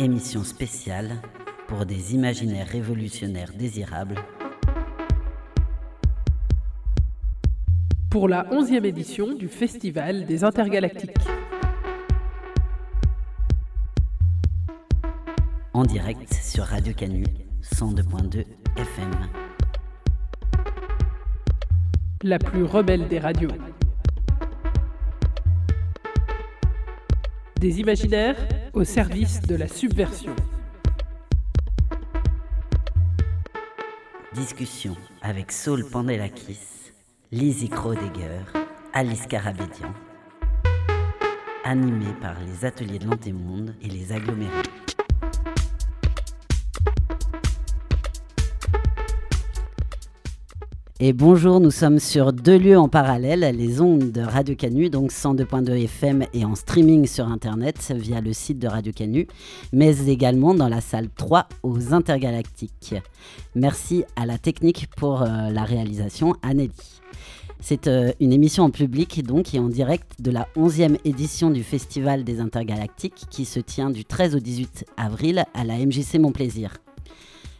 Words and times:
Émission 0.00 0.44
spéciale 0.44 1.10
pour 1.66 1.84
des 1.84 2.14
imaginaires 2.14 2.68
révolutionnaires 2.68 3.50
désirables. 3.52 4.14
Pour 8.08 8.28
la 8.28 8.44
11e 8.44 8.84
édition 8.84 9.34
du 9.34 9.48
Festival 9.48 10.24
des 10.24 10.44
Intergalactiques. 10.44 11.26
En 15.72 15.82
direct 15.82 16.32
sur 16.32 16.62
Radio 16.62 16.94
Canu 16.94 17.24
102.2 17.64 18.44
FM. 18.76 19.10
La 22.22 22.38
plus 22.38 22.62
rebelle 22.62 23.08
des 23.08 23.18
radios. 23.18 23.50
Des 27.58 27.80
imaginaires 27.80 28.36
au 28.72 28.84
service 28.84 29.40
de 29.42 29.56
la 29.56 29.66
subversion. 29.66 30.36
Discussion 34.32 34.96
avec 35.22 35.50
Saul 35.50 35.84
Pandelakis, 35.84 36.92
Lizzie 37.32 37.68
Krodegger, 37.68 38.44
Alice 38.92 39.26
Carabédian. 39.26 39.92
Animé 41.64 42.06
par 42.20 42.36
les 42.46 42.64
ateliers 42.64 43.00
de 43.00 43.06
l'Antémonde 43.06 43.74
et 43.82 43.88
les 43.88 44.12
agglomérés. 44.12 44.62
Et 51.00 51.12
bonjour, 51.12 51.60
nous 51.60 51.70
sommes 51.70 52.00
sur 52.00 52.32
deux 52.32 52.58
lieux 52.58 52.76
en 52.76 52.88
parallèle, 52.88 53.54
les 53.56 53.80
ondes 53.80 54.10
de 54.10 54.20
Radio 54.20 54.56
Canu, 54.56 54.90
donc 54.90 55.12
102.2 55.12 55.84
FM 55.84 56.24
et 56.34 56.44
en 56.44 56.56
streaming 56.56 57.06
sur 57.06 57.28
Internet 57.28 57.92
via 57.94 58.20
le 58.20 58.32
site 58.32 58.58
de 58.58 58.66
Radio 58.66 58.92
Canu, 58.92 59.28
mais 59.72 60.08
également 60.08 60.54
dans 60.54 60.68
la 60.68 60.80
salle 60.80 61.08
3 61.16 61.46
aux 61.62 61.94
Intergalactiques. 61.94 62.96
Merci 63.54 64.02
à 64.16 64.26
la 64.26 64.38
technique 64.38 64.88
pour 64.96 65.22
euh, 65.22 65.50
la 65.50 65.62
réalisation, 65.62 66.34
Anneli. 66.42 66.72
C'est 67.60 67.86
euh, 67.86 68.10
une 68.18 68.32
émission 68.32 68.64
en 68.64 68.70
public 68.70 69.22
donc 69.24 69.54
et 69.54 69.60
en 69.60 69.68
direct 69.68 70.20
de 70.20 70.32
la 70.32 70.48
11e 70.56 70.98
édition 71.04 71.50
du 71.50 71.62
Festival 71.62 72.24
des 72.24 72.40
Intergalactiques 72.40 73.26
qui 73.30 73.44
se 73.44 73.60
tient 73.60 73.90
du 73.90 74.04
13 74.04 74.34
au 74.34 74.40
18 74.40 74.84
avril 74.96 75.44
à 75.54 75.62
la 75.62 75.78
MJC 75.78 76.18
Montplaisir 76.18 76.72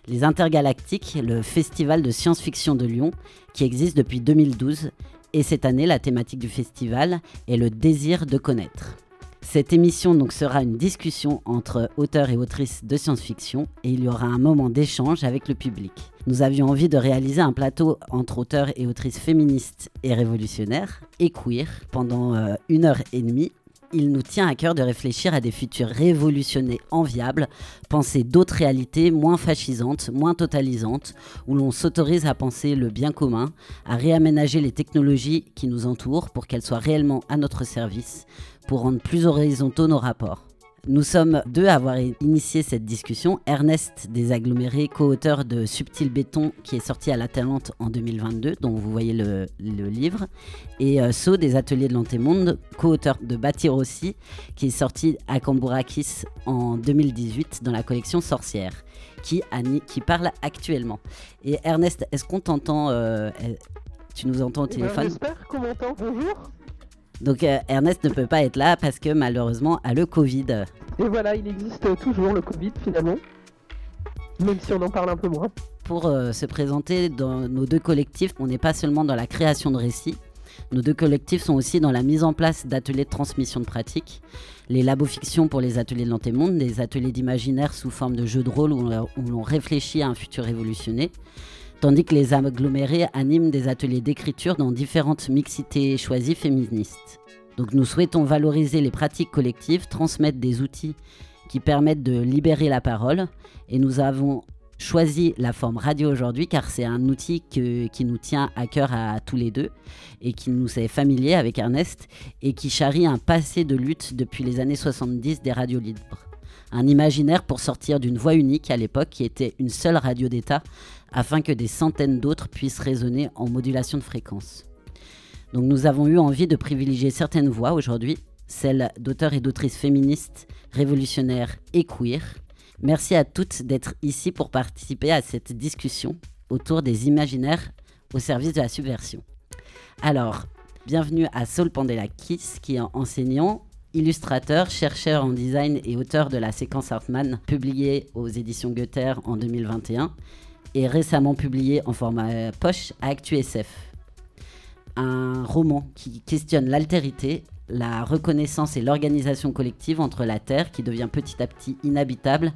les 0.08 0.24
Intergalactiques, 0.24 1.18
le 1.22 1.42
festival 1.42 2.02
de 2.02 2.10
science-fiction 2.10 2.74
de 2.74 2.86
Lyon, 2.86 3.10
qui 3.52 3.64
existe 3.64 3.96
depuis 3.96 4.20
2012. 4.20 4.90
Et 5.34 5.42
cette 5.42 5.64
année, 5.64 5.86
la 5.86 5.98
thématique 5.98 6.38
du 6.38 6.48
festival 6.48 7.20
est 7.46 7.58
le 7.58 7.68
désir 7.68 8.24
de 8.24 8.38
connaître. 8.38 8.96
Cette 9.42 9.72
émission 9.72 10.14
donc 10.14 10.32
sera 10.32 10.62
une 10.62 10.76
discussion 10.76 11.40
entre 11.44 11.90
auteurs 11.96 12.28
et 12.30 12.36
autrices 12.36 12.84
de 12.84 12.96
science-fiction 12.96 13.66
et 13.84 13.90
il 13.90 14.04
y 14.04 14.08
aura 14.08 14.26
un 14.26 14.38
moment 14.38 14.68
d'échange 14.68 15.24
avec 15.24 15.48
le 15.48 15.54
public. 15.54 15.92
Nous 16.26 16.42
avions 16.42 16.66
envie 16.68 16.88
de 16.88 16.98
réaliser 16.98 17.40
un 17.40 17.52
plateau 17.52 17.98
entre 18.10 18.38
auteurs 18.38 18.70
et 18.76 18.86
autrices 18.86 19.18
féministes 19.18 19.90
et 20.02 20.12
révolutionnaires 20.12 21.00
et 21.18 21.30
queer 21.30 21.68
pendant 21.90 22.34
euh, 22.34 22.56
une 22.68 22.84
heure 22.84 23.00
et 23.12 23.22
demie 23.22 23.52
il 23.92 24.12
nous 24.12 24.22
tient 24.22 24.48
à 24.48 24.54
cœur 24.54 24.74
de 24.74 24.82
réfléchir 24.82 25.34
à 25.34 25.40
des 25.40 25.50
futurs 25.50 25.88
révolutionnés 25.88 26.80
enviables, 26.90 27.48
penser 27.88 28.24
d'autres 28.24 28.54
réalités 28.54 29.10
moins 29.10 29.36
fascisantes, 29.36 30.10
moins 30.12 30.34
totalisantes, 30.34 31.14
où 31.46 31.54
l'on 31.54 31.70
s'autorise 31.70 32.26
à 32.26 32.34
penser 32.34 32.74
le 32.74 32.90
bien 32.90 33.12
commun, 33.12 33.52
à 33.86 33.96
réaménager 33.96 34.60
les 34.60 34.72
technologies 34.72 35.44
qui 35.54 35.66
nous 35.68 35.86
entourent 35.86 36.30
pour 36.30 36.46
qu'elles 36.46 36.62
soient 36.62 36.78
réellement 36.78 37.22
à 37.28 37.36
notre 37.36 37.64
service, 37.64 38.26
pour 38.66 38.80
rendre 38.80 39.00
plus 39.00 39.26
horizontaux 39.26 39.86
nos 39.86 39.98
rapports. 39.98 40.47
Nous 40.90 41.02
sommes 41.02 41.42
deux 41.44 41.66
à 41.66 41.74
avoir 41.74 41.98
initié 41.98 42.62
cette 42.62 42.86
discussion. 42.86 43.40
Ernest 43.44 44.06
des 44.08 44.32
agglomérés, 44.32 44.88
co-auteur 44.88 45.44
de 45.44 45.66
Subtil 45.66 46.08
Béton, 46.08 46.52
qui 46.62 46.76
est 46.76 46.86
sorti 46.86 47.12
à 47.12 47.18
la 47.18 47.28
Talente 47.28 47.72
en 47.78 47.90
2022, 47.90 48.54
dont 48.58 48.70
vous 48.70 48.90
voyez 48.90 49.12
le, 49.12 49.46
livre, 49.60 50.28
et 50.80 51.02
euh, 51.02 51.12
So 51.12 51.36
des 51.36 51.56
Ateliers 51.56 51.88
de 51.88 51.92
l'Antémonde, 51.92 52.58
co-auteur 52.78 53.18
de 53.20 53.36
Bâtir 53.36 53.74
aussi, 53.74 54.16
qui 54.56 54.68
est 54.68 54.70
sorti 54.70 55.18
à 55.26 55.40
Cambourakis 55.40 56.24
en 56.46 56.78
2018 56.78 57.60
dans 57.64 57.72
la 57.72 57.82
collection 57.82 58.22
Sorcière, 58.22 58.72
qui, 59.22 59.42
qui 59.86 60.00
parle 60.00 60.30
actuellement. 60.40 61.00
Et 61.44 61.58
Ernest, 61.64 62.06
est-ce 62.12 62.24
qu'on 62.24 62.40
t'entend 62.40 62.88
euh, 62.88 63.30
Tu 64.14 64.26
nous 64.26 64.40
entends 64.40 64.62
au 64.62 64.66
Eh 64.66 64.70
ben, 64.70 64.76
téléphone? 64.76 65.04
J'espère 65.04 65.46
qu'on 65.48 65.58
m'entend. 65.58 65.94
Bonjour. 65.98 66.50
Donc 67.20 67.42
euh, 67.42 67.58
Ernest 67.68 68.04
ne 68.04 68.10
peut 68.10 68.26
pas 68.26 68.42
être 68.42 68.56
là 68.56 68.76
parce 68.76 68.98
que 68.98 69.12
malheureusement 69.12 69.80
a 69.84 69.94
le 69.94 70.06
Covid. 70.06 70.46
Et 70.98 71.08
voilà, 71.08 71.34
il 71.34 71.46
existe 71.48 71.86
toujours 72.00 72.32
le 72.32 72.40
Covid 72.40 72.72
finalement. 72.82 73.16
Même 74.40 74.58
si 74.60 74.72
on 74.72 74.80
en 74.82 74.88
parle 74.90 75.10
un 75.10 75.16
peu 75.16 75.28
moins. 75.28 75.48
Pour 75.84 76.06
euh, 76.06 76.32
se 76.32 76.46
présenter 76.46 77.08
dans 77.08 77.48
nos 77.48 77.66
deux 77.66 77.78
collectifs, 77.80 78.32
on 78.38 78.46
n'est 78.46 78.58
pas 78.58 78.72
seulement 78.72 79.04
dans 79.04 79.14
la 79.16 79.26
création 79.26 79.70
de 79.70 79.76
récits. 79.76 80.16
Nos 80.72 80.82
deux 80.82 80.94
collectifs 80.94 81.42
sont 81.42 81.54
aussi 81.54 81.80
dans 81.80 81.90
la 81.92 82.02
mise 82.02 82.22
en 82.24 82.32
place 82.32 82.66
d'ateliers 82.66 83.04
de 83.04 83.10
transmission 83.10 83.60
de 83.60 83.64
pratiques, 83.64 84.20
les 84.68 84.82
labofictions 84.82 85.48
pour 85.48 85.60
les 85.60 85.78
ateliers 85.78 86.04
de 86.04 86.10
l'antémonde, 86.10 86.58
des 86.58 86.80
ateliers 86.80 87.12
d'imaginaire 87.12 87.72
sous 87.74 87.90
forme 87.90 88.16
de 88.16 88.26
jeux 88.26 88.42
de 88.42 88.50
rôle 88.50 88.72
où 88.72 88.82
l'on- 88.82 89.08
où 89.16 89.22
l'on 89.22 89.42
réfléchit 89.42 90.02
à 90.02 90.08
un 90.08 90.14
futur 90.14 90.44
révolutionné, 90.44 91.10
tandis 91.80 92.04
que 92.04 92.14
les 92.14 92.34
agglomérés 92.34 93.06
animent 93.12 93.50
des 93.50 93.68
ateliers 93.68 94.00
d'écriture 94.00 94.56
dans 94.56 94.72
différentes 94.72 95.28
mixités 95.28 95.96
choisies 95.96 96.34
féministes. 96.34 97.20
Donc 97.56 97.72
nous 97.72 97.84
souhaitons 97.84 98.24
valoriser 98.24 98.80
les 98.80 98.90
pratiques 98.90 99.30
collectives, 99.30 99.86
transmettre 99.88 100.38
des 100.38 100.62
outils 100.62 100.94
qui 101.48 101.60
permettent 101.60 102.02
de 102.02 102.20
libérer 102.20 102.68
la 102.68 102.80
parole, 102.80 103.26
et 103.68 103.78
nous 103.78 104.00
avons 104.00 104.42
choisi 104.78 105.34
la 105.38 105.52
forme 105.52 105.76
radio 105.76 106.10
aujourd'hui 106.10 106.46
car 106.46 106.70
c'est 106.70 106.84
un 106.84 107.08
outil 107.08 107.42
qui 107.50 108.04
nous 108.04 108.18
tient 108.18 108.50
à 108.54 108.66
cœur 108.66 108.92
à 108.92 109.18
tous 109.20 109.36
les 109.36 109.50
deux 109.50 109.70
et 110.22 110.32
qui 110.32 110.50
nous 110.50 110.78
est 110.78 110.88
familier 110.88 111.34
avec 111.34 111.58
Ernest 111.58 112.08
et 112.42 112.52
qui 112.52 112.70
charrie 112.70 113.06
un 113.06 113.18
passé 113.18 113.64
de 113.64 113.74
lutte 113.74 114.14
depuis 114.14 114.44
les 114.44 114.60
années 114.60 114.76
70 114.76 115.42
des 115.42 115.52
radios 115.52 115.80
libres. 115.80 116.28
Un 116.70 116.86
imaginaire 116.86 117.42
pour 117.42 117.60
sortir 117.60 117.98
d'une 117.98 118.18
voix 118.18 118.34
unique 118.34 118.70
à 118.70 118.76
l'époque 118.76 119.08
qui 119.10 119.24
était 119.24 119.54
une 119.58 119.70
seule 119.70 119.96
radio 119.96 120.28
d'État 120.28 120.62
afin 121.12 121.40
que 121.42 121.52
des 121.52 121.66
centaines 121.66 122.20
d'autres 122.20 122.48
puissent 122.48 122.80
résonner 122.80 123.30
en 123.34 123.48
modulation 123.48 123.98
de 123.98 124.02
fréquence. 124.02 124.64
Donc 125.52 125.64
nous 125.64 125.86
avons 125.86 126.06
eu 126.06 126.18
envie 126.18 126.46
de 126.46 126.56
privilégier 126.56 127.10
certaines 127.10 127.48
voix 127.48 127.72
aujourd'hui, 127.72 128.18
celles 128.46 128.90
d'auteurs 128.98 129.32
et 129.32 129.40
d'autrices 129.40 129.76
féministes, 129.76 130.46
révolutionnaires 130.72 131.56
et 131.72 131.84
queer. 131.84 132.22
Merci 132.80 133.14
à 133.14 133.24
toutes 133.24 133.62
d'être 133.62 133.94
ici 134.02 134.30
pour 134.32 134.50
participer 134.50 135.10
à 135.10 135.22
cette 135.22 135.52
discussion 135.52 136.16
autour 136.50 136.82
des 136.82 137.08
imaginaires 137.08 137.72
au 138.14 138.18
service 138.18 138.52
de 138.52 138.60
la 138.60 138.68
subversion. 138.68 139.22
Alors, 140.02 140.44
bienvenue 140.86 141.26
à 141.32 141.44
Saul 141.44 141.70
Pandelakis, 141.70 142.60
qui 142.62 142.76
est 142.76 142.80
enseignant, 142.92 143.66
illustrateur, 143.94 144.70
chercheur 144.70 145.24
en 145.24 145.30
design 145.30 145.80
et 145.84 145.96
auteur 145.96 146.28
de 146.28 146.38
la 146.38 146.52
séquence 146.52 146.92
Hartmann, 146.92 147.40
publiée 147.46 148.06
aux 148.14 148.28
éditions 148.28 148.70
Goethe 148.70 149.18
en 149.24 149.36
2021 149.36 150.14
et 150.74 150.86
récemment 150.86 151.34
publié 151.34 151.82
en 151.86 151.92
format 151.92 152.52
poche 152.52 152.92
à 153.00 153.08
ActuSF. 153.08 153.68
Un 154.96 155.44
roman 155.44 155.86
qui 155.94 156.20
questionne 156.22 156.68
l'altérité, 156.68 157.44
la 157.68 158.04
reconnaissance 158.04 158.76
et 158.76 158.80
l'organisation 158.80 159.52
collective 159.52 160.00
entre 160.00 160.24
la 160.24 160.38
Terre 160.38 160.70
qui 160.70 160.82
devient 160.82 161.08
petit 161.10 161.42
à 161.42 161.46
petit 161.46 161.76
inhabitable 161.84 162.52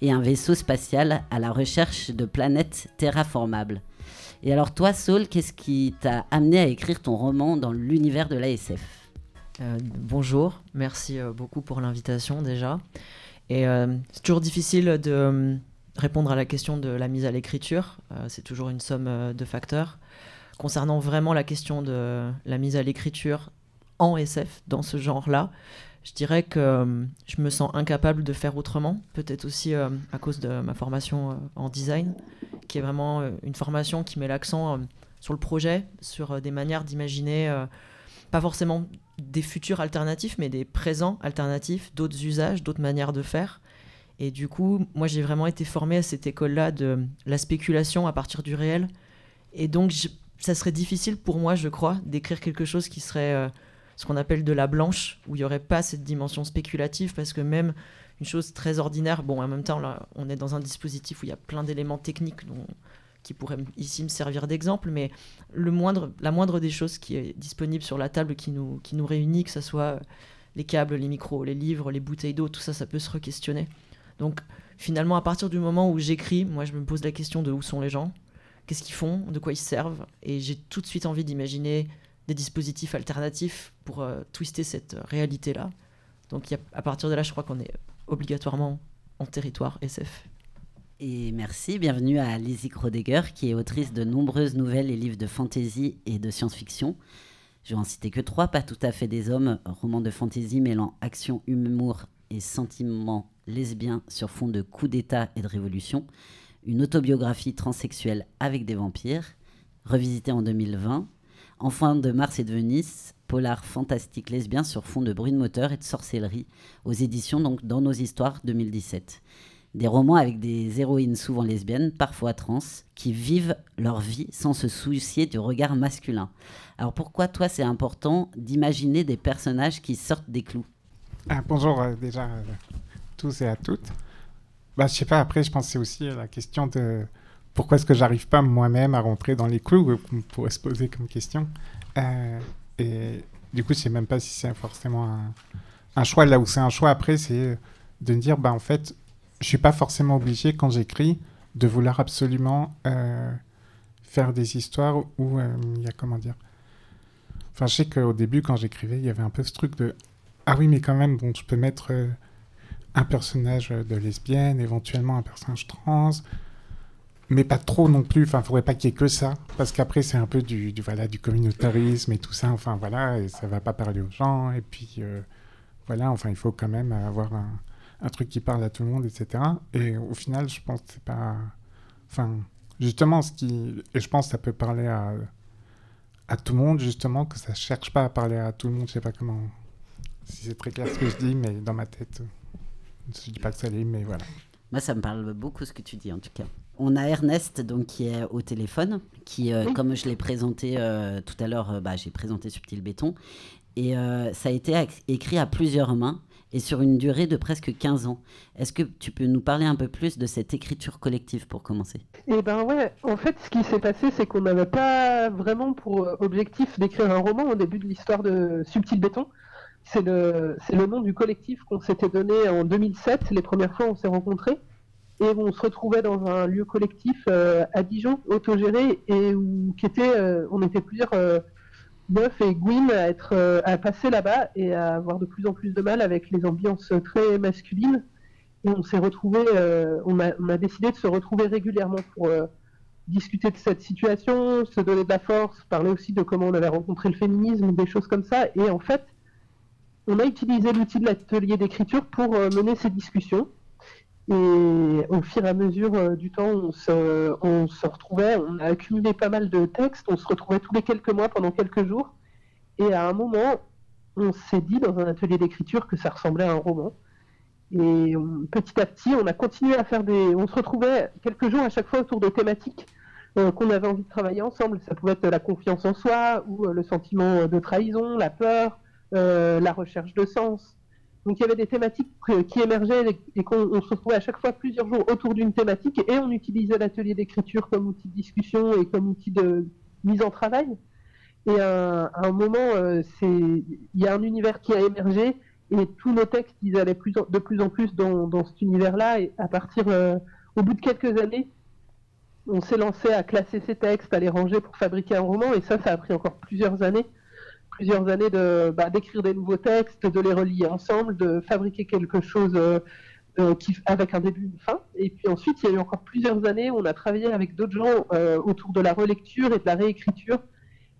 et 0.00 0.12
un 0.12 0.20
vaisseau 0.20 0.54
spatial 0.54 1.22
à 1.30 1.38
la 1.38 1.52
recherche 1.52 2.10
de 2.10 2.24
planètes 2.24 2.88
terraformables. 2.96 3.82
Et 4.42 4.52
alors 4.52 4.74
toi, 4.74 4.92
Saul, 4.92 5.28
qu'est-ce 5.28 5.52
qui 5.52 5.94
t'a 6.00 6.26
amené 6.30 6.58
à 6.58 6.66
écrire 6.66 7.00
ton 7.00 7.16
roman 7.16 7.56
dans 7.56 7.72
l'univers 7.72 8.28
de 8.28 8.36
l'ASF 8.36 8.80
Euh, 9.60 9.78
bonjour, 9.98 10.62
merci 10.74 11.18
euh, 11.18 11.32
beaucoup 11.32 11.60
pour 11.60 11.80
l'invitation 11.80 12.42
déjà. 12.42 12.80
Et 13.48 13.66
euh, 13.66 13.86
c'est 14.12 14.22
toujours 14.22 14.40
difficile 14.40 14.98
de 15.02 15.10
euh, 15.10 15.56
répondre 15.96 16.30
à 16.30 16.36
la 16.36 16.44
question 16.44 16.76
de 16.76 16.88
la 16.88 17.08
mise 17.08 17.24
à 17.24 17.30
l'écriture. 17.30 17.98
Euh, 18.12 18.26
c'est 18.28 18.42
toujours 18.42 18.68
une 18.68 18.80
somme 18.80 19.06
euh, 19.08 19.32
de 19.32 19.44
facteurs. 19.44 19.98
Concernant 20.58 20.98
vraiment 20.98 21.34
la 21.34 21.44
question 21.44 21.82
de 21.82 22.30
la 22.44 22.58
mise 22.58 22.76
à 22.76 22.82
l'écriture 22.82 23.50
en 23.98 24.16
SF, 24.16 24.62
dans 24.68 24.82
ce 24.82 24.96
genre-là, 24.96 25.50
je 26.04 26.12
dirais 26.12 26.42
que 26.42 26.58
euh, 26.58 27.04
je 27.26 27.40
me 27.40 27.50
sens 27.50 27.70
incapable 27.74 28.24
de 28.24 28.32
faire 28.32 28.56
autrement. 28.56 29.00
Peut-être 29.12 29.44
aussi 29.44 29.74
à 29.74 30.18
cause 30.20 30.40
de 30.40 30.60
ma 30.60 30.74
formation 30.74 31.40
en 31.56 31.68
design, 31.68 32.14
qui 32.68 32.78
est 32.78 32.80
vraiment 32.80 33.22
une 33.42 33.54
formation 33.54 34.04
qui 34.04 34.18
met 34.18 34.28
l'accent 34.28 34.80
sur 35.20 35.32
le 35.32 35.38
projet, 35.38 35.86
sur 36.00 36.40
des 36.40 36.50
manières 36.50 36.84
d'imaginer, 36.84 37.66
pas 38.30 38.40
forcément 38.40 38.88
des 39.18 39.42
futurs 39.42 39.80
alternatifs, 39.80 40.36
mais 40.38 40.48
des 40.48 40.64
présents 40.64 41.18
alternatifs, 41.22 41.94
d'autres 41.94 42.24
usages, 42.24 42.62
d'autres 42.62 42.80
manières 42.80 43.12
de 43.12 43.22
faire. 43.22 43.61
Et 44.22 44.30
du 44.30 44.46
coup, 44.46 44.86
moi, 44.94 45.08
j'ai 45.08 45.20
vraiment 45.20 45.48
été 45.48 45.64
formé 45.64 45.96
à 45.96 46.02
cette 46.02 46.28
école-là 46.28 46.70
de 46.70 47.04
la 47.26 47.38
spéculation 47.38 48.06
à 48.06 48.12
partir 48.12 48.44
du 48.44 48.54
réel. 48.54 48.86
Et 49.52 49.66
donc, 49.66 49.92
ça 50.38 50.54
serait 50.54 50.70
difficile 50.70 51.16
pour 51.16 51.40
moi, 51.40 51.56
je 51.56 51.68
crois, 51.68 51.98
d'écrire 52.06 52.38
quelque 52.38 52.64
chose 52.64 52.88
qui 52.88 53.00
serait 53.00 53.34
euh, 53.34 53.48
ce 53.96 54.06
qu'on 54.06 54.16
appelle 54.16 54.44
de 54.44 54.52
la 54.52 54.68
blanche, 54.68 55.18
où 55.26 55.34
il 55.34 55.40
n'y 55.40 55.44
aurait 55.44 55.58
pas 55.58 55.82
cette 55.82 56.04
dimension 56.04 56.44
spéculative, 56.44 57.14
parce 57.14 57.32
que 57.32 57.40
même 57.40 57.74
une 58.20 58.26
chose 58.26 58.52
très 58.52 58.78
ordinaire. 58.78 59.24
Bon, 59.24 59.42
en 59.42 59.48
même 59.48 59.64
temps, 59.64 59.80
là, 59.80 60.06
on 60.14 60.30
est 60.30 60.36
dans 60.36 60.54
un 60.54 60.60
dispositif 60.60 61.20
où 61.20 61.26
il 61.26 61.30
y 61.30 61.32
a 61.32 61.36
plein 61.36 61.64
d'éléments 61.64 61.98
techniques 61.98 62.42
qui 63.24 63.34
pourraient 63.34 63.64
ici 63.76 64.04
me 64.04 64.08
servir 64.08 64.46
d'exemple, 64.46 64.92
mais 64.92 65.10
le 65.52 65.72
moindre, 65.72 66.12
la 66.20 66.30
moindre 66.30 66.60
des 66.60 66.70
choses 66.70 66.98
qui 66.98 67.16
est 67.16 67.36
disponible 67.36 67.82
sur 67.82 67.98
la 67.98 68.08
table 68.08 68.36
qui 68.36 68.52
nous, 68.52 68.78
qui 68.84 68.94
nous 68.94 69.04
réunit, 69.04 69.42
que 69.42 69.50
ce 69.50 69.60
soit 69.60 69.98
les 70.54 70.62
câbles, 70.62 70.94
les 70.94 71.08
micros, 71.08 71.42
les 71.42 71.54
livres, 71.54 71.90
les 71.90 71.98
bouteilles 71.98 72.34
d'eau, 72.34 72.48
tout 72.48 72.60
ça, 72.60 72.72
ça 72.72 72.86
peut 72.86 73.00
se 73.00 73.10
re-questionner. 73.10 73.66
Donc 74.22 74.38
finalement, 74.78 75.16
à 75.16 75.20
partir 75.20 75.50
du 75.50 75.58
moment 75.58 75.90
où 75.90 75.98
j'écris, 75.98 76.44
moi 76.44 76.64
je 76.64 76.72
me 76.74 76.84
pose 76.84 77.02
la 77.02 77.10
question 77.10 77.42
de 77.42 77.50
où 77.50 77.60
sont 77.60 77.80
les 77.80 77.90
gens, 77.90 78.12
qu'est-ce 78.66 78.84
qu'ils 78.84 78.94
font, 78.94 79.18
de 79.18 79.40
quoi 79.40 79.52
ils 79.52 79.56
servent, 79.56 80.06
et 80.22 80.38
j'ai 80.38 80.54
tout 80.54 80.80
de 80.80 80.86
suite 80.86 81.06
envie 81.06 81.24
d'imaginer 81.24 81.88
des 82.28 82.34
dispositifs 82.34 82.94
alternatifs 82.94 83.72
pour 83.84 84.00
euh, 84.00 84.22
twister 84.32 84.62
cette 84.62 84.96
réalité-là. 85.08 85.70
Donc 86.28 86.54
à 86.72 86.82
partir 86.82 87.10
de 87.10 87.16
là, 87.16 87.24
je 87.24 87.32
crois 87.32 87.42
qu'on 87.42 87.58
est 87.58 87.72
obligatoirement 88.06 88.78
en 89.18 89.26
territoire 89.26 89.78
SF. 89.82 90.28
Et 91.00 91.32
merci, 91.32 91.80
bienvenue 91.80 92.20
à 92.20 92.38
Lizzie 92.38 92.68
Krodegger, 92.68 93.22
qui 93.34 93.50
est 93.50 93.54
autrice 93.54 93.92
de 93.92 94.04
nombreuses 94.04 94.54
nouvelles 94.54 94.92
et 94.92 94.96
livres 94.96 95.18
de 95.18 95.26
fantasy 95.26 95.96
et 96.06 96.20
de 96.20 96.30
science-fiction. 96.30 96.94
Je 97.64 97.74
vais 97.74 97.80
en 97.80 97.82
citer 97.82 98.12
que 98.12 98.20
trois, 98.20 98.46
pas 98.46 98.62
tout 98.62 98.78
à 98.82 98.92
fait 98.92 99.08
des 99.08 99.30
hommes, 99.30 99.58
roman 99.64 100.00
de 100.00 100.10
fantasy 100.10 100.60
mêlant 100.60 100.94
action, 101.00 101.42
humour 101.48 102.06
et 102.30 102.38
sentiments 102.38 103.31
lesbiens 103.46 104.02
sur 104.08 104.30
fond 104.30 104.48
de 104.48 104.62
coups 104.62 104.90
d'État 104.90 105.30
et 105.36 105.42
de 105.42 105.48
révolution, 105.48 106.06
une 106.64 106.82
autobiographie 106.82 107.54
transsexuelle 107.54 108.26
avec 108.40 108.64
des 108.64 108.74
vampires, 108.74 109.26
revisitée 109.84 110.32
en 110.32 110.42
2020, 110.42 111.08
Enfant 111.58 111.94
de 111.94 112.10
Mars 112.10 112.40
et 112.40 112.44
de 112.44 112.52
Venise, 112.52 113.14
polar 113.28 113.64
fantastique 113.64 114.30
lesbien 114.30 114.64
sur 114.64 114.84
fond 114.84 115.00
de 115.00 115.12
bruit 115.12 115.30
de 115.30 115.36
moteur 115.36 115.72
et 115.72 115.76
de 115.76 115.84
sorcellerie, 115.84 116.46
aux 116.84 116.92
éditions 116.92 117.40
donc 117.40 117.64
Dans 117.64 117.80
nos 117.80 117.92
histoires 117.92 118.40
2017. 118.44 119.22
Des 119.74 119.86
romans 119.86 120.16
avec 120.16 120.38
des 120.38 120.80
héroïnes 120.80 121.16
souvent 121.16 121.42
lesbiennes, 121.42 121.92
parfois 121.92 122.34
trans, 122.34 122.58
qui 122.94 123.12
vivent 123.12 123.56
leur 123.78 124.00
vie 124.00 124.26
sans 124.32 124.52
se 124.52 124.68
soucier 124.68 125.26
du 125.26 125.38
regard 125.38 125.76
masculin. 125.76 126.30
Alors 126.78 126.92
pourquoi 126.92 127.28
toi 127.28 127.48
c'est 127.48 127.62
important 127.62 128.30
d'imaginer 128.36 129.04
des 129.04 129.16
personnages 129.16 129.80
qui 129.80 129.96
sortent 129.96 130.28
des 130.28 130.42
clous? 130.42 130.66
Ah, 131.28 131.42
Bonjour 131.46 131.80
euh, 131.80 131.94
déjà 131.94 132.24
euh, 132.24 132.42
tous 133.22 133.40
et 133.40 133.46
à 133.46 133.56
toutes. 133.56 133.88
Bah, 134.76 134.86
je 134.88 134.94
sais 134.94 135.04
pas, 135.04 135.20
après 135.20 135.42
je 135.44 135.50
pense 135.50 135.68
c'est 135.68 135.78
aussi 135.78 136.08
la 136.08 136.26
question 136.26 136.66
de 136.66 137.06
pourquoi 137.54 137.76
est-ce 137.76 137.86
que 137.86 137.94
j'arrive 137.94 138.26
pas 138.26 138.42
moi-même 138.42 138.94
à 138.94 139.00
rentrer 139.00 139.36
dans 139.36 139.46
les 139.46 139.60
clous, 139.60 139.98
qu'on 139.98 140.22
pourrait 140.22 140.50
se 140.50 140.58
poser 140.58 140.88
comme 140.88 141.06
question. 141.06 141.46
Euh, 141.98 142.40
et 142.78 143.24
du 143.52 143.62
coup, 143.62 143.74
je 143.74 143.78
sais 143.78 143.90
même 143.90 144.06
pas 144.06 144.18
si 144.18 144.30
c'est 144.30 144.54
forcément 144.54 145.18
un, 145.94 146.04
choix. 146.04 146.24
Là 146.24 146.38
où 146.38 146.46
c'est 146.46 146.60
un 146.60 146.70
choix 146.70 146.90
après, 146.90 147.18
c'est 147.18 147.58
de 148.00 148.14
me 148.14 148.20
dire, 148.20 148.38
bah 148.38 148.52
en 148.52 148.58
fait, 148.58 148.94
je 149.40 149.46
suis 149.46 149.58
pas 149.58 149.72
forcément 149.72 150.16
obligé 150.16 150.56
quand 150.56 150.70
j'écris 150.70 151.20
de 151.54 151.66
vouloir 151.68 152.00
absolument 152.00 152.74
euh, 152.86 153.30
faire 154.02 154.32
des 154.32 154.56
histoires 154.56 155.04
où 155.18 155.38
euh, 155.38 155.54
il 155.76 155.82
y 155.82 155.86
a 155.86 155.92
comment 155.92 156.18
dire. 156.18 156.34
Enfin, 157.54 157.66
je 157.66 157.74
sais 157.74 157.86
qu'au 157.86 158.14
début, 158.14 158.40
quand 158.40 158.56
j'écrivais, 158.56 158.96
il 158.96 159.04
y 159.04 159.10
avait 159.10 159.22
un 159.22 159.30
peu 159.30 159.42
ce 159.42 159.52
truc 159.52 159.76
de 159.76 159.94
ah 160.46 160.56
oui, 160.58 160.68
mais 160.68 160.80
quand 160.80 160.94
même, 160.94 161.16
bon, 161.16 161.32
je 161.36 161.44
peux 161.44 161.56
mettre 161.56 161.88
euh, 161.90 162.08
un 162.94 163.04
personnage 163.04 163.70
de 163.70 163.96
lesbienne, 163.96 164.60
éventuellement 164.60 165.16
un 165.16 165.22
personnage 165.22 165.66
trans, 165.66 166.10
mais 167.28 167.44
pas 167.44 167.58
trop 167.58 167.88
non 167.88 168.02
plus. 168.02 168.24
Enfin, 168.24 168.42
faudrait 168.42 168.62
pas 168.62 168.74
qu'il 168.74 168.90
y 168.90 168.92
ait 168.92 168.96
que 168.96 169.08
ça, 169.08 169.34
parce 169.56 169.72
qu'après 169.72 170.02
c'est 170.02 170.18
un 170.18 170.26
peu 170.26 170.42
du, 170.42 170.74
voilà 170.82 171.08
du 171.08 171.18
communautarisme 171.18 172.12
et 172.12 172.18
tout 172.18 172.32
ça. 172.32 172.50
Enfin 172.50 172.76
voilà, 172.76 173.18
et 173.18 173.28
ça 173.28 173.46
va 173.46 173.60
pas 173.60 173.72
parler 173.72 174.00
aux 174.00 174.10
gens. 174.10 174.52
Et 174.52 174.60
puis 174.60 175.02
voilà, 175.86 176.10
enfin 176.10 176.30
il 176.30 176.36
faut 176.36 176.52
quand 176.52 176.68
même 176.68 176.92
avoir 176.92 177.30
un 178.02 178.08
truc 178.08 178.28
qui 178.28 178.40
parle 178.40 178.62
à 178.64 178.70
tout 178.70 178.82
le 178.82 178.90
monde, 178.90 179.06
etc. 179.06 179.42
Et 179.72 179.96
au 179.96 180.14
final, 180.14 180.48
je 180.48 180.60
pense 180.60 180.80
que 180.82 180.92
c'est 180.94 181.04
pas. 181.04 181.36
Enfin, 182.10 182.40
justement, 182.80 183.22
ce 183.22 183.32
qui. 183.32 183.82
Et 183.94 184.00
je 184.00 184.08
pense 184.08 184.26
que 184.26 184.32
ça 184.32 184.38
peut 184.38 184.52
parler 184.52 184.86
à, 184.86 185.14
à 186.28 186.36
tout 186.36 186.52
le 186.52 186.58
monde, 186.58 186.80
justement, 186.80 187.24
que 187.24 187.38
ça 187.38 187.54
cherche 187.54 187.92
pas 187.92 188.04
à 188.04 188.08
parler 188.08 188.36
à 188.36 188.52
tout 188.52 188.68
le 188.68 188.74
monde. 188.74 188.88
Je 188.88 188.94
sais 188.94 189.00
pas 189.00 189.12
comment. 189.12 189.40
Si 190.24 190.46
c'est 190.46 190.58
très 190.58 190.70
clair 190.70 190.88
ce 190.88 190.98
que 190.98 191.08
je 191.08 191.16
dis, 191.16 191.34
mais 191.34 191.52
dans 191.52 191.74
ma 191.74 191.86
tête, 191.86 192.22
je 193.08 193.30
dis 193.30 193.40
pas 193.40 193.50
que 193.50 193.56
ça 193.56 193.68
l'est, 193.68 193.84
mais 193.84 194.04
voilà. 194.04 194.24
Moi, 194.70 194.80
ça 194.80 194.94
me 194.94 195.00
parle 195.00 195.32
beaucoup 195.34 195.64
ce 195.64 195.72
que 195.72 195.82
tu 195.82 195.96
dis, 195.96 196.12
en 196.12 196.18
tout 196.18 196.30
cas. 196.32 196.44
On 196.78 196.96
a 196.96 197.02
Ernest 197.02 197.60
donc 197.60 197.86
qui 197.86 198.08
est 198.08 198.24
au 198.30 198.40
téléphone, 198.40 199.00
qui, 199.26 199.52
euh, 199.52 199.70
comme 199.72 199.94
je 199.94 200.08
l'ai 200.08 200.16
présenté 200.16 200.76
euh, 200.78 201.20
tout 201.20 201.36
à 201.38 201.46
l'heure, 201.46 201.72
euh, 201.72 201.80
bah, 201.80 201.96
j'ai 201.96 202.10
présenté 202.10 202.48
Subtil 202.48 202.80
Béton, 202.80 203.14
et 203.76 203.94
ça 204.34 204.50
a 204.50 204.52
été 204.52 204.86
écrit 205.08 205.38
à 205.38 205.46
plusieurs 205.46 205.96
mains 205.96 206.20
et 206.52 206.60
sur 206.60 206.82
une 206.82 206.98
durée 206.98 207.26
de 207.26 207.38
presque 207.38 207.74
15 207.74 208.06
ans. 208.06 208.20
Est-ce 208.54 208.70
que 208.70 208.82
tu 208.82 209.10
peux 209.10 209.24
nous 209.24 209.40
parler 209.40 209.64
un 209.64 209.76
peu 209.76 209.88
plus 209.88 210.18
de 210.18 210.26
cette 210.26 210.52
écriture 210.52 210.98
collective 210.98 211.46
pour 211.46 211.62
commencer? 211.62 212.02
Eh 212.26 212.42
ben 212.42 212.64
ouais, 212.64 212.92
en 213.02 213.16
fait, 213.16 213.34
ce 213.42 213.48
qui 213.48 213.64
s'est 213.64 213.78
passé, 213.78 214.10
c'est 214.10 214.26
qu'on 214.26 214.42
n'avait 214.42 214.66
pas 214.66 215.30
vraiment 215.30 215.72
pour 215.72 216.06
objectif 216.20 216.78
d'écrire 216.78 217.10
un 217.10 217.16
roman 217.16 217.44
au 217.44 217.54
début 217.54 217.78
de 217.78 217.86
l'histoire 217.86 218.22
de 218.22 218.62
Subtil 218.66 219.00
Béton. 219.00 219.26
C'est 219.84 220.02
le, 220.02 220.56
le 220.72 220.86
nom 220.86 221.00
du 221.00 221.12
collectif 221.14 221.62
qu'on 221.64 221.80
s'était 221.80 222.08
donné 222.08 222.48
en 222.48 222.64
2007, 222.64 223.30
les 223.30 223.42
premières 223.42 223.74
fois 223.76 223.86
où 223.86 223.90
on 223.90 223.96
s'est 223.96 224.08
rencontrés, 224.08 224.58
et 225.20 225.26
on 225.36 225.52
se 225.52 225.60
retrouvait 225.60 226.02
dans 226.02 226.26
un 226.26 226.46
lieu 226.46 226.64
collectif 226.64 227.24
euh, 227.28 227.64
à 227.74 227.82
Dijon, 227.82 228.20
autogéré, 228.26 229.00
et 229.08 229.34
où 229.34 229.74
qui 229.78 229.86
était, 229.86 230.16
euh, 230.16 230.46
on 230.50 230.62
était 230.62 230.80
plusieurs 230.80 231.10
Neuf 232.12 232.40
et 232.40 232.54
Gwyn 232.54 232.90
à, 232.90 233.08
être, 233.08 233.30
euh, 233.32 233.60
à 233.64 233.78
passer 233.78 234.10
là-bas 234.10 234.50
et 234.54 234.74
à 234.74 234.96
avoir 234.96 235.18
de 235.18 235.24
plus 235.24 235.46
en 235.46 235.54
plus 235.54 235.72
de 235.72 235.80
mal 235.80 236.02
avec 236.02 236.30
les 236.30 236.44
ambiances 236.44 236.92
très 237.04 237.38
masculines. 237.38 238.04
Et 238.64 238.68
on 238.68 238.82
s'est 238.82 238.98
retrouvé, 238.98 239.40
euh, 239.56 239.98
on, 240.04 240.20
a, 240.20 240.32
on, 240.38 240.48
a, 240.48 240.58
décidé 240.58 240.90
de 240.90 240.96
se 240.96 241.06
retrouver 241.06 241.46
régulièrement 241.46 241.98
pour 242.14 242.28
euh, 242.28 242.46
discuter 243.08 243.50
de 243.50 243.56
cette 243.56 243.80
situation, 243.80 244.64
se 244.66 244.80
donner 244.80 245.04
de 245.04 245.08
la 245.08 245.18
force, 245.18 245.64
parler 245.70 245.90
aussi 245.90 246.12
de 246.12 246.22
comment 246.22 246.46
on 246.46 246.54
avait 246.54 246.68
rencontré 246.68 247.08
le 247.08 247.16
féminisme, 247.16 247.72
des 247.74 247.86
choses 247.86 248.06
comme 248.06 248.24
ça. 248.24 248.48
Et 248.56 248.68
en 248.68 248.78
fait, 248.78 249.04
on 250.06 250.18
a 250.18 250.24
utilisé 250.24 250.72
l'outil 250.72 251.00
de 251.00 251.06
l'atelier 251.06 251.56
d'écriture 251.56 252.04
pour 252.06 252.30
mener 252.32 252.74
ces 252.74 252.90
discussions. 252.90 253.48
Et 254.28 255.06
au 255.08 255.20
fur 255.22 255.44
et 255.44 255.48
à 255.48 255.54
mesure 255.54 255.94
euh, 255.94 256.14
du 256.14 256.30
temps, 256.30 256.50
on 256.50 256.72
se, 256.72 257.34
on 257.42 257.66
se, 257.66 257.86
retrouvait, 257.86 258.36
on 258.36 258.58
a 258.60 258.66
accumulé 258.66 259.12
pas 259.12 259.28
mal 259.28 259.50
de 259.50 259.66
textes, 259.66 260.06
on 260.08 260.16
se 260.16 260.26
retrouvait 260.26 260.60
tous 260.60 260.72
les 260.74 260.82
quelques 260.82 261.12
mois 261.12 261.28
pendant 261.28 261.50
quelques 261.50 261.84
jours. 261.84 262.14
Et 262.78 262.92
à 262.92 263.08
un 263.08 263.12
moment, 263.12 263.60
on 264.16 264.32
s'est 264.32 264.60
dit 264.60 264.78
dans 264.78 264.96
un 264.98 265.06
atelier 265.06 265.38
d'écriture 265.38 265.88
que 265.88 265.96
ça 265.96 266.10
ressemblait 266.10 266.44
à 266.44 266.52
un 266.52 266.56
roman. 266.56 266.94
Et 267.72 268.14
petit 268.50 268.80
à 268.80 268.86
petit, 268.86 269.14
on 269.14 269.26
a 269.26 269.32
continué 269.32 269.76
à 269.76 269.84
faire 269.84 270.04
des. 270.04 270.34
On 270.34 270.46
se 270.46 270.54
retrouvait 270.54 271.10
quelques 271.22 271.50
jours 271.50 271.62
à 271.62 271.70
chaque 271.70 271.88
fois 271.88 272.00
autour 272.00 272.20
de 272.20 272.28
thématiques 272.28 272.86
euh, 273.38 273.50
qu'on 273.50 273.70
avait 273.70 273.88
envie 273.88 274.02
de 274.02 274.08
travailler 274.08 274.42
ensemble. 274.42 274.78
Ça 274.86 274.94
pouvait 274.94 275.12
être 275.12 275.26
la 275.26 275.38
confiance 275.38 275.84
en 275.84 275.94
soi 275.94 276.44
ou 276.46 276.66
euh, 276.66 276.74
le 276.74 276.82
sentiment 276.82 277.46
de 277.46 277.58
trahison, 277.58 278.18
la 278.18 278.30
peur, 278.30 278.72
euh, 278.72 278.81
la 279.12 279.72
recherche 279.72 280.14
de 280.14 280.24
sens. 280.24 280.76
Donc 281.24 281.38
il 281.38 281.42
y 281.42 281.44
avait 281.44 281.56
des 281.56 281.66
thématiques 281.66 282.10
qui 282.48 282.60
émergeaient 282.60 283.04
et 283.36 283.44
qu'on 283.44 283.80
se 283.80 283.88
retrouvait 283.88 284.16
à 284.16 284.20
chaque 284.20 284.38
fois 284.38 284.52
plusieurs 284.52 284.88
jours 284.88 285.04
autour 285.10 285.34
d'une 285.34 285.52
thématique 285.52 286.00
et 286.08 286.18
on 286.18 286.30
utilisait 286.30 286.78
l'atelier 286.78 287.14
d'écriture 287.14 287.68
comme 287.70 287.86
outil 287.86 288.08
de 288.08 288.14
discussion 288.14 288.72
et 288.80 288.86
comme 288.86 289.08
outil 289.08 289.30
de 289.30 289.68
mise 290.02 290.22
en 290.22 290.30
travail. 290.30 290.66
Et 291.46 291.60
à, 291.60 292.10
un 292.14 292.32
moment, 292.32 292.58
euh, 292.58 293.02
il 293.22 293.64
y 293.94 294.06
a 294.06 294.14
un 294.14 294.22
univers 294.22 294.60
qui 294.60 294.74
a 294.74 294.80
émergé 294.80 295.36
et 295.70 295.86
tous 295.98 296.12
nos 296.12 296.24
textes, 296.24 296.56
ils 296.62 296.76
allaient 296.76 296.94
de 296.94 297.38
plus 297.38 297.60
en 297.60 297.68
plus 297.68 297.94
dans, 297.94 298.44
cet 298.44 298.60
univers-là. 298.60 299.20
Et 299.20 299.32
à 299.38 299.48
partir, 299.48 299.84
euh, 299.88 300.18
au 300.56 300.62
bout 300.62 300.74
de 300.74 300.80
quelques 300.80 301.18
années, 301.20 301.48
on 302.46 302.60
s'est 302.60 302.76
lancé 302.76 303.12
à 303.12 303.22
classer 303.22 303.60
ces 303.60 303.76
textes, 303.76 304.12
à 304.12 304.18
les 304.18 304.28
ranger 304.28 304.60
pour 304.60 304.76
fabriquer 304.76 305.16
un 305.16 305.20
roman. 305.20 305.52
Et 305.54 305.60
ça, 305.62 305.78
ça 305.80 305.92
a 305.92 305.96
pris 305.96 306.12
encore 306.12 306.36
plusieurs 306.36 306.82
années 306.82 307.06
plusieurs 307.72 308.08
années 308.08 308.30
de 308.30 308.70
bah, 308.70 308.90
d'écrire 308.90 309.22
des 309.22 309.34
nouveaux 309.34 309.56
textes, 309.56 310.06
de 310.06 310.20
les 310.20 310.32
relier 310.32 310.66
ensemble, 310.66 311.16
de 311.16 311.40
fabriquer 311.40 311.84
quelque 311.86 312.20
chose 312.20 312.52
euh, 312.54 312.78
euh, 313.40 313.54
avec 313.86 314.14
un 314.14 314.20
début, 314.20 314.44
une 314.44 314.58
fin. 314.58 314.80
Et 314.94 315.10
puis 315.10 315.26
ensuite, 315.28 315.56
il 315.62 315.70
y 315.70 315.72
a 315.72 315.76
eu 315.76 315.78
encore 315.78 316.02
plusieurs 316.02 316.46
années 316.46 316.70
où 316.70 316.78
on 316.78 316.84
a 316.84 316.92
travaillé 316.92 317.32
avec 317.32 317.54
d'autres 317.54 317.72
gens 317.72 318.06
euh, 318.12 318.38
autour 318.38 318.72
de 318.72 318.80
la 318.80 318.92
relecture 318.92 319.52
et 319.52 319.58
de 319.58 319.64
la 319.64 319.74
réécriture. 319.74 320.38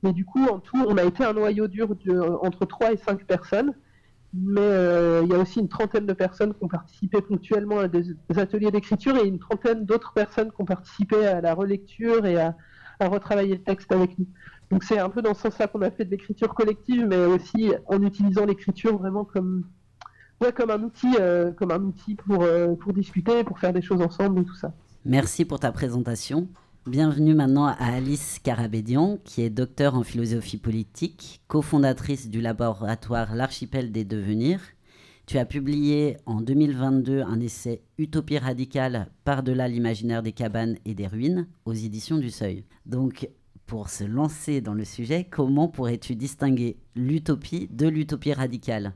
Mais 0.03 0.13
du 0.13 0.25
coup, 0.25 0.45
en 0.47 0.59
tout, 0.59 0.85
on 0.89 0.97
a 0.97 1.05
été 1.05 1.25
un 1.25 1.35
noyau 1.35 1.69
dur 1.69 1.95
de, 1.95 2.19
entre 2.43 2.65
3 2.65 2.93
et 2.93 2.97
5 2.97 3.25
personnes. 3.25 3.75
Mais 4.35 5.23
il 5.23 5.29
y 5.29 5.35
a 5.35 5.39
aussi 5.39 5.61
une 5.61 5.69
trentaine 5.69 6.07
de 6.07 6.15
personnes 6.15 6.55
qui 6.55 6.65
ont 6.65 6.69
participé 6.69 7.21
ponctuellement 7.21 7.81
à 7.81 7.89
des, 7.89 8.17
ateliers 8.35 8.71
d'écriture 8.71 9.15
et 9.19 9.29
une 9.29 9.39
trentaine 9.39 9.85
d'autres 9.85 10.15
personnes 10.15 10.51
qui 10.51 10.59
ont 10.59 10.65
participé 10.65 11.27
à 11.27 11.43
la 11.43 11.53
relecture 11.53 12.25
et 12.25 12.39
à 12.39 12.57
retravailler 12.99 13.57
le 13.57 13.63
texte 13.63 13.93
avec 13.93 14.19
nous. 14.19 14.27
Donc 14.73 14.85
c'est 14.85 14.99
un 14.99 15.11
peu 15.11 15.21
dans 15.21 15.35
ce 15.35 15.43
sens-là 15.43 15.69
qu'on 15.69 15.83
a 15.83 15.91
fait 15.91 16.07
de 16.07 16.11
l'écriture 16.11 16.55
collective, 16.55 17.05
mais 17.07 17.27
aussi 17.27 17.73
en 17.89 18.03
utilisant 18.03 18.47
l'écriture 18.47 18.97
vraiment 18.97 19.23
comme, 19.23 19.65
ouais, 20.41 20.51
comme 20.51 20.71
un 20.71 20.83
outil, 20.83 21.15
euh, 21.21 21.53
comme 21.53 21.71
un 21.71 21.83
outil 21.83 22.15
pour, 22.15 22.43
euh, 22.43 22.75
pour 22.77 22.95
discuter, 22.95 23.45
pour 23.45 23.59
faire 23.59 23.75
des 23.75 23.83
choses 23.83 24.01
ensemble 24.01 24.41
et 24.41 24.45
tout 24.47 24.55
ça. 24.55 24.73
Merci 25.05 25.45
pour 25.45 25.61
ta 25.61 25.73
présentation. 25.73 26.49
Bienvenue 26.87 27.35
maintenant 27.35 27.67
à 27.67 27.75
Alice 27.75 28.39
Carabédian, 28.43 29.19
qui 29.25 29.43
est 29.43 29.51
docteur 29.51 29.95
en 29.95 30.05
philosophie 30.05 30.57
politique, 30.57 31.43
cofondatrice 31.49 32.31
du 32.31 32.41
laboratoire 32.41 33.35
L'Archipel 33.35 33.93
des 33.93 34.07
Devenirs, 34.07 34.63
Tu 35.27 35.37
as 35.37 35.45
publié 35.45 36.17
en 36.25 36.41
2022 36.41 37.21
un 37.21 37.41
essai 37.41 37.83
Utopie 37.99 38.39
radicale 38.39 39.09
par-delà 39.25 39.69
l'imaginaire 39.69 40.23
des 40.23 40.33
cabanes 40.33 40.79
et 40.87 40.95
des 40.95 41.07
ruines 41.07 41.47
aux 41.67 41.75
éditions 41.75 42.17
du 42.17 42.31
Seuil. 42.31 42.65
Donc, 42.87 43.29
pour 43.73 43.89
se 43.89 44.05
lancer 44.05 44.61
dans 44.61 44.75
le 44.75 44.85
sujet, 44.85 45.25
comment 45.25 45.67
pourrais-tu 45.67 46.15
distinguer 46.15 46.77
l'utopie 46.95 47.69
de 47.71 47.89
l'utopie 47.89 48.35
radicale? 48.35 48.93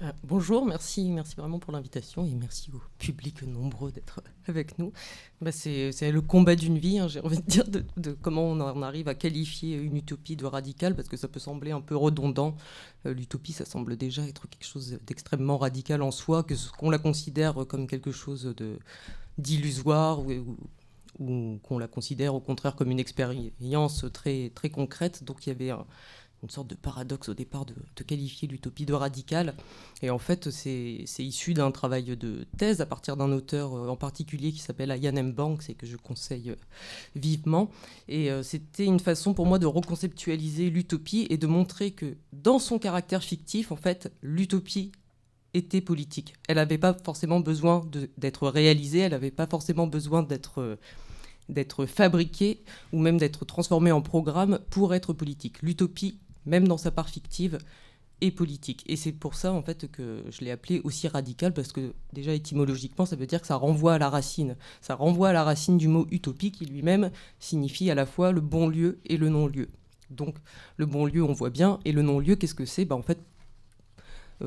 Euh, 0.00 0.12
bonjour, 0.22 0.64
merci, 0.64 1.10
merci 1.10 1.34
vraiment 1.34 1.58
pour 1.58 1.72
l'invitation 1.72 2.24
et 2.24 2.32
merci 2.32 2.70
au 2.72 2.80
public 2.98 3.42
nombreux 3.42 3.90
d'être 3.90 4.22
avec 4.46 4.78
nous. 4.78 4.92
Bah, 5.40 5.50
c'est 5.50 6.12
le 6.12 6.20
combat 6.20 6.54
d'une 6.54 6.78
vie, 6.78 7.00
hein, 7.00 7.08
j'ai 7.08 7.18
envie 7.18 7.38
de 7.38 7.46
dire, 7.48 7.64
de, 7.68 8.12
comment 8.12 8.44
on, 8.44 8.82
arrive 8.82 9.08
à 9.08 9.16
qualifier 9.16 9.76
une 9.76 9.96
utopie 9.96 10.36
de 10.36 10.46
radicale, 10.46 10.94
parce 10.94 11.08
que 11.08 11.16
ça 11.16 11.26
peut 11.26 11.40
sembler 11.40 11.72
un 11.72 11.80
peu 11.80 11.96
redondant. 11.96 12.54
Euh, 13.06 13.14
l'utopie, 13.14 13.52
ça 13.52 13.64
semble 13.64 13.96
déjà 13.96 14.22
être 14.22 14.46
quelque 14.46 14.68
chose 14.68 15.00
d'extrêmement 15.04 15.58
radical 15.58 16.00
en 16.00 16.12
soi, 16.12 16.44
que 16.44 16.54
qu'on 16.78 16.90
la 16.90 16.98
considère 17.00 17.54
comme 17.66 17.88
quelque 17.88 18.12
chose 18.12 18.54
d'illusoire 19.36 20.20
ou 20.20 20.56
qu'on 21.18 21.78
la 21.78 21.88
considère 21.88 22.34
au 22.34 22.40
contraire 22.40 22.76
comme 22.76 22.90
une 22.90 23.00
expérience 23.00 24.04
très, 24.12 24.50
très 24.54 24.70
concrète. 24.70 25.24
Donc 25.24 25.46
il 25.46 25.50
y 25.50 25.52
avait 25.52 25.70
un 25.70 25.86
une 26.42 26.50
sorte 26.50 26.68
de 26.68 26.74
paradoxe 26.74 27.28
au 27.28 27.34
départ 27.34 27.64
de, 27.64 27.74
qualifier 28.02 28.48
l'utopie 28.48 28.84
de 28.84 28.94
radicale. 28.94 29.54
Et 30.02 30.10
en 30.10 30.18
fait, 30.18 30.50
c'est 30.50 31.04
issu 31.18 31.54
d'un 31.54 31.70
travail 31.70 32.16
de 32.16 32.46
thèse 32.58 32.80
à 32.80 32.86
partir 32.86 33.16
d'un 33.16 33.30
auteur 33.30 33.74
euh, 33.74 33.88
en 33.88 33.96
particulier 33.96 34.50
qui 34.50 34.58
s'appelle 34.58 34.90
Ian 35.00 35.14
M. 35.14 35.32
Banks 35.32 35.70
et 35.70 35.74
que 35.74 35.86
je 35.86 35.96
conseille 35.96 36.50
euh, 36.50 36.56
vivement. 37.14 37.70
Et 38.08 38.30
euh, 38.30 38.42
c'était 38.42 38.84
une 38.84 38.98
façon 38.98 39.34
pour 39.34 39.46
moi 39.46 39.60
de 39.60 39.66
reconceptualiser 39.66 40.68
l'utopie 40.70 41.28
et 41.30 41.36
de 41.36 41.46
montrer 41.46 41.92
que 41.92 42.16
dans 42.32 42.58
son 42.58 42.80
caractère 42.80 43.22
fictif, 43.22 43.70
en 43.70 43.76
fait, 43.76 44.12
l'utopie 44.20 44.90
était 45.54 45.80
politique. 45.80 46.34
Elle 46.48 46.56
n'avait 46.56 46.78
pas 46.78 46.94
forcément 46.94 47.40
besoin 47.40 47.84
d'être 48.16 48.48
réalisée, 48.48 49.00
elle 49.00 49.12
n'avait 49.12 49.30
pas 49.30 49.46
forcément 49.46 49.86
besoin 49.86 50.22
d'être 50.22 51.86
fabriquée 51.86 52.62
ou 52.92 52.98
même 52.98 53.18
d'être 53.18 53.44
transformée 53.44 53.92
en 53.92 54.02
programme 54.02 54.60
pour 54.70 54.94
être 54.94 55.12
politique. 55.12 55.60
L'utopie 55.62 56.18
même 56.46 56.66
dans 56.66 56.78
sa 56.78 56.90
part 56.90 57.08
fictive, 57.08 57.58
et 58.22 58.30
politique. 58.30 58.84
Et 58.86 58.96
c'est 58.96 59.12
pour 59.12 59.34
ça, 59.34 59.52
en 59.52 59.62
fait, 59.62 59.90
que 59.90 60.22
je 60.30 60.44
l'ai 60.44 60.52
appelé 60.52 60.80
aussi 60.84 61.08
radical, 61.08 61.52
parce 61.52 61.72
que 61.72 61.92
déjà, 62.12 62.32
étymologiquement, 62.32 63.04
ça 63.04 63.16
veut 63.16 63.26
dire 63.26 63.40
que 63.40 63.48
ça 63.48 63.56
renvoie 63.56 63.94
à 63.94 63.98
la 63.98 64.08
racine. 64.08 64.56
Ça 64.80 64.94
renvoie 64.94 65.30
à 65.30 65.32
la 65.32 65.42
racine 65.42 65.76
du 65.76 65.88
mot 65.88 66.06
utopie, 66.10 66.52
qui 66.52 66.64
lui-même 66.64 67.10
signifie 67.40 67.90
à 67.90 67.96
la 67.96 68.06
fois 68.06 68.30
le 68.30 68.40
bon 68.40 68.68
lieu 68.68 69.00
et 69.06 69.16
le 69.16 69.28
non-lieu. 69.28 69.68
Donc, 70.10 70.36
le 70.76 70.86
bon 70.86 71.04
lieu, 71.04 71.24
on 71.24 71.32
voit 71.32 71.50
bien, 71.50 71.80
et 71.84 71.90
le 71.90 72.02
non-lieu, 72.02 72.36
qu'est-ce 72.36 72.54
que 72.54 72.64
c'est? 72.64 72.84
Bah, 72.84 72.94
En 72.94 73.02
fait, 73.02 73.18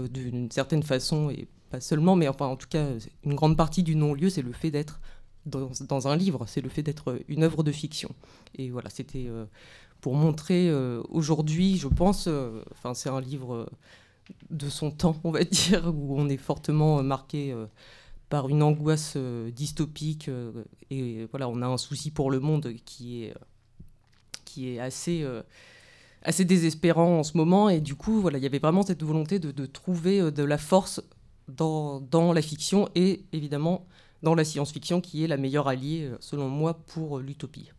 d'une 0.10 0.52
certaine 0.52 0.84
façon, 0.84 1.30
et 1.30 1.48
pas 1.70 1.80
seulement, 1.80 2.16
mais 2.16 2.28
enfin, 2.28 2.48
en 2.48 2.56
tout 2.56 2.68
cas, 2.68 2.88
une 3.24 3.36
grande 3.36 3.58
partie 3.58 3.84
du 3.84 3.96
non-lieu, 3.96 4.30
c'est 4.30 4.42
le 4.42 4.52
fait 4.52 4.72
d'être 4.72 5.00
dans, 5.46 6.08
un 6.08 6.16
livre, 6.16 6.46
c'est 6.48 6.62
le 6.62 6.70
fait 6.70 6.84
d'être 6.84 7.20
une 7.28 7.44
œuvre 7.44 7.64
de 7.64 7.72
fiction. 7.72 8.14
Et 8.58 8.70
voilà, 8.70 8.90
c'était 8.90 9.28
euh, 9.28 9.46
pour 10.02 10.16
montrer 10.16 10.70
euh, 10.70 11.02
aujourd'hui, 11.10 11.78
je 11.78 11.88
pense, 11.88 12.26
euh, 12.28 12.64
enfin 12.72 12.94
c'est 12.94 13.10
un 13.10 13.22
livre 13.22 13.70
de 14.50 14.70
son 14.70 14.92
temps, 14.92 15.16
on 15.24 15.32
va 15.32 15.44
dire, 15.44 15.94
où 15.94 16.20
on 16.20 16.30
est 16.30 16.38
fortement 16.38 17.04
marqué 17.04 17.56
par 18.30 18.50
une 18.50 18.64
angoisse 18.64 19.18
dystopique 19.18 20.30
et 20.90 21.28
voilà, 21.30 21.48
on 21.48 21.62
a 21.62 21.68
un 21.68 21.78
souci 21.78 22.10
pour 22.10 22.32
le 22.32 22.40
monde 22.40 22.74
qui 22.86 23.24
est 23.24 23.34
qui 24.46 24.70
est 24.70 24.80
assez 24.80 25.26
assez 26.26 26.44
désespérant 26.44 27.20
en 27.20 27.24
ce 27.24 27.38
moment 27.38 27.70
et 27.70 27.80
du 27.80 27.96
coup 27.96 28.20
voilà, 28.20 28.38
il 28.38 28.44
y 28.44 28.48
avait 28.48 28.60
vraiment 28.60 28.84
cette 28.84 29.04
volonté 29.04 29.40
de, 29.40 29.52
de 29.52 29.66
trouver 29.66 30.32
de 30.32 30.44
la 30.44 30.58
force 30.58 31.02
dans, 31.48 32.02
dans 32.02 32.34
la 32.34 32.42
fiction 32.42 32.90
et 32.96 33.24
évidemment 33.32 33.86
dans 34.26 34.36
la 34.36 34.44
science-fiction 34.44 35.02
qui 35.02 35.24
est 35.24 35.28
la 35.28 35.38
meilleure 35.38 35.68
alliée, 35.68 36.10
euh, 36.12 36.18
selon 36.20 36.50
moi, 36.50 36.74
pour 36.88 37.20
euh, 37.20 37.22
l'utopie. 37.22 37.72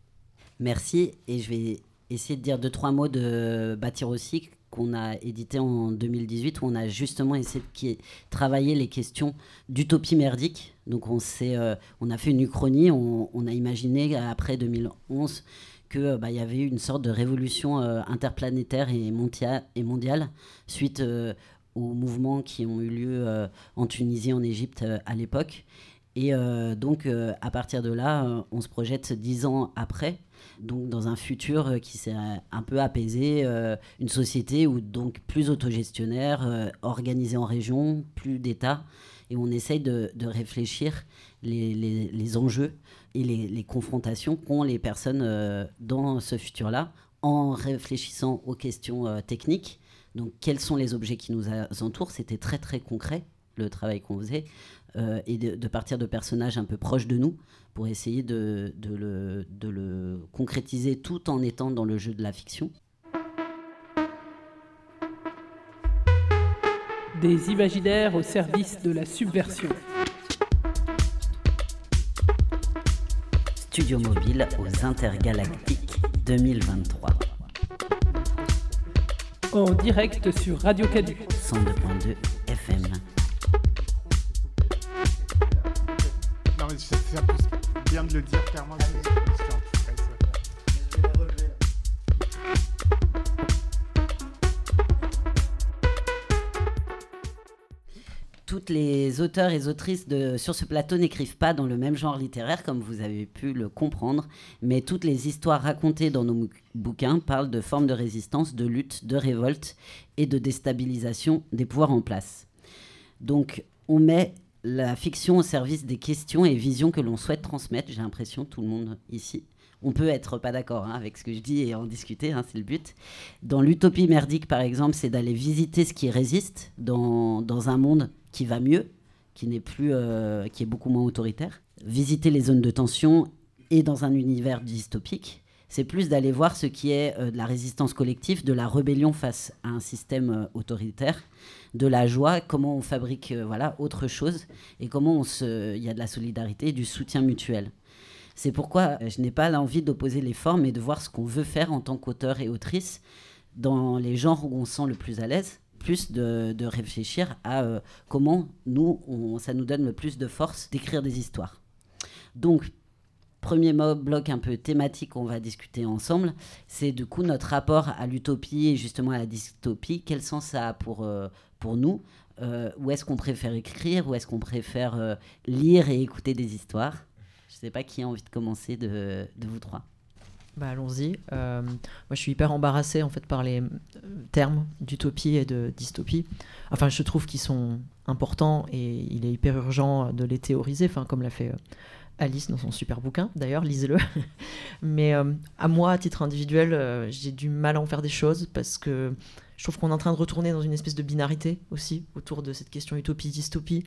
Merci. 0.59 1.11
Et 1.27 1.39
je 1.39 1.49
vais 1.49 1.79
essayer 2.09 2.37
de 2.37 2.41
dire 2.41 2.57
deux, 2.57 2.69
trois 2.69 2.91
mots 2.91 3.09
de 3.09 3.77
Bâtir 3.79 4.07
aussi, 4.07 4.49
qu'on 4.69 4.93
a 4.93 5.15
édité 5.21 5.59
en 5.59 5.91
2018, 5.91 6.61
où 6.61 6.65
on 6.65 6.75
a 6.75 6.87
justement 6.87 7.35
essayé 7.35 7.61
de 7.81 7.97
travailler 8.29 8.75
les 8.75 8.87
questions 8.87 9.35
d'utopie 9.67 10.15
merdique. 10.15 10.73
Donc 10.87 11.07
on, 11.09 11.17
euh, 11.41 11.75
on 11.99 12.09
a 12.09 12.17
fait 12.17 12.31
une 12.31 12.41
uchronie, 12.41 12.91
on, 12.91 13.45
a 13.45 13.51
imaginé 13.51 14.15
après 14.15 14.55
2011 14.55 15.43
qu'il 15.89 16.17
bah, 16.19 16.31
y 16.31 16.39
avait 16.39 16.59
une 16.59 16.79
sorte 16.79 17.01
de 17.01 17.09
révolution 17.09 17.77
interplanétaire 17.77 18.89
et, 18.89 19.11
mondiale 19.11 20.29
suite 20.67 21.03
aux 21.75 21.93
mouvements 21.93 22.41
qui 22.41 22.65
ont 22.65 22.81
eu 22.81 22.89
lieu 22.89 23.47
en 23.75 23.85
Tunisie, 23.85 24.33
en 24.33 24.43
Égypte 24.43 24.85
à 25.05 25.15
l'époque. 25.15 25.65
Et 26.17 26.33
euh, 26.33 26.73
donc, 26.73 27.05
euh, 27.05 27.33
à 27.41 27.51
partir 27.51 27.83
de 27.83 27.93
là, 27.93 28.25
euh, 28.25 28.41
on 28.51 28.59
se 28.59 28.67
projette 28.67 29.13
dix 29.13 29.45
ans 29.45 29.71
après, 29.75 30.17
donc 30.59 30.89
dans 30.89 31.07
un 31.07 31.15
futur 31.15 31.79
qui 31.79 31.99
s'est 31.99 32.15
un 32.51 32.61
peu 32.63 32.81
apaisé, 32.81 33.45
une 33.99 34.09
société 34.09 34.65
où 34.65 34.81
donc 34.81 35.21
plus 35.27 35.51
autogestionnaire, 35.51 36.71
organisée 36.81 37.37
en 37.37 37.45
région, 37.45 38.03
plus 38.15 38.39
d'État, 38.39 38.83
et 39.29 39.37
on 39.37 39.45
essaye 39.51 39.79
de, 39.79 40.11
réfléchir 40.23 41.05
les, 41.43 42.37
enjeux 42.37 42.73
et 43.13 43.23
les, 43.23 43.47
les 43.47 43.63
confrontations 43.63 44.35
qu'ont 44.35 44.63
les 44.63 44.79
personnes 44.79 45.67
dans 45.79 46.19
ce 46.19 46.37
futur-là, 46.37 46.93
en 47.21 47.51
réfléchissant 47.51 48.41
aux 48.45 48.55
questions 48.55 49.21
techniques. 49.21 49.79
Donc, 50.15 50.33
quels 50.39 50.59
sont 50.59 50.75
les 50.75 50.93
objets 50.93 51.17
qui 51.17 51.31
nous 51.31 51.45
entourent? 51.81 52.11
C'était 52.11 52.37
très 52.37 52.57
très 52.57 52.79
concret 52.79 53.25
le 53.57 53.69
travail 53.69 54.01
qu'on 54.01 54.19
faisait. 54.19 54.45
Euh, 54.95 55.21
et 55.27 55.37
de, 55.37 55.67
partir 55.67 55.97
de 55.97 56.05
personnages 56.05 56.57
un 56.57 56.65
peu 56.65 56.77
proches 56.77 57.07
de 57.07 57.17
nous 57.17 57.37
pour 57.73 57.87
essayer 57.87 58.23
de, 58.23 58.73
le, 58.81 59.45
de, 59.49 59.69
le, 59.69 60.27
concrétiser 60.31 60.99
tout 60.99 61.29
en 61.29 61.41
étant 61.41 61.69
dans 61.69 61.85
le 61.85 61.97
jeu 61.97 62.13
de 62.13 62.23
la 62.23 62.31
fiction. 62.31 62.71
Des 67.21 67.49
imaginaires 67.51 68.15
au 68.15 68.23
service 68.23 68.81
de 68.81 68.91
la 68.91 69.05
subversion. 69.05 69.69
Studio 73.77 73.99
mobile 73.99 74.47
aux 74.57 74.85
intergalactiques 74.85 76.01
2023. 76.25 77.11
En 79.53 79.69
direct 79.69 80.35
sur 80.39 80.59
Radio 80.59 80.87
Cadu. 80.87 81.15
102.2 81.29 82.15
FM. 82.47 82.81
c'est 86.75 87.91
bien 87.91 88.03
de 88.03 88.15
le 88.15 88.21
dire 88.23 88.43
clairement. 88.45 88.77
Les 98.69 99.21
auteurs 99.21 99.51
et 99.51 99.67
autrices 99.67 100.07
de, 100.07 100.37
sur 100.37 100.53
ce 100.53 100.65
plateau 100.65 100.97
n'écrivent 100.97 101.37
pas 101.37 101.53
dans 101.53 101.65
le 101.65 101.77
même 101.77 101.95
genre 101.95 102.17
littéraire, 102.17 102.63
comme 102.63 102.79
vous 102.79 103.01
avez 103.01 103.25
pu 103.25 103.53
le 103.53 103.69
comprendre, 103.69 104.27
mais 104.61 104.81
toutes 104.81 105.03
les 105.03 105.27
histoires 105.27 105.61
racontées 105.61 106.09
dans 106.09 106.23
nos 106.23 106.49
bouquins 106.75 107.19
parlent 107.19 107.49
de 107.49 107.61
formes 107.61 107.87
de 107.87 107.93
résistance, 107.93 108.55
de 108.55 108.65
lutte, 108.65 109.05
de 109.05 109.15
révolte 109.15 109.77
et 110.17 110.25
de 110.25 110.37
déstabilisation 110.37 111.43
des 111.53 111.65
pouvoirs 111.65 111.91
en 111.91 112.01
place. 112.01 112.47
Donc, 113.21 113.63
on 113.87 113.99
met 113.99 114.33
la 114.63 114.95
fiction 114.95 115.37
au 115.37 115.43
service 115.43 115.85
des 115.85 115.97
questions 115.97 116.43
et 116.43 116.55
visions 116.55 116.91
que 116.91 117.01
l'on 117.01 117.17
souhaite 117.17 117.41
transmettre. 117.41 117.89
J'ai 117.89 118.01
l'impression, 118.01 118.43
tout 118.43 118.61
le 118.61 118.67
monde 118.67 118.97
ici. 119.09 119.45
On 119.83 119.91
peut 119.91 120.07
être 120.07 120.39
pas 120.39 120.51
d'accord 120.51 120.85
hein, 120.85 120.93
avec 120.93 121.17
ce 121.17 121.23
que 121.23 121.33
je 121.33 121.39
dis 121.39 121.61
et 121.61 121.75
en 121.75 121.85
discuter, 121.85 122.31
hein, 122.31 122.43
c'est 122.47 122.57
le 122.57 122.63
but. 122.63 122.95
Dans 123.43 123.61
l'utopie 123.61 124.07
merdique, 124.07 124.47
par 124.47 124.61
exemple, 124.61 124.95
c'est 124.95 125.09
d'aller 125.09 125.33
visiter 125.33 125.85
ce 125.85 125.93
qui 125.93 126.09
résiste 126.09 126.73
dans, 126.77 127.69
un 127.69 127.77
monde 127.77 128.09
qui 128.37 128.45
va 128.45 128.59
mieux, 128.59 128.91
qui 129.33 129.47
n'est 129.47 129.59
plus, 129.59 129.89
euh, 129.93 130.47
qui 130.47 130.61
est 130.61 130.67
beaucoup 130.67 130.91
moins 130.91 131.01
autoritaire. 131.01 131.63
Visiter 131.83 132.29
les 132.29 132.41
zones 132.41 132.61
de 132.61 132.69
tension 132.69 133.31
et 133.71 133.81
dans 133.81 134.05
un 134.05 134.13
univers 134.13 134.61
dystopique, 134.61 135.43
c'est 135.69 135.83
plus 135.83 136.07
d'aller 136.07 136.31
voir 136.31 136.55
ce 136.55 136.67
qui 136.67 136.91
est 136.91 137.17
euh, 137.17 137.31
de 137.31 137.37
la 137.37 137.47
résistance 137.47 137.95
collective, 137.95 138.45
de 138.45 138.53
la 138.53 138.67
rébellion 138.67 139.11
face 139.11 139.53
à 139.63 139.69
un 139.69 139.79
système 139.79 140.29
euh, 140.29 140.45
autoritaire, 140.53 141.19
de 141.73 141.87
la 141.87 142.05
joie, 142.05 142.39
comment 142.39 142.77
on 142.77 142.81
fabrique 142.81 143.33
voilà 143.33 143.75
autre 143.79 144.07
chose 144.07 144.45
et 144.79 144.87
comment 144.87 145.23
il 145.41 145.83
y 145.83 145.89
a 145.89 145.95
de 145.95 145.99
la 145.99 146.07
solidarité 146.07 146.71
du 146.71 146.85
soutien 146.85 147.21
mutuel. 147.21 147.71
C'est 148.35 148.51
pourquoi 148.51 148.99
je 149.01 149.19
n'ai 149.19 149.31
pas 149.31 149.49
l'envie 149.49 149.81
d'opposer 149.81 150.21
les 150.21 150.33
formes 150.33 150.63
et 150.65 150.71
de 150.71 150.79
voir 150.79 151.01
ce 151.01 151.09
qu'on 151.09 151.25
veut 151.25 151.43
faire 151.43 151.73
en 151.73 151.81
tant 151.81 151.97
qu'auteur 151.97 152.39
et 152.39 152.49
autrice 152.49 153.01
dans 153.55 153.97
les 153.97 154.15
genres 154.15 154.45
où 154.45 154.55
on 154.55 154.65
se 154.65 154.75
sent 154.75 154.85
le 154.87 154.93
plus 154.93 155.21
à 155.21 155.27
l'aise, 155.27 155.59
de, 156.11 156.65
réfléchir 156.65 157.37
à 157.43 157.81
comment 158.07 158.47
nous, 158.65 159.37
ça 159.39 159.53
nous 159.53 159.65
donne 159.65 159.85
le 159.85 159.93
plus 159.93 160.17
de 160.17 160.27
force 160.27 160.69
d'écrire 160.69 161.01
des 161.01 161.19
histoires. 161.19 161.61
Donc, 162.35 162.71
premier 163.41 163.73
bloc 163.73 164.29
un 164.29 164.37
peu 164.37 164.57
thématique 164.57 165.11
qu'on 165.11 165.25
va 165.25 165.39
discuter 165.39 165.85
ensemble, 165.85 166.33
c'est 166.67 166.91
du 166.91 167.05
coup 167.05 167.23
notre 167.23 167.47
rapport 167.47 167.89
à 167.89 168.07
l'utopie 168.07 168.67
et 168.67 168.75
justement 168.75 169.11
à 169.11 169.17
la 169.17 169.25
dystopie. 169.25 170.01
Quel 170.05 170.21
sens 170.21 170.45
ça 170.45 170.69
a 170.69 170.73
pour, 170.73 171.03
euh, 171.03 171.27
pour 171.59 171.77
nous 171.77 172.01
où 172.77 172.91
est-ce 172.91 173.03
qu'on 173.03 173.15
préfère 173.15 173.53
écrire, 173.53 174.07
où 174.07 174.13
est-ce 174.13 174.27
qu'on 174.27 174.37
préfère 174.37 175.17
lire 175.47 175.89
et 175.89 175.99
écouter 176.03 176.35
des 176.35 176.53
histoires? 176.53 177.07
Je 177.49 177.55
ne 177.55 177.59
sais 177.61 177.71
pas 177.71 177.81
qui 177.81 178.03
a 178.03 178.07
envie 178.07 178.21
de 178.21 178.29
commencer 178.29 178.77
de, 178.77 179.27
de 179.35 179.47
vous 179.47 179.57
trois. 179.57 179.83
Bah, 180.57 180.69
allons-y. 180.69 181.19
moi, 181.31 181.63
je 182.11 182.15
suis 182.15 182.31
hyper 182.33 182.51
embarrassée 182.51 183.03
en 183.03 183.09
fait 183.09 183.25
par 183.25 183.43
les 183.43 183.63
termes 184.31 184.65
d'utopie 184.81 185.35
et 185.35 185.45
de 185.45 185.71
dystopie. 185.75 186.25
Enfin, 186.71 186.89
je 186.89 187.03
trouve 187.03 187.25
qu'ils 187.25 187.39
sont 187.39 187.79
importants 188.07 188.65
et 188.71 189.05
il 189.11 189.25
est 189.25 189.31
hyper 189.31 189.55
urgent 189.55 190.11
de 190.11 190.23
les 190.23 190.39
théoriser, 190.39 190.85
enfin, 190.85 191.05
comme 191.05 191.21
l'a 191.21 191.29
fait 191.29 191.53
Alice 192.19 192.49
dans 192.49 192.57
son 192.57 192.71
super 192.71 192.99
bouquin, 192.99 193.29
d'ailleurs, 193.35 193.63
lisez-le. 193.63 193.97
Mais 194.81 195.13
euh, 195.13 195.33
à 195.59 195.67
moi, 195.67 195.91
à 195.91 195.97
titre 195.97 196.21
individuel, 196.21 196.73
euh, 196.73 197.09
j'ai 197.11 197.31
du 197.31 197.49
mal 197.49 197.77
à 197.77 197.81
en 197.81 197.85
faire 197.85 198.01
des 198.01 198.09
choses 198.09 198.47
parce 198.53 198.77
que 198.77 199.13
je 199.57 199.63
trouve 199.63 199.77
qu'on 199.77 199.89
est 199.89 199.93
en 199.93 199.97
train 199.97 200.13
de 200.13 200.17
retourner 200.17 200.51
dans 200.51 200.61
une 200.61 200.73
espèce 200.73 200.95
de 200.95 201.03
binarité 201.03 201.59
aussi 201.71 202.05
autour 202.15 202.41
de 202.43 202.53
cette 202.53 202.69
question 202.69 202.95
utopie-dystopie, 202.95 203.83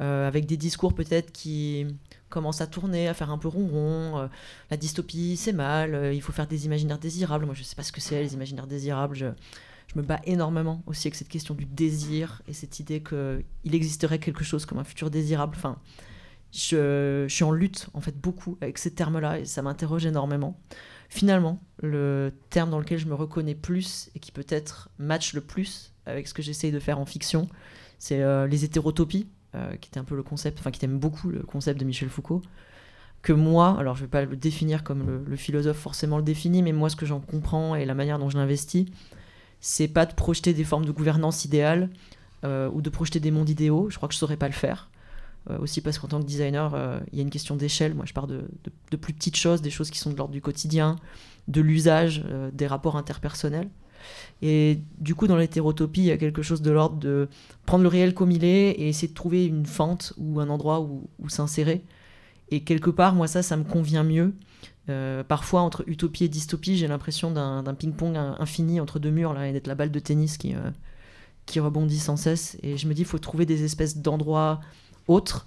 euh, 0.00 0.26
avec 0.26 0.46
des 0.46 0.56
discours 0.56 0.94
peut-être 0.94 1.32
qui 1.32 1.86
commencent 2.30 2.62
à 2.62 2.66
tourner, 2.66 3.08
à 3.08 3.14
faire 3.14 3.30
un 3.30 3.38
peu 3.38 3.48
ronron. 3.48 4.28
la 4.70 4.76
dystopie, 4.76 5.36
c'est 5.36 5.52
mal, 5.52 6.14
il 6.14 6.22
faut 6.22 6.32
faire 6.32 6.46
des 6.46 6.64
imaginaires 6.64 6.98
désirables. 6.98 7.44
Moi, 7.44 7.54
je 7.54 7.60
ne 7.60 7.64
sais 7.64 7.76
pas 7.76 7.82
ce 7.82 7.92
que 7.92 8.00
c'est, 8.00 8.22
les 8.22 8.34
imaginaires 8.34 8.68
désirables. 8.68 9.16
Je, 9.16 9.26
je 9.92 9.98
me 9.98 10.04
bats 10.04 10.20
énormément 10.24 10.82
aussi 10.86 11.08
avec 11.08 11.16
cette 11.16 11.28
question 11.28 11.54
du 11.54 11.64
désir 11.64 12.42
et 12.46 12.52
cette 12.52 12.78
idée 12.78 13.02
qu'il 13.02 13.74
existerait 13.74 14.20
quelque 14.20 14.44
chose 14.44 14.64
comme 14.64 14.78
un 14.78 14.84
futur 14.84 15.10
désirable. 15.10 15.54
Enfin, 15.56 15.78
je, 16.52 17.26
suis 17.28 17.44
en 17.44 17.52
lutte 17.52 17.88
en 17.94 18.00
fait 18.00 18.18
beaucoup 18.18 18.58
avec 18.60 18.78
ces 18.78 18.92
termes-là 18.92 19.38
et 19.38 19.44
ça 19.44 19.62
m'interroge 19.62 20.06
énormément. 20.06 20.58
Finalement, 21.08 21.60
le 21.82 22.32
terme 22.50 22.70
dans 22.70 22.78
lequel 22.78 22.98
je 22.98 23.06
me 23.06 23.14
reconnais 23.14 23.54
plus 23.54 24.10
et 24.14 24.20
qui 24.20 24.30
peut-être 24.32 24.90
match 24.98 25.34
le 25.34 25.40
plus 25.40 25.92
avec 26.06 26.28
ce 26.28 26.34
que 26.34 26.42
j'essaye 26.42 26.72
de 26.72 26.78
faire 26.78 26.98
en 26.98 27.06
fiction, 27.06 27.48
c'est 27.98 28.22
euh, 28.22 28.46
les 28.46 28.64
hétérotopies, 28.64 29.28
euh, 29.54 29.76
qui 29.76 29.88
était 29.88 29.98
un 29.98 30.04
peu 30.04 30.16
le 30.16 30.22
concept, 30.22 30.60
enfin 30.60 30.70
qui 30.70 30.84
aime 30.84 30.98
beaucoup 30.98 31.28
le 31.28 31.40
concept 31.40 31.78
de 31.80 31.84
Michel 31.84 32.08
Foucault. 32.08 32.42
Que 33.22 33.32
moi, 33.32 33.76
alors 33.78 33.96
je 33.96 34.02
ne 34.02 34.06
vais 34.06 34.10
pas 34.10 34.24
le 34.24 34.36
définir 34.36 34.82
comme 34.82 35.24
le, 35.26 35.36
philosophe 35.36 35.76
forcément 35.76 36.16
le 36.16 36.22
définit, 36.22 36.62
mais 36.62 36.72
moi 36.72 36.88
ce 36.88 36.96
que 36.96 37.04
j'en 37.04 37.20
comprends 37.20 37.74
et 37.74 37.84
la 37.84 37.94
manière 37.94 38.18
dont 38.18 38.30
je 38.30 38.38
l'investis, 38.38 38.86
c'est 39.60 39.88
pas 39.88 40.06
de 40.06 40.14
projeter 40.14 40.54
des 40.54 40.64
formes 40.64 40.86
de 40.86 40.92
gouvernance 40.92 41.44
idéales 41.44 41.90
euh, 42.44 42.70
ou 42.72 42.80
de 42.80 42.88
projeter 42.88 43.20
des 43.20 43.30
mondes 43.30 43.50
idéaux. 43.50 43.90
Je 43.90 43.96
crois 43.96 44.08
que 44.08 44.14
je 44.14 44.18
saurais 44.18 44.38
pas 44.38 44.46
le 44.46 44.54
faire. 44.54 44.89
Euh, 45.48 45.58
aussi 45.58 45.80
parce 45.80 45.98
qu'en 45.98 46.08
tant 46.08 46.20
que 46.20 46.26
designer, 46.26 46.74
euh, 46.74 47.00
il 47.12 47.18
y 47.18 47.20
a 47.20 47.22
une 47.22 47.30
question 47.30 47.56
d'échelle. 47.56 47.94
Moi, 47.94 48.04
je 48.06 48.12
pars 48.12 48.26
de, 48.26 48.42
plus 49.00 49.14
petites 49.14 49.36
choses, 49.36 49.62
des 49.62 49.70
choses 49.70 49.90
qui 49.90 49.98
sont 49.98 50.10
de 50.10 50.16
l'ordre 50.16 50.32
du 50.32 50.42
quotidien, 50.42 50.96
de 51.48 51.60
l'usage, 51.62 52.22
euh, 52.28 52.50
des 52.52 52.66
rapports 52.66 52.96
interpersonnels. 52.96 53.68
Et 54.42 54.80
du 54.98 55.14
coup, 55.14 55.26
dans 55.26 55.36
l'hétérotopie, 55.36 56.00
il 56.00 56.06
y 56.06 56.10
a 56.10 56.18
quelque 56.18 56.42
chose 56.42 56.62
de 56.62 56.70
l'ordre 56.70 56.96
de 56.96 57.28
prendre 57.66 57.82
le 57.82 57.88
réel 57.88 58.14
comme 58.14 58.30
il 58.30 58.44
est 58.44 58.70
et 58.70 58.88
essayer 58.88 59.08
de 59.08 59.14
trouver 59.14 59.46
une 59.46 59.66
fente 59.66 60.14
ou 60.18 60.40
un 60.40 60.48
endroit 60.48 60.80
où, 60.80 61.08
s'insérer. 61.28 61.84
Et 62.50 62.64
quelque 62.64 62.90
part, 62.90 63.14
moi, 63.14 63.26
ça, 63.26 63.42
ça 63.42 63.56
me 63.56 63.64
convient 63.64 64.04
mieux. 64.04 64.34
parfois, 65.28 65.60
entre 65.60 65.84
utopie 65.86 66.24
et 66.24 66.28
dystopie, 66.28 66.76
j'ai 66.76 66.88
l'impression 66.88 67.30
d'un 67.30 67.74
ping-pong 67.74 68.16
infini 68.16 68.80
entre 68.80 68.98
deux 68.98 69.10
murs 69.10 69.34
là, 69.34 69.48
et 69.48 69.52
d'être 69.52 69.66
la 69.66 69.74
balle 69.74 69.90
de 69.90 70.00
tennis 70.00 70.38
qui, 70.38 70.54
qui 71.44 71.60
rebondit 71.60 71.98
sans 71.98 72.16
cesse. 72.16 72.56
Et 72.62 72.78
je 72.78 72.88
me 72.88 72.94
dis, 72.94 73.02
il 73.02 73.06
faut 73.06 73.18
trouver 73.18 73.44
des 73.44 73.64
espèces 73.64 73.98
d'endroits 73.98 74.60
autre. 75.10 75.46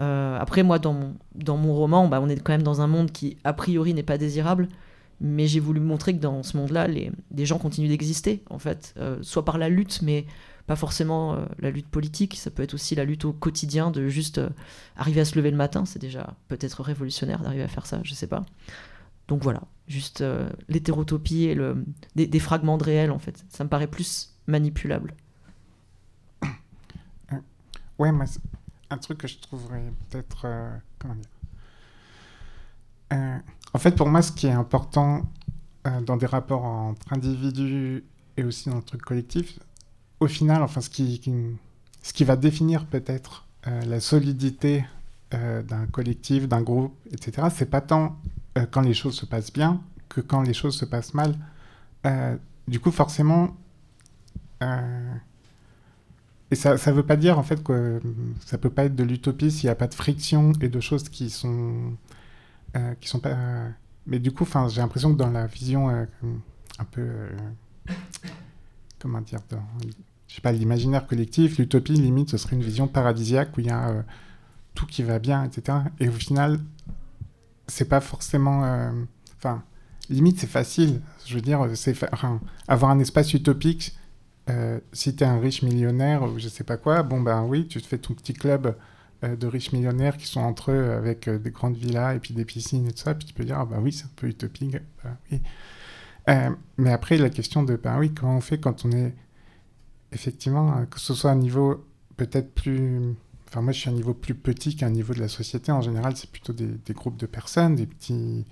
Euh, 0.00 0.38
après, 0.38 0.62
moi, 0.62 0.78
dans 0.78 0.92
mon, 0.92 1.16
dans 1.34 1.56
mon 1.56 1.74
roman, 1.74 2.08
bah, 2.08 2.20
on 2.20 2.28
est 2.28 2.40
quand 2.40 2.52
même 2.52 2.62
dans 2.62 2.80
un 2.80 2.86
monde 2.86 3.12
qui, 3.12 3.36
a 3.44 3.52
priori, 3.52 3.94
n'est 3.94 4.02
pas 4.02 4.18
désirable. 4.18 4.68
Mais 5.20 5.46
j'ai 5.46 5.60
voulu 5.60 5.80
montrer 5.80 6.14
que 6.14 6.20
dans 6.20 6.42
ce 6.42 6.56
monde-là, 6.56 6.88
les, 6.88 7.12
des 7.30 7.46
gens 7.46 7.58
continuent 7.58 7.88
d'exister, 7.88 8.42
en 8.50 8.58
fait. 8.58 8.94
Euh, 8.98 9.18
soit 9.22 9.44
par 9.44 9.58
la 9.58 9.68
lutte, 9.68 10.02
mais 10.02 10.26
pas 10.66 10.76
forcément 10.76 11.34
euh, 11.34 11.44
la 11.60 11.70
lutte 11.70 11.86
politique. 11.86 12.36
Ça 12.36 12.50
peut 12.50 12.62
être 12.62 12.74
aussi 12.74 12.94
la 12.94 13.04
lutte 13.04 13.24
au 13.24 13.32
quotidien 13.32 13.90
de 13.90 14.08
juste 14.08 14.40
arriver 14.96 15.20
à 15.20 15.24
se 15.24 15.36
lever 15.36 15.50
le 15.50 15.56
matin. 15.56 15.84
C'est 15.84 16.00
déjà 16.00 16.34
peut-être 16.48 16.82
révolutionnaire 16.82 17.42
d'arriver 17.42 17.62
à 17.62 17.68
faire 17.68 17.86
ça, 17.86 18.00
je 18.02 18.14
sais 18.14 18.26
pas. 18.26 18.44
Donc 19.28 19.42
voilà, 19.42 19.62
juste 19.86 20.22
l'hétérotopie 20.68 21.44
et 21.44 21.54
le, 21.54 21.82
des, 22.16 22.38
fragments 22.40 22.76
de 22.76 22.84
réel, 22.84 23.10
en 23.10 23.18
fait. 23.18 23.44
Ça 23.48 23.64
me 23.64 23.70
paraît 23.70 23.86
plus 23.86 24.34
manipulable. 24.46 25.14
Ouais, 27.96 28.10
mais 28.10 28.26
un 28.90 28.98
truc 28.98 29.18
que 29.18 29.28
je 29.28 29.38
trouverais 29.38 29.92
peut-être. 30.08 30.42
Euh, 30.44 30.76
comment 30.98 31.14
dire 31.14 31.30
euh, 33.12 33.38
En 33.72 33.78
fait, 33.78 33.92
pour 33.92 34.08
moi, 34.08 34.22
ce 34.22 34.32
qui 34.32 34.46
est 34.46 34.52
important 34.52 35.30
euh, 35.86 36.00
dans 36.00 36.16
des 36.16 36.26
rapports 36.26 36.64
entre 36.64 37.12
individus 37.12 38.04
et 38.36 38.44
aussi 38.44 38.68
dans 38.68 38.76
le 38.76 38.82
truc 38.82 39.02
collectif, 39.02 39.58
au 40.20 40.26
final, 40.26 40.62
enfin, 40.62 40.80
ce 40.80 40.90
qui, 40.90 41.20
ce 42.02 42.12
qui 42.12 42.24
va 42.24 42.36
définir 42.36 42.86
peut-être 42.86 43.46
la 43.66 43.98
solidité 43.98 44.84
d'un 45.30 45.86
collectif, 45.90 46.46
d'un 46.46 46.60
groupe, 46.60 46.94
etc., 47.10 47.48
c'est 47.50 47.70
pas 47.70 47.80
tant 47.80 48.16
quand 48.70 48.82
les 48.82 48.92
choses 48.92 49.14
se 49.14 49.24
passent 49.24 49.52
bien 49.52 49.80
que 50.08 50.20
quand 50.20 50.42
les 50.42 50.52
choses 50.52 50.76
se 50.76 50.84
passent 50.84 51.14
mal. 51.14 51.34
du 52.68 52.78
coup, 52.78 52.90
forcément, 52.90 53.56
et 56.54 56.56
ça 56.56 56.74
ne 56.74 56.92
veut 56.92 57.02
pas 57.02 57.16
dire 57.16 57.36
en 57.36 57.42
fait 57.42 57.64
que 57.64 58.00
ça 58.46 58.58
peut 58.58 58.70
pas 58.70 58.84
être 58.84 58.94
de 58.94 59.02
l'utopie 59.02 59.50
s'il 59.50 59.66
n'y 59.66 59.72
a 59.72 59.74
pas 59.74 59.88
de 59.88 59.94
friction 59.94 60.52
et 60.60 60.68
de 60.68 60.80
choses 60.80 61.08
qui 61.08 61.28
sont 61.28 61.96
euh, 62.76 62.94
qui 63.00 63.08
sont 63.08 63.18
pas. 63.18 63.36
mais 64.06 64.20
du 64.20 64.30
coup, 64.30 64.46
j'ai 64.68 64.80
l'impression 64.80 65.12
que 65.12 65.18
dans 65.18 65.30
la 65.30 65.46
vision 65.48 65.90
euh, 65.90 66.04
un 66.78 66.84
peu 66.84 67.00
euh, 67.00 67.30
comment 69.00 69.20
dire, 69.20 69.40
dans, 69.50 69.64
je 70.28 70.34
sais 70.36 70.40
pas, 70.40 70.52
l'imaginaire 70.52 71.08
collectif, 71.08 71.58
l'utopie 71.58 71.94
limite 71.94 72.30
ce 72.30 72.36
serait 72.36 72.54
une 72.54 72.62
vision 72.62 72.86
paradisiaque 72.86 73.56
où 73.56 73.60
il 73.60 73.66
y 73.66 73.70
a 73.70 74.04
tout 74.74 74.86
qui 74.86 75.02
va 75.02 75.18
bien, 75.18 75.42
etc. 75.42 75.78
Et 75.98 76.08
au 76.08 76.12
final, 76.12 76.60
c'est 77.66 77.88
pas 77.88 78.00
forcément, 78.00 78.60
enfin, 79.38 79.64
limite 80.08 80.38
c'est 80.38 80.46
facile. 80.46 81.00
Je 81.26 81.34
veux 81.34 81.40
dire, 81.40 81.66
avoir 82.68 82.92
un 82.92 83.00
espace 83.00 83.34
utopique 83.34 83.96
euh, 84.50 84.80
si 84.92 85.16
tu 85.16 85.24
es 85.24 85.26
un 85.26 85.38
riche 85.38 85.62
millionnaire 85.62 86.22
ou 86.22 86.38
je 86.38 86.48
sais 86.48 86.64
pas 86.64 86.76
quoi, 86.76 87.02
bon 87.02 87.20
ben 87.20 87.44
oui, 87.44 87.66
tu 87.66 87.80
te 87.80 87.86
fais 87.86 87.98
ton 87.98 88.14
petit 88.14 88.34
club 88.34 88.76
euh, 89.24 89.36
de 89.36 89.46
riches 89.46 89.72
millionnaires 89.72 90.16
qui 90.18 90.26
sont 90.26 90.40
entre 90.40 90.70
eux 90.70 90.92
avec 90.92 91.28
euh, 91.28 91.38
des 91.38 91.50
grandes 91.50 91.76
villas 91.76 92.14
et 92.14 92.18
puis 92.20 92.34
des 92.34 92.44
piscines 92.44 92.86
et 92.86 92.92
tout 92.92 93.02
ça, 93.02 93.14
puis 93.14 93.26
tu 93.26 93.34
peux 93.34 93.44
dire, 93.44 93.58
ah 93.58 93.64
bah 93.64 93.78
oui, 93.80 93.92
c'est 93.92 94.04
un 94.04 94.10
peu 94.16 94.26
utopique. 94.28 94.76
Bah 95.02 95.16
oui. 95.30 95.40
mais 96.76 96.92
après, 96.92 97.16
la 97.16 97.30
question 97.30 97.62
de, 97.62 97.76
ben 97.76 97.98
oui, 97.98 98.12
comment 98.12 98.36
on 98.36 98.40
fait 98.40 98.58
quand 98.58 98.84
on 98.84 98.92
est 98.92 99.14
effectivement, 100.12 100.84
que 100.86 101.00
ce 101.00 101.14
soit 101.14 101.30
un 101.30 101.36
niveau 101.36 101.84
peut-être 102.16 102.54
plus... 102.54 103.16
Enfin, 103.48 103.62
moi, 103.62 103.72
je 103.72 103.80
suis 103.80 103.90
un 103.90 103.94
niveau 103.94 104.14
plus 104.14 104.34
petit 104.34 104.76
qu'un 104.76 104.90
niveau 104.90 105.14
de 105.14 105.20
la 105.20 105.28
société. 105.28 105.72
En 105.72 105.80
général, 105.80 106.16
c'est 106.16 106.30
plutôt 106.30 106.52
des, 106.52 106.92
groupes 106.92 107.16
de 107.16 107.26
personnes, 107.26 107.76
des 107.76 107.86
petits 107.86 108.46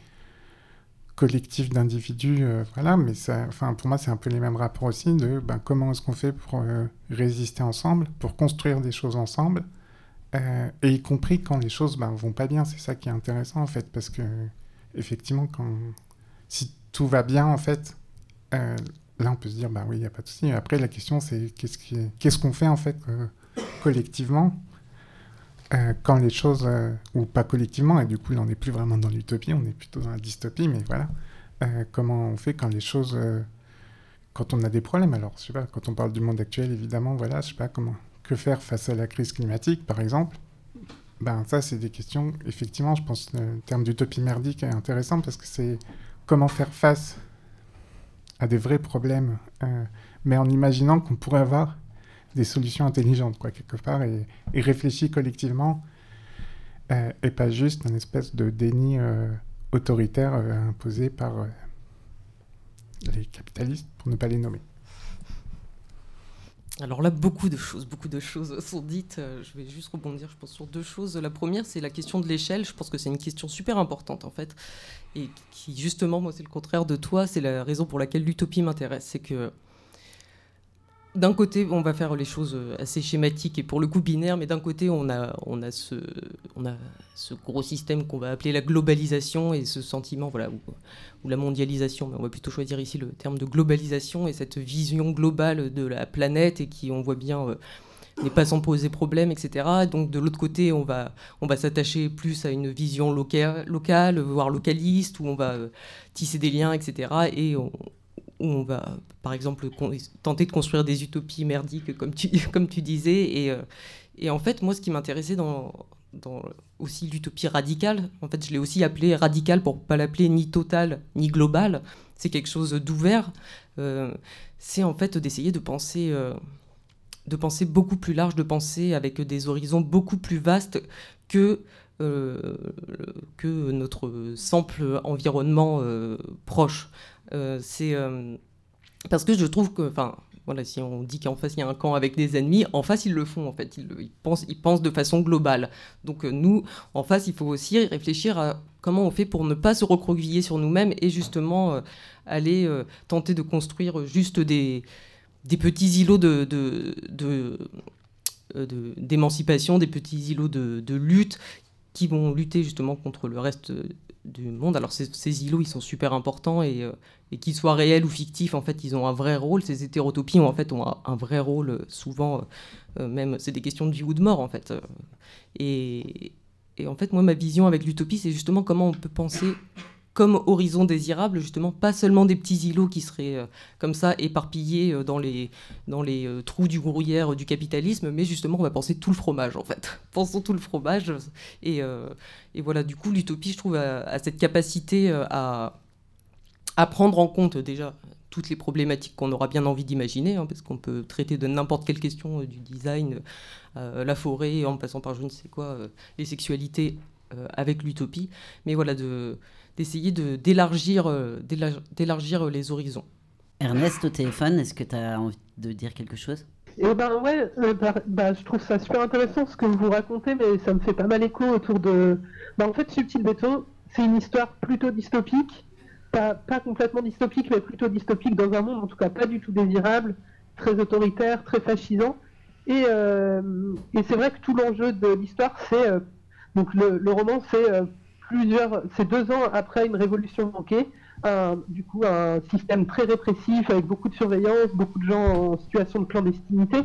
collectif 1.14 1.68
d'individus, 1.68 2.38
euh, 2.40 2.64
voilà, 2.74 2.96
mais 2.96 3.14
ça, 3.14 3.44
enfin, 3.48 3.74
pour 3.74 3.88
moi, 3.88 3.98
c'est 3.98 4.10
un 4.10 4.16
peu 4.16 4.30
les 4.30 4.40
mêmes 4.40 4.56
rapports 4.56 4.84
aussi 4.84 5.14
de 5.14 5.40
ben, 5.40 5.60
comment 5.62 5.92
est-ce 5.92 6.00
qu'on 6.02 6.12
fait 6.12 6.32
pour 6.32 6.60
euh, 6.60 6.86
résister 7.10 7.62
ensemble, 7.62 8.08
pour 8.18 8.36
construire 8.36 8.80
des 8.80 8.92
choses 8.92 9.16
ensemble, 9.16 9.64
euh, 10.34 10.70
et 10.82 10.92
y 10.92 11.02
compris 11.02 11.42
quand 11.42 11.58
les 11.58 11.68
choses 11.68 11.98
ben, 11.98 12.10
vont 12.10 12.32
pas 12.32 12.46
bien. 12.46 12.64
C'est 12.64 12.78
ça 12.78 12.94
qui 12.94 13.08
est 13.08 13.12
intéressant, 13.12 13.60
en 13.60 13.66
fait, 13.66 13.90
parce 13.92 14.08
que, 14.08 14.22
effectivement, 14.94 15.46
quand, 15.46 15.76
si 16.48 16.74
tout 16.92 17.06
va 17.06 17.22
bien, 17.22 17.46
en 17.46 17.58
fait, 17.58 17.96
là, 18.50 19.30
on 19.30 19.36
peut 19.36 19.48
se 19.48 19.54
dire, 19.54 19.70
bah 19.70 19.84
oui, 19.86 19.96
il 19.96 20.00
n'y 20.00 20.06
a 20.06 20.10
pas 20.10 20.22
de 20.22 20.28
souci. 20.28 20.50
Après, 20.50 20.78
la 20.78 20.88
question, 20.88 21.20
c'est 21.20 21.54
qu'est-ce 21.54 21.78
qu'on 21.78 22.30
ce 22.30 22.38
qu'on 22.38 22.52
fait, 22.52 22.68
en 22.68 22.76
fait, 22.76 22.96
collectivement 23.82 24.54
euh, 25.72 25.94
quand 26.02 26.16
les 26.16 26.30
choses, 26.30 26.64
euh, 26.66 26.92
ou 27.14 27.24
pas 27.24 27.44
collectivement, 27.44 27.98
et 28.00 28.04
du 28.04 28.18
coup, 28.18 28.34
on 28.34 28.44
n'est 28.44 28.54
plus 28.54 28.70
vraiment 28.70 28.98
dans 28.98 29.08
l'utopie, 29.08 29.54
on 29.54 29.64
est 29.64 29.72
plutôt 29.72 30.00
dans 30.00 30.10
la 30.10 30.18
dystopie, 30.18 30.68
mais 30.68 30.82
voilà, 30.86 31.08
euh, 31.62 31.84
comment 31.90 32.28
on 32.28 32.36
fait 32.36 32.52
quand 32.52 32.68
les 32.68 32.80
choses, 32.80 33.18
quand 34.34 34.52
on 34.52 34.62
a 34.64 34.68
des 34.68 34.82
problèmes 34.82 35.14
Alors, 35.14 35.32
je 35.38 35.44
sais 35.46 35.52
pas, 35.52 35.66
quand 35.66 35.88
on 35.88 35.94
parle 35.94 36.12
du 36.12 36.20
monde 36.20 36.40
actuel, 36.40 36.72
évidemment, 36.72 37.14
voilà, 37.14 37.40
je 37.40 37.48
sais 37.48 37.54
pas 37.54 37.68
comment, 37.68 37.94
que 38.22 38.36
faire 38.36 38.62
face 38.62 38.88
à 38.90 38.94
la 38.94 39.06
crise 39.06 39.32
climatique, 39.32 39.86
par 39.86 40.00
exemple? 40.00 40.36
Ben, 41.22 41.44
ça, 41.46 41.62
c'est 41.62 41.78
des 41.78 41.90
questions, 41.90 42.32
effectivement, 42.44 42.94
je 42.94 43.04
pense, 43.04 43.32
le 43.32 43.60
terme 43.64 43.84
d'utopie 43.84 44.20
merdique 44.20 44.64
est 44.64 44.74
intéressant 44.74 45.20
parce 45.20 45.36
que 45.36 45.46
c'est 45.46 45.78
comment 46.26 46.48
faire 46.48 46.72
face 46.72 47.16
à 48.40 48.46
des 48.46 48.58
vrais 48.58 48.80
problèmes, 48.80 49.38
mais 50.24 50.36
en 50.36 50.46
imaginant 50.46 50.98
qu'on 50.98 51.14
pourrait 51.14 51.40
avoir 51.40 51.78
des 52.34 52.44
solutions 52.44 52.86
intelligentes, 52.86 53.38
quoi, 53.38 53.50
quelque 53.50 53.76
part, 53.76 54.02
et, 54.02 54.26
et 54.54 55.10
collectivement, 55.10 55.82
euh, 56.90 57.12
et 57.22 57.30
pas 57.30 57.50
juste 57.50 57.84
une 57.88 57.96
espèce 57.96 58.34
de 58.34 58.50
déni 58.50 58.98
euh, 58.98 59.28
autoritaire 59.72 60.34
euh, 60.34 60.68
imposé 60.68 61.10
par 61.10 61.46
les 63.14 63.26
capitalistes, 63.26 63.88
pour 63.98 64.10
ne 64.10 64.16
pas 64.16 64.28
les 64.28 64.38
nommer. 64.38 64.60
Alors 66.80 67.02
là, 67.02 67.10
beaucoup 67.10 67.48
de 67.48 67.56
choses, 67.56 67.86
beaucoup 67.86 68.08
de 68.08 68.18
choses 68.18 68.58
sont 68.64 68.80
dites. 68.80 69.20
Je 69.42 69.58
vais 69.58 69.68
juste 69.68 69.88
rebondir, 69.88 70.28
je 70.30 70.36
pense, 70.36 70.50
sur 70.50 70.66
deux 70.66 70.82
choses. 70.82 71.16
La 71.16 71.30
première, 71.30 71.66
c'est 71.66 71.80
la 71.80 71.90
question 71.90 72.18
de 72.18 72.26
l'échelle. 72.26 72.64
Je 72.64 72.72
pense 72.72 72.88
que 72.88 72.96
c'est 72.96 73.10
une 73.10 73.18
question 73.18 73.46
super 73.46 73.76
importante, 73.76 74.24
en 74.24 74.30
fait, 74.30 74.56
et 75.14 75.28
qui, 75.50 75.76
justement, 75.76 76.20
moi, 76.20 76.32
c'est 76.32 76.42
le 76.42 76.48
contraire 76.48 76.86
de 76.86 76.96
toi. 76.96 77.26
C'est 77.26 77.42
la 77.42 77.62
raison 77.62 77.84
pour 77.84 77.98
laquelle 77.98 78.24
l'utopie 78.24 78.62
m'intéresse. 78.62 79.04
C'est 79.04 79.18
que 79.18 79.52
d'un 81.14 81.34
côté, 81.34 81.66
on 81.70 81.82
va 81.82 81.92
faire 81.92 82.16
les 82.16 82.24
choses 82.24 82.54
euh, 82.54 82.74
assez 82.78 83.02
schématiques 83.02 83.58
et 83.58 83.62
pour 83.62 83.80
le 83.80 83.86
coup 83.86 84.00
binaires, 84.00 84.36
mais 84.36 84.46
d'un 84.46 84.60
côté, 84.60 84.88
on 84.88 85.10
a, 85.10 85.36
on, 85.46 85.60
ce, 85.70 85.94
gros 87.44 87.62
système 87.62 88.06
qu'on 88.06 88.18
va 88.18 88.30
appeler 88.30 88.52
la 88.52 88.62
globalisation 88.62 89.52
et 89.52 89.66
ce 89.66 89.82
sentiment, 89.82 90.30
voilà, 90.30 90.48
ou, 91.24 91.28
la 91.28 91.36
mondialisation, 91.36 92.08
mais 92.08 92.16
on 92.18 92.22
va 92.22 92.30
plutôt 92.30 92.50
choisir 92.50 92.80
ici 92.80 92.96
le 92.98 93.08
terme 93.08 93.36
de 93.36 93.44
globalisation 93.44 94.26
et 94.26 94.32
cette 94.32 94.56
vision 94.56 95.10
globale 95.10 95.72
de 95.72 95.86
la 95.86 96.06
planète 96.06 96.60
et 96.60 96.66
qui, 96.66 96.90
on 96.90 97.02
voit 97.02 97.14
bien, 97.14 97.46
euh, 97.46 97.54
n'est 98.22 98.30
pas 98.30 98.46
sans 98.46 98.60
poser 98.60 98.88
problème, 98.88 99.30
etc. 99.30 99.86
Donc 99.90 100.10
de 100.10 100.18
l'autre 100.18 100.38
côté, 100.38 100.72
on 100.72 100.82
va, 100.82 101.14
on 101.42 101.46
va 101.46 101.56
s'attacher 101.56 102.08
plus 102.08 102.44
à 102.46 102.50
une 102.50 102.70
vision 102.70 103.12
locale, 103.12 104.18
voire 104.18 104.48
localiste, 104.48 105.20
où 105.20 105.26
on 105.26 105.34
va 105.34 105.52
euh, 105.52 105.68
tisser 106.14 106.38
des 106.38 106.50
liens, 106.50 106.72
etc. 106.72 107.08
où 108.40 108.46
on 108.46 108.62
va, 108.62 108.96
par 109.22 109.32
exemple, 109.32 109.68
tenter 110.22 110.46
de 110.46 110.52
construire 110.52 110.84
des 110.84 111.02
utopies 111.02 111.44
merdiques, 111.44 111.96
comme 111.96 112.14
tu, 112.14 112.82
disais. 112.82 113.22
Et, 113.22 113.50
euh, 113.50 113.62
et 114.16 114.30
en 114.30 114.38
fait, 114.38 114.62
moi, 114.62 114.74
ce 114.74 114.80
qui 114.80 114.90
m'intéressait 114.90 115.36
dans, 115.36 115.72
dans 116.12 116.42
aussi 116.78 117.06
l'utopie 117.06 117.48
radicale, 117.48 118.10
en 118.20 118.28
fait, 118.28 118.44
je 118.44 118.50
l'ai 118.50 118.58
aussi 118.58 118.84
appelé 118.84 119.14
radicale 119.16 119.62
pour 119.62 119.80
pas 119.80 119.96
l'appeler 119.96 120.28
ni 120.28 120.50
total 120.50 121.00
ni 121.14 121.28
global. 121.28 121.82
C'est 122.16 122.30
quelque 122.30 122.48
chose 122.48 122.72
d'ouvert. 122.72 123.32
Euh, 123.78 124.12
c'est 124.58 124.82
en 124.82 124.94
fait 124.94 125.18
d'essayer 125.18 125.52
de 125.52 125.58
penser. 125.58 126.10
Euh, 126.10 126.34
de 127.28 127.36
penser 127.36 127.64
beaucoup 127.64 127.96
plus 127.96 128.14
large, 128.14 128.34
de 128.34 128.42
penser 128.42 128.94
avec 128.94 129.20
des 129.20 129.46
horizons 129.46 129.80
beaucoup 129.80 130.16
plus 130.16 130.38
vastes 130.38 130.82
que 131.28 131.60
que 133.36 133.70
notre 133.70 134.32
simple 134.36 135.00
environnement 135.04 135.82
proche. 136.46 136.90
Euh, 137.32 137.58
c'est 137.62 137.94
euh, 137.94 138.36
parce 139.08 139.24
que 139.24 139.34
je 139.34 139.46
trouve 139.46 139.72
que, 139.72 139.88
enfin, 139.88 140.16
voilà, 140.44 140.64
si 140.64 140.80
on 140.80 141.02
dit 141.02 141.20
qu'en 141.20 141.36
face 141.36 141.54
il 141.54 141.60
y 141.60 141.62
a 141.62 141.68
un 141.68 141.74
camp 141.74 141.94
avec 141.94 142.16
des 142.16 142.36
ennemis, 142.36 142.64
en 142.72 142.82
face 142.82 143.06
ils 143.06 143.12
le 143.12 143.24
font 143.24 143.48
en 143.48 143.52
fait, 143.52 143.78
ils, 143.78 144.10
pensent, 144.22 144.44
ils 144.48 144.60
pensent 144.60 144.82
de 144.82 144.90
façon 144.90 145.20
globale. 145.20 145.70
Donc 146.04 146.24
euh, 146.24 146.30
nous, 146.30 146.64
en 146.94 147.02
face, 147.02 147.26
il 147.26 147.34
faut 147.34 147.46
aussi 147.46 147.78
réfléchir 147.86 148.38
à 148.38 148.62
comment 148.80 149.02
on 149.06 149.10
fait 149.10 149.24
pour 149.24 149.44
ne 149.44 149.54
pas 149.54 149.74
se 149.74 149.84
recroqueviller 149.84 150.42
sur 150.42 150.58
nous-mêmes 150.58 150.92
et 151.00 151.10
justement 151.10 151.80
aller 152.26 152.68
tenter 153.06 153.32
de 153.32 153.42
construire 153.42 154.04
juste 154.06 154.40
des, 154.40 154.82
petits 155.48 156.00
îlots 156.00 156.18
de, 156.18 156.48
d'émancipation, 158.96 159.78
des 159.78 159.86
petits 159.86 160.32
îlots 160.32 160.48
de, 160.48 160.94
lutte 160.96 161.38
qui 161.92 162.06
vont 162.06 162.32
lutter 162.32 162.62
justement 162.62 162.96
contre 162.96 163.28
le 163.28 163.38
reste 163.38 163.72
du 164.24 164.48
monde. 164.48 164.76
Alors 164.76 164.92
ces, 164.92 165.44
îlots, 165.44 165.60
ils 165.60 165.66
sont 165.66 165.80
super 165.80 166.12
importants 166.12 166.62
et, 166.62 166.82
euh, 166.82 166.92
et 167.30 167.38
qu'ils 167.38 167.54
soient 167.54 167.74
réels 167.74 168.04
ou 168.04 168.08
fictifs, 168.08 168.54
en 168.54 168.62
fait, 168.62 168.84
ils 168.84 168.94
ont 168.96 169.06
un 169.06 169.12
vrai 169.12 169.36
rôle. 169.36 169.62
Ces 169.62 169.84
hétérotopies, 169.84 170.40
en 170.40 170.52
fait, 170.52 170.72
ont 170.72 170.84
un, 171.04 171.16
vrai 171.16 171.38
rôle. 171.38 171.70
Euh, 171.70 171.84
souvent, 171.88 172.46
euh, 172.98 173.08
même, 173.08 173.38
c'est 173.38 173.52
des 173.52 173.60
questions 173.60 173.86
de 173.86 173.92
vie 173.92 174.02
ou 174.02 174.14
de 174.14 174.22
mort, 174.22 174.40
en 174.40 174.48
fait. 174.48 174.72
Et 175.58 176.32
en 176.86 176.94
fait, 176.94 177.12
moi, 177.12 177.22
ma 177.22 177.34
vision 177.34 177.66
avec 177.66 177.84
l'utopie, 177.84 178.18
c'est 178.18 178.32
justement 178.32 178.62
comment 178.62 178.88
on 178.88 178.92
peut 178.92 179.08
penser 179.08 179.52
comme 180.14 180.42
horizon 180.46 180.84
désirable, 180.84 181.40
justement, 181.40 181.72
pas 181.72 181.92
seulement 181.92 182.26
des 182.26 182.36
petits 182.36 182.68
îlots 182.68 182.88
qui 182.88 183.00
seraient 183.00 183.36
euh, 183.36 183.46
comme 183.78 183.94
ça 183.94 184.14
éparpillés 184.18 184.92
euh, 184.92 185.04
dans 185.04 185.18
les, 185.18 185.50
dans 185.88 186.02
les 186.02 186.26
euh, 186.26 186.42
trous 186.42 186.68
du 186.68 186.80
gruyère 186.80 187.34
du 187.34 187.46
capitalisme, 187.46 188.10
mais 188.10 188.24
justement, 188.24 188.58
on 188.58 188.62
va 188.62 188.70
penser 188.70 188.94
tout 188.96 189.10
le 189.10 189.16
fromage, 189.16 189.56
en 189.56 189.64
fait. 189.64 190.00
Pensons 190.12 190.42
tout 190.42 190.52
le 190.52 190.58
fromage. 190.58 191.12
Et, 191.62 191.80
et 192.54 192.60
voilà, 192.60 192.82
du 192.82 192.96
coup, 192.96 193.10
l'utopie, 193.10 193.52
je 193.52 193.56
trouve, 193.56 193.76
a, 193.76 194.18
cette 194.18 194.36
capacité 194.36 195.10
à, 195.10 195.78
à 196.76 196.86
prendre 196.86 197.18
en 197.18 197.28
compte 197.28 197.56
déjà 197.56 197.94
toutes 198.28 198.50
les 198.50 198.56
problématiques 198.56 199.14
qu'on 199.16 199.32
aura 199.32 199.48
bien 199.48 199.64
envie 199.64 199.84
d'imaginer, 199.84 200.36
hein, 200.36 200.46
parce 200.46 200.60
qu'on 200.60 200.76
peut 200.76 201.04
traiter 201.06 201.38
de 201.38 201.46
n'importe 201.46 201.86
quelle 201.86 202.00
question 202.00 202.40
du 202.40 202.58
design, 202.58 203.20
la 203.74 204.14
forêt, 204.14 204.66
en 204.66 204.76
passant 204.76 205.00
par 205.00 205.14
je 205.14 205.22
ne 205.22 205.28
sais 205.30 205.48
quoi, 205.48 205.78
les 206.18 206.26
sexualités 206.26 206.98
avec 207.54 207.82
l'utopie. 207.82 208.28
Mais 208.66 208.74
voilà, 208.74 208.94
de 208.94 209.38
d'essayer 209.76 210.12
d'élargir 210.12 211.06
euh, 211.06 211.40
d'élargir 211.92 212.46
les 212.46 212.70
horizons. 212.70 213.04
Ernest, 213.60 214.04
au 214.04 214.08
téléphone, 214.08 214.58
est-ce 214.58 214.74
que 214.74 214.84
tu 214.84 214.96
as 214.96 215.20
envie 215.20 215.38
de 215.56 215.72
dire 215.72 215.94
quelque 215.94 216.16
chose? 216.16 216.46
Eh 216.78 216.94
ben 216.94 217.20
ouais, 217.22 217.52
euh, 217.58 217.74
bah, 217.74 217.94
bah, 218.06 218.32
je 218.32 218.42
trouve 218.44 218.60
ça 218.60 218.78
super 218.78 219.02
intéressant 219.02 219.46
ce 219.46 219.56
que 219.56 219.66
vous 219.66 219.90
racontez, 219.90 220.34
mais 220.34 220.58
ça 220.64 220.72
me 220.72 220.80
fait 220.80 220.94
pas 220.94 221.06
mal 221.06 221.22
écho 221.22 221.44
autour 221.44 221.78
de. 221.78 222.18
Bah, 222.56 222.66
en 222.66 222.72
fait, 222.72 222.90
Subtil 222.90 223.22
Béton, 223.22 223.64
c'est 223.94 224.04
une 224.04 224.16
histoire 224.16 224.52
plutôt 224.54 224.90
dystopique, 224.90 225.66
pas, 226.10 226.34
pas, 226.34 226.60
complètement 226.60 227.02
dystopique, 227.02 227.50
mais 227.50 227.60
plutôt 227.60 227.88
dystopique 227.88 228.34
dans 228.34 228.52
un 228.52 228.62
monde, 228.62 228.84
en 228.84 228.86
tout 228.86 228.96
cas 228.96 229.10
pas 229.10 229.26
du 229.26 229.40
tout 229.40 229.52
désirable, 229.52 230.14
très 230.56 230.72
autoritaire, 230.80 231.44
très 231.44 231.60
fascisant. 231.60 232.16
Et, 232.66 232.84
euh, 232.88 233.74
et 233.94 234.02
c'est 234.04 234.16
vrai 234.16 234.30
que 234.30 234.38
tout 234.38 234.54
l'enjeu 234.56 234.92
de 234.92 235.08
l'histoire, 235.14 235.56
c'est 235.68 235.90
donc 236.54 236.72
le, 236.74 236.98
le, 236.98 237.12
roman, 237.12 237.42
c'est 237.50 237.82
c'est 238.96 239.08
deux 239.08 239.30
ans 239.30 239.42
après 239.52 239.86
une 239.86 239.96
révolution 239.96 240.50
manquée, 240.52 240.88
du 241.68 241.84
coup 241.84 242.02
un 242.04 242.40
système 242.50 242.86
très 242.86 243.04
répressif 243.04 243.70
avec 243.70 243.86
beaucoup 243.86 244.08
de 244.08 244.14
surveillance, 244.14 244.68
beaucoup 244.74 244.98
de 244.98 245.04
gens 245.04 245.52
en 245.52 245.58
situation 245.58 246.00
de 246.00 246.06
clandestinité, 246.06 246.78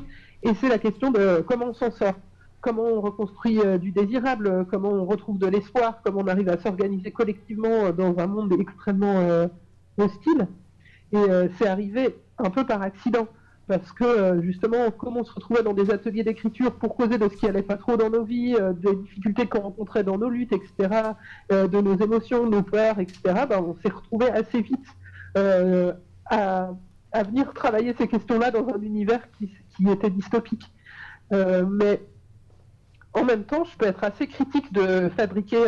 et 0.43 0.53
c'est 0.55 0.69
la 0.69 0.77
question 0.77 1.12
de 1.12 1.43
comment 1.47 1.67
on 1.67 1.73
s'en 1.73 1.91
sort, 1.91 2.13
comment 2.62 2.83
on 2.83 3.01
reconstruit 3.01 3.60
euh, 3.60 3.77
du 3.77 3.91
désirable, 3.91 4.65
comment 4.69 4.89
on 4.89 5.05
retrouve 5.05 5.39
de 5.39 5.47
l'espoir, 5.47 6.01
comment 6.03 6.21
on 6.21 6.27
arrive 6.27 6.49
à 6.49 6.57
s'organiser 6.57 7.12
collectivement 7.12 7.91
dans 7.91 8.17
un 8.19 8.27
monde 8.27 8.53
extrêmement 8.60 9.19
euh, 9.19 9.47
hostile. 9.97 10.47
Et 11.12 11.17
euh, 11.17 11.47
c'est 11.57 11.67
arrivé 11.67 12.15
un 12.38 12.49
peu 12.49 12.65
par 12.65 12.81
accident 12.81 13.27
parce 13.67 13.91
que 13.91 14.03
euh, 14.06 14.41
justement, 14.41 14.89
comme 14.91 15.17
on 15.17 15.25
se 15.25 15.34
retrouvait 15.34 15.62
dans 15.62 15.73
des 15.73 15.91
ateliers 15.91 16.23
d'écriture 16.23 16.73
pour 16.73 16.95
causer 16.95 17.17
de 17.17 17.27
ce 17.27 17.36
qui 17.36 17.47
allait 17.47 17.62
pas 17.62 17.75
trop 17.75 17.97
dans 17.97 18.10
nos 18.10 18.23
vies, 18.23 18.56
euh, 18.60 18.71
des 18.73 18.95
difficultés 18.95 19.45
qu'on 19.45 19.60
rencontrait 19.60 20.03
dans 20.03 20.17
nos 20.17 20.30
luttes, 20.30 20.53
etc., 20.53 21.12
euh, 21.51 21.67
de 21.67 21.82
nos 21.82 21.97
émotions, 21.97 22.49
nos 22.49 22.63
peurs, 22.63 22.99
etc., 22.99 23.19
ben, 23.49 23.60
on 23.60 23.75
s'est 23.75 23.93
retrouvé 23.93 24.30
assez 24.30 24.62
vite 24.62 24.86
à, 26.30 26.69
venir 27.25 27.51
travailler 27.53 27.93
ces 27.97 28.08
questions-là 28.08 28.51
dans 28.51 28.67
un 28.69 28.82
univers 28.82 29.30
qui, 29.38 29.51
qui 29.75 29.89
était 29.89 30.10
dystopique. 30.10 30.71
mais 31.32 32.01
en 33.13 33.23
même 33.23 33.43
temps, 33.43 33.63
je 33.63 33.77
peux 33.77 33.86
être 33.86 34.03
assez 34.03 34.27
critique 34.27 34.71
de 34.73 35.10
fabriquer 35.15 35.63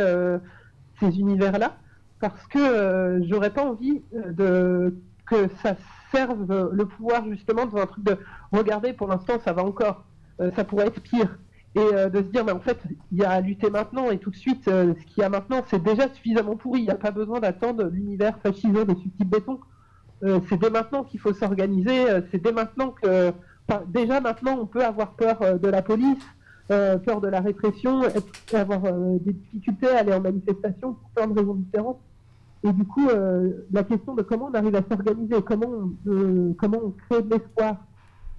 ces 1.00 1.20
univers-là 1.20 1.78
parce 2.20 2.46
que 2.48 3.22
j'aurais 3.28 3.52
pas 3.52 3.64
envie 3.64 4.02
de 4.12 4.96
que 5.28 5.48
ça 5.62 5.76
servent 6.12 6.70
le 6.72 6.86
pouvoir 6.86 7.28
justement 7.30 7.66
dans 7.66 7.82
un 7.82 7.86
truc 7.86 8.04
de 8.04 8.18
regarder 8.52 8.94
pour 8.94 9.08
l'instant 9.08 9.40
ça 9.44 9.54
va 9.54 9.64
encore, 9.64 10.04
euh, 10.42 10.52
ça 10.56 10.64
pourrait 10.64 10.88
être 10.88 11.02
pire. 11.02 11.38
Et 11.76 11.80
euh, 11.80 12.10
de 12.10 12.18
se 12.18 12.28
dire 12.28 12.44
mais 12.44 12.52
en 12.52 12.60
fait 12.60 12.80
il 13.12 13.20
y 13.20 13.24
a 13.24 13.32
à 13.32 13.42
lutter 13.42 13.70
maintenant 13.70 14.10
et 14.10 14.18
tout 14.18 14.32
de 14.32 14.36
suite 14.36 14.68
euh, 14.68 14.96
ce 15.00 15.06
qu'il 15.06 15.22
y 15.22 15.24
a 15.24 15.30
maintenant 15.30 15.64
c'est 15.68 15.82
déjà 15.82 16.10
suffisamment 16.10 16.56
pourri, 16.56 16.80
il 16.80 16.86
n'y 16.86 16.92
a 16.92 16.96
pas 16.96 17.12
besoin 17.12 17.40
d'attendre 17.40 17.84
l'univers 17.86 18.40
fascisé 18.42 18.86
des 18.86 18.96
subtils 18.96 19.28
béton. 19.28 19.60
c'est 20.22 20.58
dès 20.58 20.70
maintenant 20.70 21.04
qu'il 21.04 21.20
faut 21.20 21.34
s'organiser, 21.34 22.06
c'est 22.32 22.42
dès 22.42 22.52
maintenant 22.52 22.90
que 22.90 23.32
déjà 23.88 24.20
maintenant 24.20 24.58
on 24.60 24.66
peut 24.66 24.84
avoir 24.84 25.12
peur 25.12 25.60
de 25.60 25.68
la 25.70 25.82
police, 25.82 26.26
peur 26.68 27.22
de 27.22 27.28
la 27.28 27.40
répression, 27.40 28.02
avoir 28.54 28.82
des 29.20 29.34
difficultés 29.34 29.88
à 29.88 30.00
aller 30.00 30.14
en 30.14 30.22
manifestation 30.22 30.96
pour 30.96 31.10
plein 31.12 31.28
de 31.28 31.40
raisons 31.40 31.54
différentes. 31.54 32.02
Et 32.64 32.74
du 32.74 32.86
coup, 32.86 33.08
euh, 33.08 33.52
la 33.72 33.84
question 33.84 34.16
de 34.16 34.22
comment 34.22 34.50
on 34.52 34.54
arrive 34.54 34.76
à 34.76 34.84
s'organiser, 34.84 35.42
comment, 35.44 35.92
on, 36.06 36.54
comment 36.54 36.80
on 36.84 36.92
crée 36.92 37.22
de 37.22 37.30
l'espoir, 37.30 37.78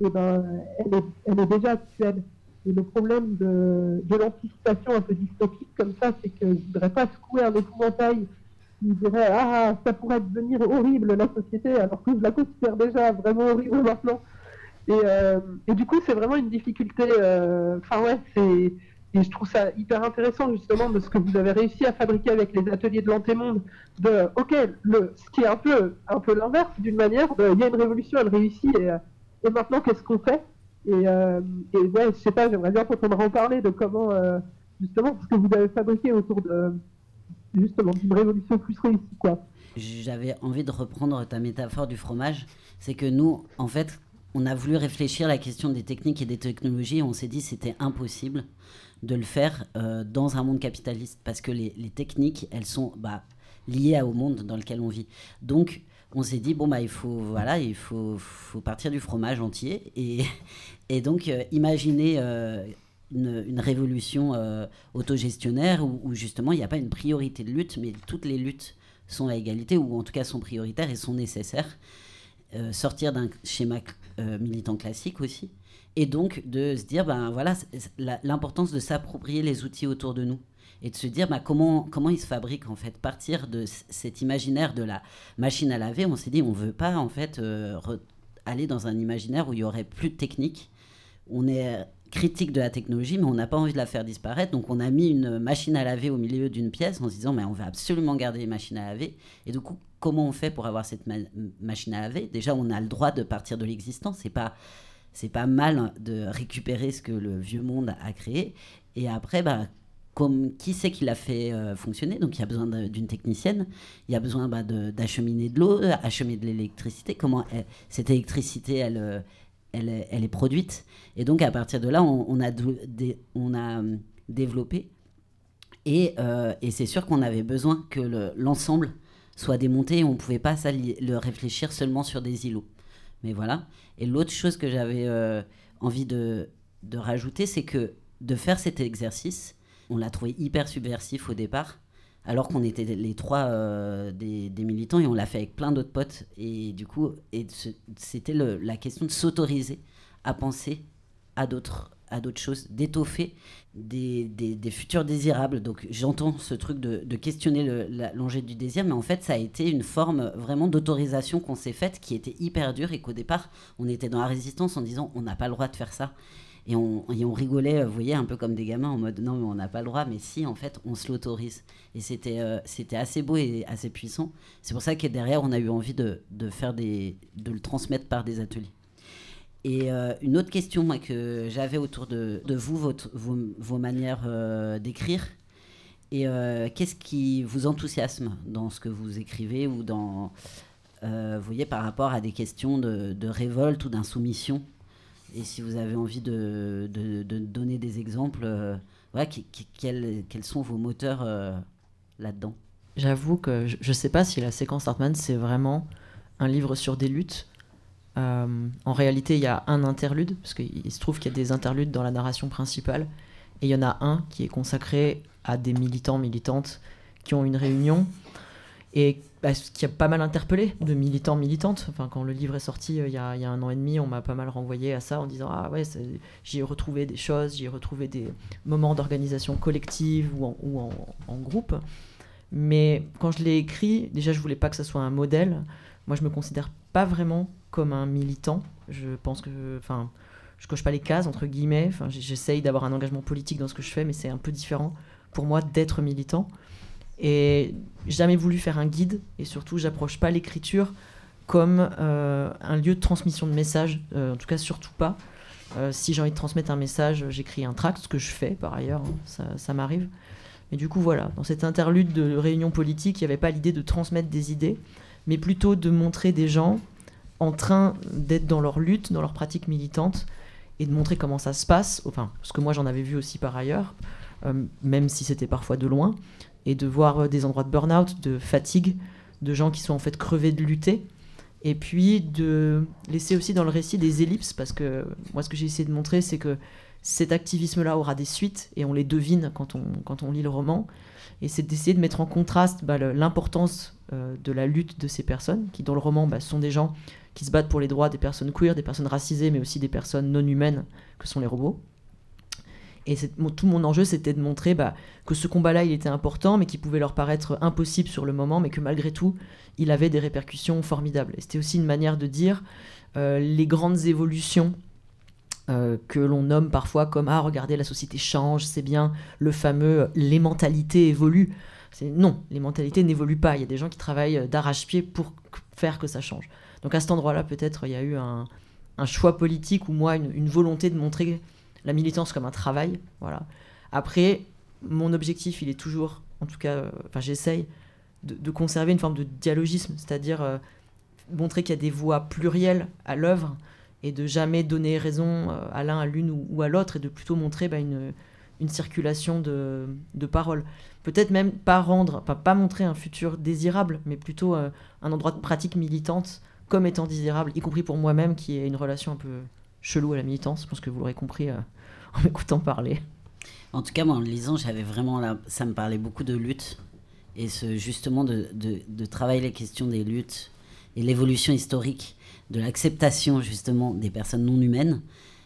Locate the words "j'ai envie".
256.14-256.30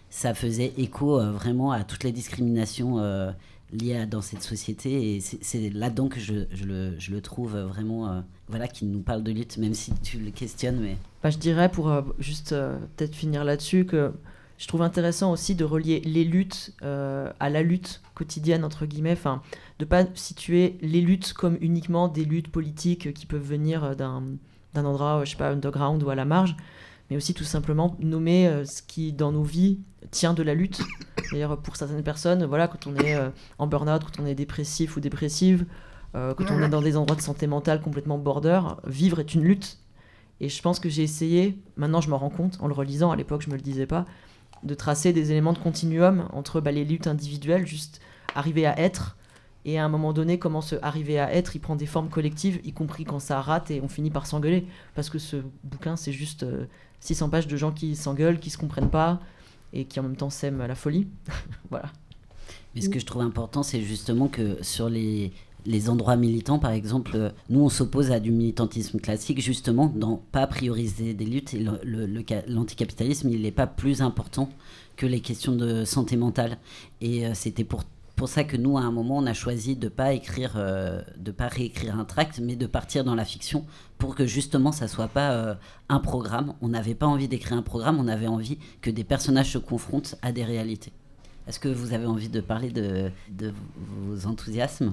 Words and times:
Ça 0.08 0.32
faisait 0.32 0.72
écho 0.78 1.20
euh, 1.20 1.32
vraiment 1.32 1.72
à 1.72 1.84
toutes 1.84 2.04
les 2.04 2.12
discriminations 2.12 2.98
euh, 2.98 3.30
liées 3.72 4.06
dans 4.06 4.22
cette 4.22 4.42
société 4.42 5.16
et 5.16 5.20
c'est 5.20 5.70
là-dedans 5.70 6.08
que 6.08 6.20
je, 6.20 6.46
je, 6.52 6.64
le, 6.64 6.98
je, 6.98 7.10
le, 7.10 7.20
trouve 7.20 7.58
vraiment, 7.58 8.08
euh, 8.08 8.20
voilà, 8.48 8.68
qui 8.68 8.86
nous 8.86 9.00
parle 9.00 9.22
de 9.22 9.32
lutte, 9.32 9.58
même 9.58 9.74
si 9.74 9.92
tu 10.02 10.18
le 10.18 10.30
questionnes. 10.30 10.80
Mais... 10.80 10.96
Bah, 11.24 11.30
je 11.30 11.38
dirais 11.38 11.70
pour 11.70 11.90
juste 12.20 12.50
peut-être 12.50 13.16
finir 13.16 13.42
là-dessus 13.42 13.86
que 13.86 14.12
je 14.58 14.68
trouve 14.68 14.82
intéressant 14.82 15.32
aussi 15.32 15.54
de 15.54 15.64
relier 15.64 16.00
les 16.04 16.24
luttes 16.24 16.72
euh, 16.82 17.30
à 17.40 17.50
la 17.50 17.62
lutte 17.62 18.00
quotidienne, 18.14 18.64
entre 18.64 18.86
guillemets, 18.86 19.12
enfin, 19.12 19.42
de 19.78 19.84
pas 19.84 20.04
situer 20.14 20.78
les 20.80 21.00
luttes 21.00 21.32
comme 21.32 21.58
uniquement 21.60 22.08
des 22.08 22.24
luttes 22.24 22.50
politiques 22.50 23.12
qui 23.12 23.26
peuvent 23.26 23.42
venir 23.42 23.84
euh, 23.84 23.94
d'un 23.94 24.84
endroit, 24.84 25.22
je 25.24 25.30
sais 25.30 25.36
pas, 25.36 25.50
underground 25.50 26.02
ou 26.02 26.10
à 26.10 26.14
la 26.14 26.24
marge, 26.24 26.56
mais 27.10 27.16
aussi 27.16 27.34
tout 27.34 27.44
simplement 27.44 27.96
nommer 27.98 28.46
euh, 28.46 28.64
ce 28.64 28.80
qui, 28.82 29.12
dans 29.12 29.32
nos 29.32 29.42
vies, 29.42 29.80
tient 30.10 30.34
de 30.34 30.42
la 30.42 30.54
lutte. 30.54 30.80
D'ailleurs, 31.32 31.60
pour 31.60 31.76
certaines 31.76 32.04
personnes, 32.04 32.44
voilà, 32.44 32.68
quand 32.68 32.86
on 32.86 32.94
est 32.96 33.18
en 33.58 33.66
burn-out, 33.66 34.02
quand 34.04 34.22
on 34.22 34.26
est 34.26 34.34
dépressif 34.34 34.96
ou 34.96 35.00
dépressive, 35.00 35.64
quand 36.12 36.50
on 36.50 36.62
est 36.62 36.68
dans 36.68 36.82
des 36.82 36.96
endroits 36.96 37.16
de 37.16 37.22
santé 37.22 37.48
mentale 37.48 37.80
complètement 37.80 38.18
border, 38.18 38.60
vivre 38.86 39.18
est 39.18 39.34
une 39.34 39.42
lutte. 39.42 39.78
Et 40.40 40.48
je 40.48 40.60
pense 40.62 40.80
que 40.80 40.88
j'ai 40.88 41.02
essayé, 41.02 41.58
maintenant 41.76 42.00
je 42.00 42.10
me 42.10 42.14
rends 42.14 42.30
compte, 42.30 42.58
en 42.60 42.66
le 42.66 42.74
relisant, 42.74 43.10
à 43.10 43.16
l'époque 43.16 43.42
je 43.42 43.50
me 43.50 43.54
le 43.54 43.62
disais 43.62 43.86
pas, 43.86 44.04
de 44.62 44.74
tracer 44.74 45.12
des 45.12 45.30
éléments 45.30 45.52
de 45.52 45.58
continuum 45.58 46.28
entre 46.32 46.60
bah, 46.60 46.72
les 46.72 46.84
luttes 46.84 47.06
individuelles, 47.06 47.66
juste 47.66 48.00
arriver 48.34 48.66
à 48.66 48.78
être, 48.78 49.16
et 49.64 49.78
à 49.78 49.84
un 49.84 49.88
moment 49.88 50.12
donné, 50.12 50.38
comment 50.38 50.60
se 50.60 50.76
arriver 50.82 51.18
à 51.18 51.32
être, 51.32 51.56
il 51.56 51.60
prend 51.60 51.76
des 51.76 51.86
formes 51.86 52.10
collectives, 52.10 52.60
y 52.64 52.72
compris 52.72 53.04
quand 53.04 53.18
ça 53.18 53.40
rate 53.40 53.70
et 53.70 53.80
on 53.80 53.88
finit 53.88 54.10
par 54.10 54.26
s'engueuler. 54.26 54.66
Parce 54.94 55.08
que 55.08 55.18
ce 55.18 55.36
bouquin, 55.62 55.96
c'est 55.96 56.12
juste 56.12 56.44
600 57.00 57.26
euh, 57.26 57.30
pages 57.30 57.46
de 57.46 57.56
gens 57.56 57.72
qui 57.72 57.96
s'engueulent, 57.96 58.38
qui 58.38 58.50
se 58.50 58.58
comprennent 58.58 58.90
pas, 58.90 59.20
et 59.72 59.86
qui 59.86 59.98
en 60.00 60.02
même 60.02 60.16
temps 60.16 60.28
s'aiment 60.28 60.60
à 60.60 60.66
la 60.66 60.74
folie. 60.74 61.08
voilà. 61.70 61.90
Mais 62.74 62.82
ce 62.82 62.90
que 62.90 62.98
je 62.98 63.06
trouve 63.06 63.22
important, 63.22 63.62
c'est 63.62 63.80
justement 63.80 64.28
que 64.28 64.62
sur 64.62 64.90
les, 64.90 65.32
les 65.66 65.88
endroits 65.88 66.16
militants, 66.16 66.58
par 66.58 66.72
exemple, 66.72 67.12
euh, 67.14 67.30
nous, 67.48 67.60
on 67.60 67.68
s'oppose 67.68 68.10
à 68.10 68.20
du 68.20 68.30
militantisme 68.30 69.00
classique, 69.00 69.40
justement, 69.40 69.92
dans 69.94 70.22
pas 70.32 70.46
prioriser 70.46 71.14
des 71.14 71.24
luttes. 71.24 71.54
Et 71.54 71.64
l'anticapitalisme, 72.46 73.30
il 73.30 73.42
n'est 73.42 73.50
pas 73.50 73.66
plus 73.66 74.02
important 74.02 74.50
que 74.96 75.06
les 75.06 75.20
questions 75.20 75.56
de 75.56 75.84
santé 75.84 76.16
mentale. 76.16 76.58
Et 77.00 77.26
euh, 77.26 77.30
c'était 77.34 77.64
pour, 77.64 77.84
pour 78.14 78.28
ça 78.28 78.44
que 78.44 78.56
nous, 78.56 78.76
à 78.76 78.82
un 78.82 78.92
moment, 78.92 79.18
on 79.18 79.26
a 79.26 79.32
choisi 79.32 79.74
de 79.74 79.88
pas 79.88 80.12
euh, 80.12 81.02
pas 81.36 81.48
réécrire 81.48 81.98
un 81.98 82.04
tract, 82.04 82.40
mais 82.40 82.56
de 82.56 82.66
partir 82.66 83.04
dans 83.04 83.14
la 83.14 83.24
fiction 83.24 83.64
pour 83.96 84.14
que 84.14 84.26
justement, 84.26 84.70
ça 84.70 84.86
soit 84.86 85.08
pas 85.08 85.56
un 85.88 85.98
programme. 85.98 86.54
On 86.60 86.68
n'avait 86.68 86.94
pas 86.94 87.06
envie 87.06 87.28
d'écrire 87.28 87.56
un 87.56 87.62
programme, 87.62 87.98
on 87.98 88.08
avait 88.08 88.26
envie 88.26 88.58
que 88.82 88.90
des 88.90 89.04
personnages 89.04 89.52
se 89.52 89.58
confrontent 89.58 90.16
à 90.20 90.30
des 90.30 90.44
réalités. 90.44 90.92
Est-ce 91.46 91.58
que 91.58 91.68
vous 91.68 91.94
avez 91.94 92.06
envie 92.06 92.28
de 92.28 92.40
parler 92.40 92.70
de, 92.70 93.10
de 93.30 93.52
vos 93.76 94.26
enthousiasmes? 94.26 94.92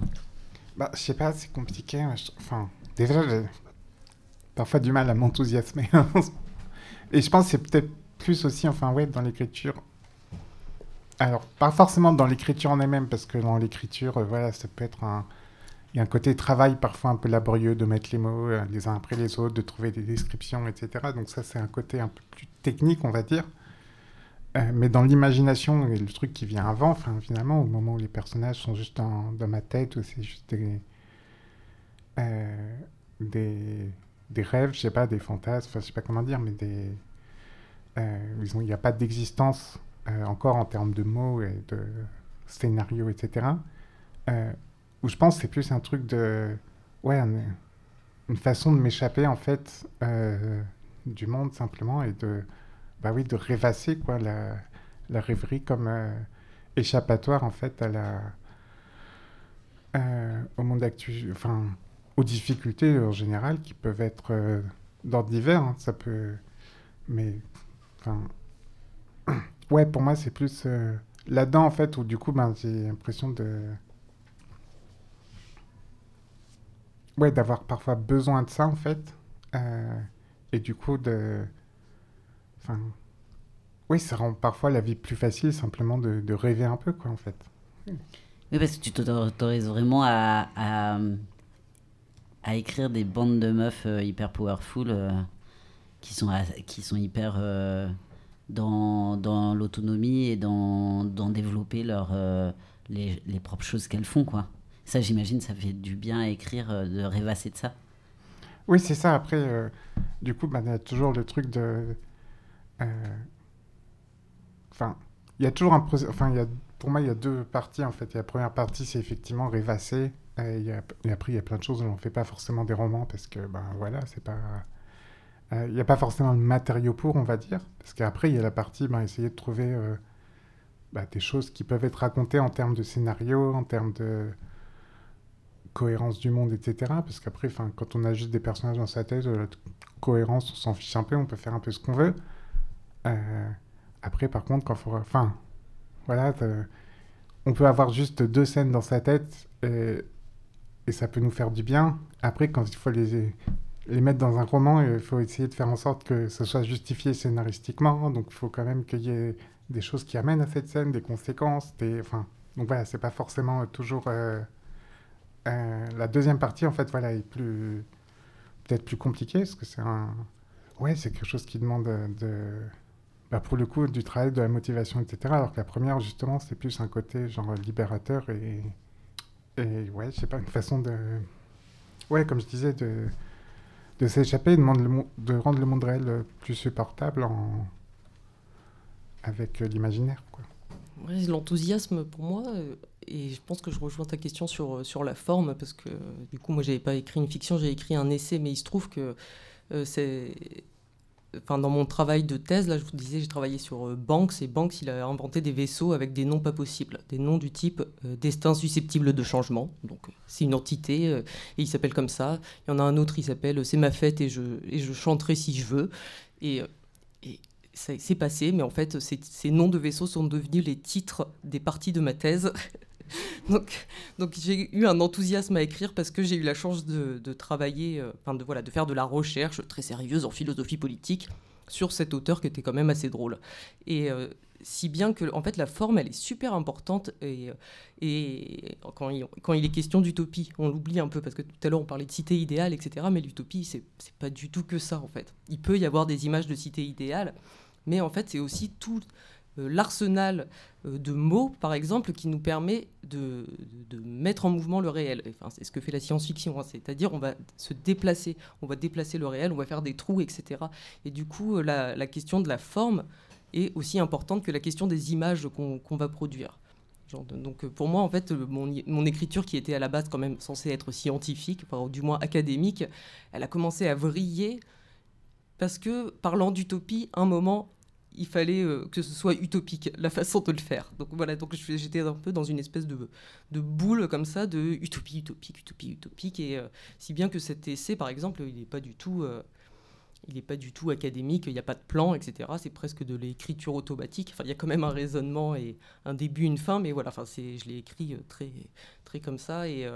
Bah, 0.78 0.90
je 0.94 1.00
sais 1.00 1.14
pas, 1.14 1.34
c'est 1.34 1.52
compliqué. 1.52 2.06
Enfin, 2.40 2.70
déjà, 2.96 3.28
j'ai 3.28 3.44
parfois 4.56 4.80
du 4.80 4.92
mal 4.92 5.10
à 5.10 5.14
m'enthousiasmer. 5.14 5.90
Et 7.12 7.22
je 7.22 7.30
pense 7.30 7.46
que 7.46 7.52
c'est 7.52 7.58
peut-être 7.58 7.90
plus 8.20 8.46
aussi, 8.46 8.68
enfin, 8.68 8.92
ouais, 8.94 9.06
dans 9.06 9.22
l'écriture. 9.22 9.74
Alors, 11.20 11.46
pas 11.46 11.72
forcément 11.72 12.14
dans 12.14 12.26
l'écriture 12.26 12.72
en 12.72 12.80
elle-même, 12.80 13.08
parce 13.08 13.26
que 13.26 13.38
dans 13.38 13.58
l'écriture, 13.58 14.18
euh, 14.18 14.24
voilà, 14.24 14.52
ça 14.52 14.68
peut 14.68 14.84
être 14.84 15.04
un. 15.04 15.26
Il 15.94 15.98
y 15.98 16.00
a 16.00 16.04
un 16.04 16.08
côté 16.08 16.36
travail 16.38 16.78
parfois 16.80 17.12
un 17.12 17.18
peu 17.18 17.28
laborieux 17.28 17.76
de 17.76 17.84
mettre 17.84 18.10
les 18.14 18.18
mots 18.18 18.48
euh, 18.50 18.64
les 18.72 18.88
uns 18.88 18.96
après 18.96 19.18
les 19.18 19.38
autres, 19.40 19.54
de 19.54 19.62
trouver 19.62 19.92
des 19.92 20.04
descriptions, 20.04 20.68
etc. 20.68 20.90
Donc, 21.14 21.30
ça, 21.30 21.44
c'est 21.44 21.60
un 21.60 21.68
côté 21.68 22.00
un 22.00 22.08
peu 22.08 22.22
plus 22.32 22.48
technique, 22.64 23.04
on 23.04 23.12
va 23.12 23.24
dire. 23.24 23.44
Euh, 24.58 24.72
mais 24.74 24.90
dans 24.90 25.04
l'imagination, 25.04 25.86
le 25.86 26.06
truc 26.08 26.34
qui 26.34 26.46
vient 26.46 26.66
avant, 26.66 26.96
finalement, 27.22 27.62
au 27.62 27.66
moment 27.66 27.94
où 27.94 27.98
les 27.98 28.10
personnages 28.10 28.58
sont 28.58 28.76
juste 28.76 28.98
dans, 28.98 29.34
ma 29.48 29.62
tête, 29.62 29.96
où 29.96 30.04
c'est 30.04 30.22
juste 30.22 30.54
des, 30.54 30.82
euh, 32.20 32.78
des, 33.22 33.90
des, 34.30 34.42
rêves, 34.42 34.74
je 34.74 34.82
sais 34.82 34.92
pas, 34.92 35.08
des 35.08 35.20
fantasmes, 35.20 35.70
enfin, 35.70 35.80
je 35.80 35.86
sais 35.86 35.94
pas 35.94 36.02
comment 36.02 36.24
dire, 36.24 36.40
mais 36.40 36.52
des. 36.52 36.92
Euh, 37.98 38.46
il 38.56 38.60
n'y 38.60 38.74
a 38.74 38.78
pas 38.78 38.92
d'existence 38.92 39.80
encore 40.26 40.56
en 40.56 40.66
termes 40.66 40.94
de 40.94 41.04
mots 41.04 41.42
et 41.42 41.64
de 41.68 41.80
scénario, 42.48 43.08
etc. 43.10 43.46
où 45.04 45.08
je 45.08 45.16
pense 45.16 45.36
que 45.36 45.42
c'est 45.44 45.48
plus 45.48 45.72
un 45.72 45.80
truc 45.80 46.06
de. 46.06 46.58
Ouais, 47.04 47.20
une 48.30 48.38
façon 48.38 48.74
de 48.74 48.80
m'échapper, 48.80 49.28
en 49.28 49.38
fait, 49.38 49.88
du 51.06 51.28
monde, 51.28 51.54
simplement, 51.54 52.04
et 52.04 52.12
de 52.14 52.44
bah 53.02 53.12
oui, 53.14 53.24
de 53.24 53.36
rêvasser 53.36 53.98
quoi, 53.98 54.20
la, 54.20 54.56
la 55.10 55.22
rêverie 55.22 55.62
comme 55.62 55.88
euh, 55.88 56.14
échappatoire 56.76 57.44
en 57.44 57.52
fait 57.52 57.82
à 57.82 57.88
la, 57.88 58.22
euh, 59.96 60.44
au 60.58 60.64
monde 60.64 60.84
actuel, 60.84 61.32
enfin 61.32 61.66
aux 62.18 62.24
difficultés 62.24 63.00
en 63.00 63.12
général 63.12 63.62
qui 63.62 63.74
peuvent 63.74 64.02
être 64.02 64.34
euh, 64.34 64.62
d'ordre 65.04 65.30
divers. 65.30 65.62
Hein, 65.64 65.76
ça 65.78 65.94
peut, 65.94 66.36
mais 67.08 67.36
enfin, 68.00 68.22
ouais, 69.72 69.86
pour 69.86 70.02
moi 70.02 70.16
c'est 70.16 70.32
plus 70.32 70.68
là-dedans 71.28 71.66
en 71.66 71.72
fait 71.72 71.98
où 71.98 72.04
du 72.04 72.18
coup 72.18 72.32
ben, 72.32 72.54
j'ai 72.56 72.88
l'impression 72.88 73.30
de 73.30 73.62
ouais 77.18 77.32
d'avoir 77.32 77.64
parfois 77.64 77.96
besoin 77.96 78.44
de 78.44 78.50
ça 78.50 78.68
en 78.68 78.76
fait 78.76 79.16
et 80.54 80.60
du 80.60 80.76
coup 80.76 80.98
de 80.98 81.46
Enfin, 82.72 82.80
oui, 83.90 84.00
ça 84.00 84.16
rend 84.16 84.34
parfois 84.34 84.70
la 84.70 84.82
vie 84.82 84.96
plus 84.96 85.16
facile 85.16 85.54
simplement 85.54 85.98
de, 85.98 86.22
de 86.22 86.34
rêver 86.34 86.64
un 86.64 86.78
peu, 86.78 86.94
quoi, 86.94 87.12
en 87.12 87.18
fait. 87.18 87.36
Oui, 87.88 88.60
parce 88.60 88.78
que 88.78 88.82
tu 88.82 88.92
t'autorises 88.92 89.68
vraiment 89.68 90.04
à, 90.04 90.50
à, 90.56 91.00
à, 92.44 92.56
écrire 92.56 92.90
des 92.90 93.04
bandes 93.04 93.40
de 93.40 93.52
meufs 93.52 93.86
euh, 93.86 94.02
hyper 94.02 94.32
powerful 94.32 94.88
euh, 94.90 95.12
qui, 96.00 96.14
sont, 96.14 96.30
qui 96.66 96.82
sont 96.82 96.96
hyper 96.96 97.36
euh, 97.38 97.90
dans, 98.50 99.18
dans 99.18 99.54
l'autonomie 99.54 100.28
et 100.28 100.36
dans, 100.38 101.04
dans 101.04 101.30
développer 101.30 101.84
leur, 101.84 102.14
les, 102.90 103.22
les, 103.26 103.40
propres 103.40 103.66
choses 103.66 103.88
qu'elles 103.88 104.06
font, 104.06 104.26
quoi. 104.26 104.48
Ça, 104.86 105.00
j'imagine, 105.00 105.42
ça 105.42 105.54
fait 105.54 105.74
du 105.74 105.96
bien 105.96 106.20
à 106.20 106.28
écrire, 106.28 106.68
de 106.68 107.04
rêvasser 107.04 107.50
de 107.50 107.58
ça. 107.58 107.74
Oui, 108.68 108.80
c'est 108.80 108.96
ça. 108.96 109.16
Après, 109.16 109.72
du 110.22 110.34
coup, 110.34 110.48
bah, 110.48 110.62
il 110.64 110.70
y 110.70 110.74
a 110.74 110.80
toujours 110.80 111.14
le 111.14 111.24
truc 111.24 111.50
de 111.50 111.60
euh, 111.60 111.94
enfin, 114.72 114.96
il 115.40 115.46
y 115.46 115.48
a 115.48 115.52
toujours 115.52 115.74
un 115.74 115.86
Enfin, 116.10 116.34
pour 116.80 116.90
moi, 116.90 117.02
il 117.02 117.08
y 117.08 117.10
a 117.10 117.16
deux 117.16 117.44
parties 117.44 117.84
en 117.84 117.92
fait. 117.92 118.14
La 118.14 118.24
première 118.24 118.52
partie, 118.54 118.86
c'est 118.86 119.00
effectivement 119.00 119.50
rêvasser. 119.50 120.12
Et, 120.38 120.72
après, 121.12 121.34
il 121.34 121.36
y 121.36 121.38
a 121.38 121.42
plein 121.42 121.58
de 121.58 121.64
choses 121.64 121.82
où 121.82 121.86
on 121.86 121.94
ne 121.94 121.98
fait 121.98 122.10
pas 122.10 122.24
forcément 122.24 122.66
des 122.66 122.74
romans 122.74 123.06
parce 123.06 123.28
que, 123.28 123.40
ben 123.48 123.64
voilà, 123.78 124.00
c'est 124.08 124.24
pas. 124.24 124.38
Euh, 125.54 125.68
il 125.68 125.74
n'y 125.74 125.82
a 125.82 125.86
pas 125.86 125.98
forcément 125.98 126.32
le 126.32 126.40
matériau 126.40 126.94
pour, 126.94 127.16
on 127.18 127.24
va 127.24 127.38
dire. 127.38 127.60
Parce 127.80 127.94
qu'après, 127.94 128.30
il 128.30 128.36
y 128.36 128.40
a 128.40 128.42
la 128.42 128.52
partie, 128.52 128.88
ben, 128.88 129.02
essayer 129.02 129.30
de 129.30 129.36
trouver 129.36 129.66
euh, 129.66 129.96
bah, 130.94 131.06
des 131.12 131.20
choses 131.20 131.52
qui 131.52 131.64
peuvent 131.64 131.84
être 131.86 131.98
racontées 131.98 132.40
en 132.40 132.50
termes 132.50 132.74
de 132.74 132.84
scénario, 132.84 133.54
en 133.54 133.64
termes 133.64 133.94
de 133.94 134.30
cohérence 135.74 136.20
du 136.20 136.32
monde, 136.32 136.54
etc. 136.54 136.76
Parce 136.88 137.20
qu'après, 137.20 137.50
quand 137.76 137.96
on 137.96 138.04
a 138.06 138.14
juste 138.14 138.32
des 138.32 138.40
personnages 138.40 138.78
dans 138.78 138.88
sa 138.88 139.04
tête, 139.04 139.26
la 139.26 139.48
cohérence, 140.00 140.52
on 140.52 140.56
s'en 140.56 140.74
fiche 140.74 140.96
un 140.96 141.04
peu, 141.04 141.16
on 141.16 141.26
peut 141.26 141.36
faire 141.36 141.54
un 141.54 141.60
peu 141.60 141.72
ce 141.72 141.80
qu'on 141.80 141.94
veut. 141.94 142.16
Euh, 143.06 143.50
après, 144.02 144.28
par 144.28 144.44
contre, 144.44 144.66
quand 144.66 144.76
faut. 144.76 144.96
Enfin, 144.96 145.36
voilà, 146.08 146.34
on 147.46 147.54
peut 147.54 147.68
avoir 147.68 147.90
juste 147.90 148.24
deux 148.24 148.46
scènes 148.46 148.72
dans 148.72 148.82
sa 148.82 149.02
tête 149.02 149.48
et, 149.64 149.98
et, 150.88 150.92
ça 150.92 151.08
peut 151.08 151.20
nous 151.20 151.32
faire 151.32 151.52
du 151.52 151.64
bien. 151.64 152.00
Après, 152.22 152.52
quand 152.52 152.70
il 152.70 152.76
faut 152.76 152.90
les, 152.90 153.34
les 153.88 154.02
mettre 154.02 154.20
dans 154.20 154.38
un 154.38 154.44
roman, 154.44 154.82
il 154.82 155.00
faut 155.00 155.20
essayer 155.20 155.48
de 155.48 155.54
faire 155.54 155.68
en 155.70 155.76
sorte 155.76 156.04
que 156.04 156.28
ce 156.28 156.46
soit 156.46 156.64
justifié 156.64 157.14
scénaristiquement. 157.14 158.10
Donc, 158.10 158.28
il 158.30 158.34
faut 158.34 158.50
quand 158.50 158.66
même 158.66 158.86
qu'il 158.86 159.02
y 159.02 159.10
ait 159.10 159.36
des 159.70 159.82
choses 159.82 160.04
qui 160.04 160.18
amènent 160.18 160.42
à 160.42 160.48
cette 160.48 160.68
scène, 160.68 160.92
des 160.92 161.02
conséquences. 161.02 161.76
Des, 161.78 162.00
enfin, 162.02 162.26
donc 162.58 162.68
voilà, 162.68 162.86
c'est 162.86 162.98
pas 162.98 163.12
forcément 163.12 163.66
toujours. 163.68 164.04
Euh, 164.08 164.42
euh, 165.48 165.88
la 165.98 166.08
deuxième 166.08 166.40
partie, 166.40 166.66
en 166.66 166.72
fait, 166.72 166.92
voilà, 166.92 167.14
est 167.14 167.28
plus. 167.28 167.84
peut-être 168.66 168.86
plus 168.86 168.98
compliquée 168.98 169.40
parce 169.40 169.56
que 169.56 169.66
c'est 169.66 169.82
un. 169.82 170.16
Ouais, 170.80 170.96
c'est 170.96 171.12
quelque 171.12 171.26
chose 171.26 171.46
qui 171.46 171.60
demande 171.60 171.86
de 172.20 172.60
bah, 173.32 173.40
pour 173.40 173.58
le 173.58 173.66
coup, 173.66 173.88
du 173.88 174.04
travail, 174.04 174.32
de 174.32 174.42
la 174.42 174.50
motivation, 174.50 175.00
etc. 175.00 175.34
Alors 175.34 175.52
que 175.54 175.58
la 175.58 175.64
première, 175.64 176.00
justement, 176.02 176.38
c'est 176.40 176.56
plus 176.56 176.82
un 176.82 176.88
côté 176.88 177.30
genre 177.30 177.54
libérateur 177.56 178.30
et, 178.30 178.62
et 179.58 179.90
ouais, 179.90 180.12
je 180.12 180.20
sais 180.20 180.28
pas, 180.28 180.38
une 180.38 180.46
façon 180.46 180.80
de, 180.80 180.92
ouais, 182.10 182.26
comme 182.26 182.42
je 182.42 182.46
disais, 182.46 182.74
de, 182.74 183.08
de 184.00 184.08
s'échapper, 184.08 184.58
de, 184.58 185.04
de, 185.18 185.38
rendre 185.38 185.60
le 185.60 185.66
monde 185.66 185.84
réel 185.84 186.26
plus 186.42 186.56
supportable 186.56 187.24
en, 187.24 187.66
avec 189.24 189.60
l'imaginaire, 189.60 190.24
quoi. 190.32 190.44
L'enthousiasme 191.28 192.04
pour 192.06 192.24
moi, 192.24 192.44
euh, 192.48 192.76
et 193.08 193.30
je 193.30 193.42
pense 193.44 193.62
que 193.62 193.72
je 193.72 193.80
rejoins 193.80 194.06
ta 194.06 194.18
question 194.18 194.46
sur, 194.46 194.86
sur 194.86 195.04
la 195.04 195.16
forme, 195.16 195.56
parce 195.56 195.74
que 195.74 195.90
du 196.32 196.38
coup, 196.38 196.52
moi, 196.52 196.62
j'avais 196.64 196.80
pas 196.80 196.94
écrit 196.94 197.20
une 197.20 197.28
fiction, 197.28 197.58
j'ai 197.58 197.72
écrit 197.72 197.96
un 197.96 198.10
essai, 198.10 198.38
mais 198.38 198.52
il 198.52 198.56
se 198.58 198.64
trouve 198.64 198.88
que 198.90 199.16
euh, 199.72 199.86
c'est 199.86 200.36
enfin, 201.38 201.58
dans 201.58 201.70
mon 201.70 201.86
travail 201.86 202.24
de 202.24 202.38
thèse, 202.38 202.68
là, 202.68 202.78
je 202.78 202.84
vous 202.84 202.92
disais, 202.94 203.20
j'ai 203.20 203.28
travaillé 203.28 203.58
sur 203.58 203.88
euh, 203.88 203.96
Banks, 203.96 204.42
et 204.42 204.48
Banks, 204.48 204.82
il 204.82 204.90
a 204.90 205.06
inventé 205.06 205.42
des 205.42 205.52
vaisseaux 205.52 205.94
avec 205.94 206.14
des 206.14 206.26
noms 206.26 206.40
pas 206.40 206.52
possibles, 206.52 207.00
des 207.10 207.20
noms 207.20 207.38
du 207.38 207.52
type 207.52 207.84
euh, 208.06 208.16
destin 208.16 208.54
susceptible 208.54 209.14
de 209.14 209.24
changement. 209.24 209.72
Donc, 209.84 210.00
euh, 210.08 210.12
c'est 210.28 210.44
une 210.46 210.54
entité, 210.54 211.06
et 211.06 211.24
il 211.58 211.68
s'appelle 211.68 211.94
comme 211.94 212.10
ça. 212.10 212.40
Il 212.68 212.72
y 212.72 212.74
en 212.74 212.80
a 212.80 212.84
un 212.84 212.98
autre, 212.98 213.20
il 213.20 213.24
s'appelle 213.24 213.66
C'est 213.66 213.78
ma 213.78 213.92
fête 213.92 214.22
et 214.22 214.30
je, 214.30 214.42
et 214.70 214.80
je 214.80 214.94
chanterai 214.94 215.36
si 215.36 215.54
je 215.54 215.66
veux. 215.66 215.90
Et, 216.42 216.62
et 217.24 217.40
c'est 217.74 218.16
passé, 218.16 218.52
mais 218.52 218.64
en 218.64 218.70
fait, 218.70 219.00
ces 219.00 219.52
noms 219.52 219.68
de 219.68 219.78
vaisseaux 219.78 220.08
sont 220.08 220.24
devenus 220.24 220.66
les 220.66 220.78
titres 220.78 221.28
des 221.44 221.60
parties 221.60 221.94
de 221.94 222.02
ma 222.02 222.14
thèse. 222.14 222.52
donc, 223.50 223.88
donc 224.20 224.34
j'ai 224.40 224.76
eu 224.76 224.86
un 224.86 225.00
enthousiasme 225.00 225.58
à 225.58 225.62
écrire 225.62 225.94
parce 225.94 226.12
que 226.12 226.24
j'ai 226.24 226.36
eu 226.36 226.44
la 226.44 226.54
chance 226.54 226.86
de, 226.86 227.34
travailler, 227.34 228.00
euh, 228.00 228.12
enfin 228.22 228.34
de, 228.34 228.44
voilà, 228.44 228.62
de 228.62 228.72
faire 228.72 228.86
de 228.86 228.94
la 228.94 229.04
recherche 229.04 229.66
très 229.68 229.82
sérieuse 229.82 230.26
en 230.26 230.32
philosophie 230.32 230.78
politique 230.78 231.28
sur 231.68 231.92
cet 231.92 232.14
auteur 232.14 232.42
qui 232.42 232.48
était 232.48 232.62
quand 232.62 232.74
même 232.74 232.90
assez 232.90 233.10
drôle. 233.10 233.40
Et 233.88 234.12
euh, 234.12 234.28
si 234.64 234.90
bien 234.90 235.14
que, 235.14 235.34
en 235.34 235.42
fait, 235.42 235.58
la 235.58 235.66
forme, 235.66 235.98
elle 235.98 236.08
est 236.08 236.14
super 236.14 236.54
importante. 236.54 237.12
Et, 237.22 237.52
et 238.02 238.78
quand, 238.96 239.10
il, 239.10 239.26
quand 239.42 239.54
il 239.54 239.66
est 239.66 239.70
question 239.70 240.02
d'utopie, 240.02 240.52
on 240.58 240.70
l'oublie 240.70 241.00
un 241.00 241.08
peu 241.08 241.22
parce 241.22 241.36
que 241.36 241.42
tout 241.42 241.56
à 241.64 241.70
l'heure 241.70 241.82
on 241.82 241.86
parlait 241.86 242.06
de 242.06 242.12
cité 242.12 242.38
idéale, 242.38 242.74
etc. 242.74 243.08
Mais 243.12 243.22
l'utopie, 243.22 243.64
c'est 243.64 243.84
pas 244.20 244.30
du 244.30 244.50
tout 244.50 244.64
que 244.64 244.78
ça, 244.78 245.00
en 245.00 245.08
fait. 245.08 245.34
Il 245.50 245.60
peut 245.60 245.78
y 245.78 245.86
avoir 245.86 246.06
des 246.06 246.26
images 246.26 246.48
de 246.48 246.56
cité 246.56 246.84
idéale, 246.84 247.34
mais 247.88 248.02
en 248.02 248.10
fait, 248.10 248.30
c'est 248.30 248.40
aussi 248.40 248.70
tout 248.80 249.00
euh, 249.00 249.31
l'arsenal 249.58 250.48
euh, 250.86 250.98
de 250.98 251.12
mots, 251.12 251.54
par 251.60 251.74
exemple, 251.74 252.12
qui 252.14 252.28
nous 252.28 252.40
permet 252.40 252.88
de, 253.04 253.46
mettre 254.04 254.46
en 254.46 254.50
mouvement 254.50 254.80
le 254.80 254.90
réel. 254.90 255.22
Enfin, 255.30 255.50
c'est 255.50 255.64
ce 255.64 255.72
que 255.72 255.82
fait 255.82 255.92
la 255.92 256.00
science-fiction, 256.00 256.60
hein. 256.60 256.64
c'est-à-dire 256.64 257.14
on 257.14 257.20
va 257.20 257.36
se 257.58 257.74
déplacer, 257.74 258.38
on 258.62 258.68
va 258.68 258.76
déplacer 258.76 259.18
le 259.18 259.28
réel, 259.28 259.52
on 259.52 259.56
va 259.56 259.66
faire 259.66 259.82
des 259.82 259.96
trous, 259.96 260.22
etc. 260.22 260.62
Et 261.06 261.12
du 261.12 261.26
coup, 261.26 261.58
euh, 261.58 261.64
la, 261.64 262.08
question 262.08 262.42
de 262.42 262.48
la 262.48 262.58
forme 262.58 263.04
est 263.54 263.76
aussi 263.76 264.00
importante 264.00 264.44
que 264.44 264.52
la 264.52 264.60
question 264.60 264.88
des 264.88 265.12
images 265.12 265.48
qu'on 265.50 265.98
va 265.98 266.08
produire. 266.08 266.58
donc 267.12 267.66
pour 267.68 267.90
moi, 267.90 268.02
en 268.02 268.10
fait, 268.10 268.32
mon, 268.32 269.06
écriture 269.06 269.46
qui 269.46 269.58
était 269.58 269.74
à 269.74 269.80
la 269.80 269.90
base 269.90 270.08
quand 270.10 270.18
même 270.18 270.40
censée 270.40 270.70
être 270.70 270.92
scientifique, 270.92 271.64
enfin, 271.70 271.90
du 271.90 272.02
moins 272.02 272.18
académique, 272.20 272.86
elle 273.34 273.44
a 273.44 273.48
commencé 273.48 273.88
à 273.88 273.96
vriller 273.96 274.62
parce 275.58 275.78
que 275.78 276.10
parlant 276.10 276.50
d'utopie, 276.50 277.10
un 277.14 277.26
moment, 277.26 277.70
il 278.16 278.28
fallait 278.28 278.64
euh, 278.64 278.86
que 278.92 279.02
ce 279.02 279.14
soit 279.14 279.34
utopique, 279.34 279.92
la 279.98 280.10
façon 280.10 280.40
de 280.40 280.52
le 280.52 280.60
faire. 280.60 280.92
Donc 281.00 281.10
voilà, 281.12 281.36
donc 281.36 281.56
j'étais 281.56 282.02
un 282.02 282.14
peu 282.14 282.32
dans 282.32 282.44
une 282.44 282.60
espèce 282.60 282.88
de, 282.88 283.10
de 283.52 283.60
boule 283.60 284.08
comme 284.08 284.26
ça, 284.26 284.48
de 284.48 284.60
utopie, 284.60 285.20
utopique, 285.20 285.60
utopie, 285.60 285.92
utopique. 285.92 286.40
Et 286.40 286.58
euh, 286.58 286.68
si 287.00 287.14
bien 287.14 287.30
que 287.30 287.40
cet 287.40 287.68
essai, 287.68 287.96
par 287.96 288.10
exemple, 288.10 288.44
il 288.48 288.56
n'est 288.56 288.66
pas 288.66 288.80
du 288.80 288.96
tout... 288.96 289.24
Euh, 289.24 289.44
il 290.28 290.36
n'est 290.36 290.44
pas 290.44 290.56
du 290.56 290.72
tout 290.72 290.92
académique, 290.92 291.46
il 291.48 291.54
n'y 291.54 291.58
a 291.58 291.64
pas 291.64 291.74
de 291.74 291.82
plan, 291.88 292.14
etc. 292.14 292.48
C'est 292.60 292.70
presque 292.70 293.04
de 293.04 293.16
l'écriture 293.16 293.74
automatique. 293.74 294.30
Enfin, 294.32 294.44
il 294.44 294.50
y 294.50 294.52
a 294.52 294.56
quand 294.56 294.68
même 294.68 294.84
un 294.84 294.92
raisonnement 294.92 295.56
et 295.56 295.80
un 296.06 296.14
début, 296.14 296.44
une 296.44 296.60
fin, 296.60 296.80
mais 296.80 296.92
voilà, 296.92 297.10
enfin, 297.10 297.24
je 297.26 297.68
l'ai 297.68 297.80
écrit 297.80 298.16
très, 298.28 298.52
très 299.04 299.20
comme 299.20 299.40
ça. 299.40 299.68
Et, 299.68 299.90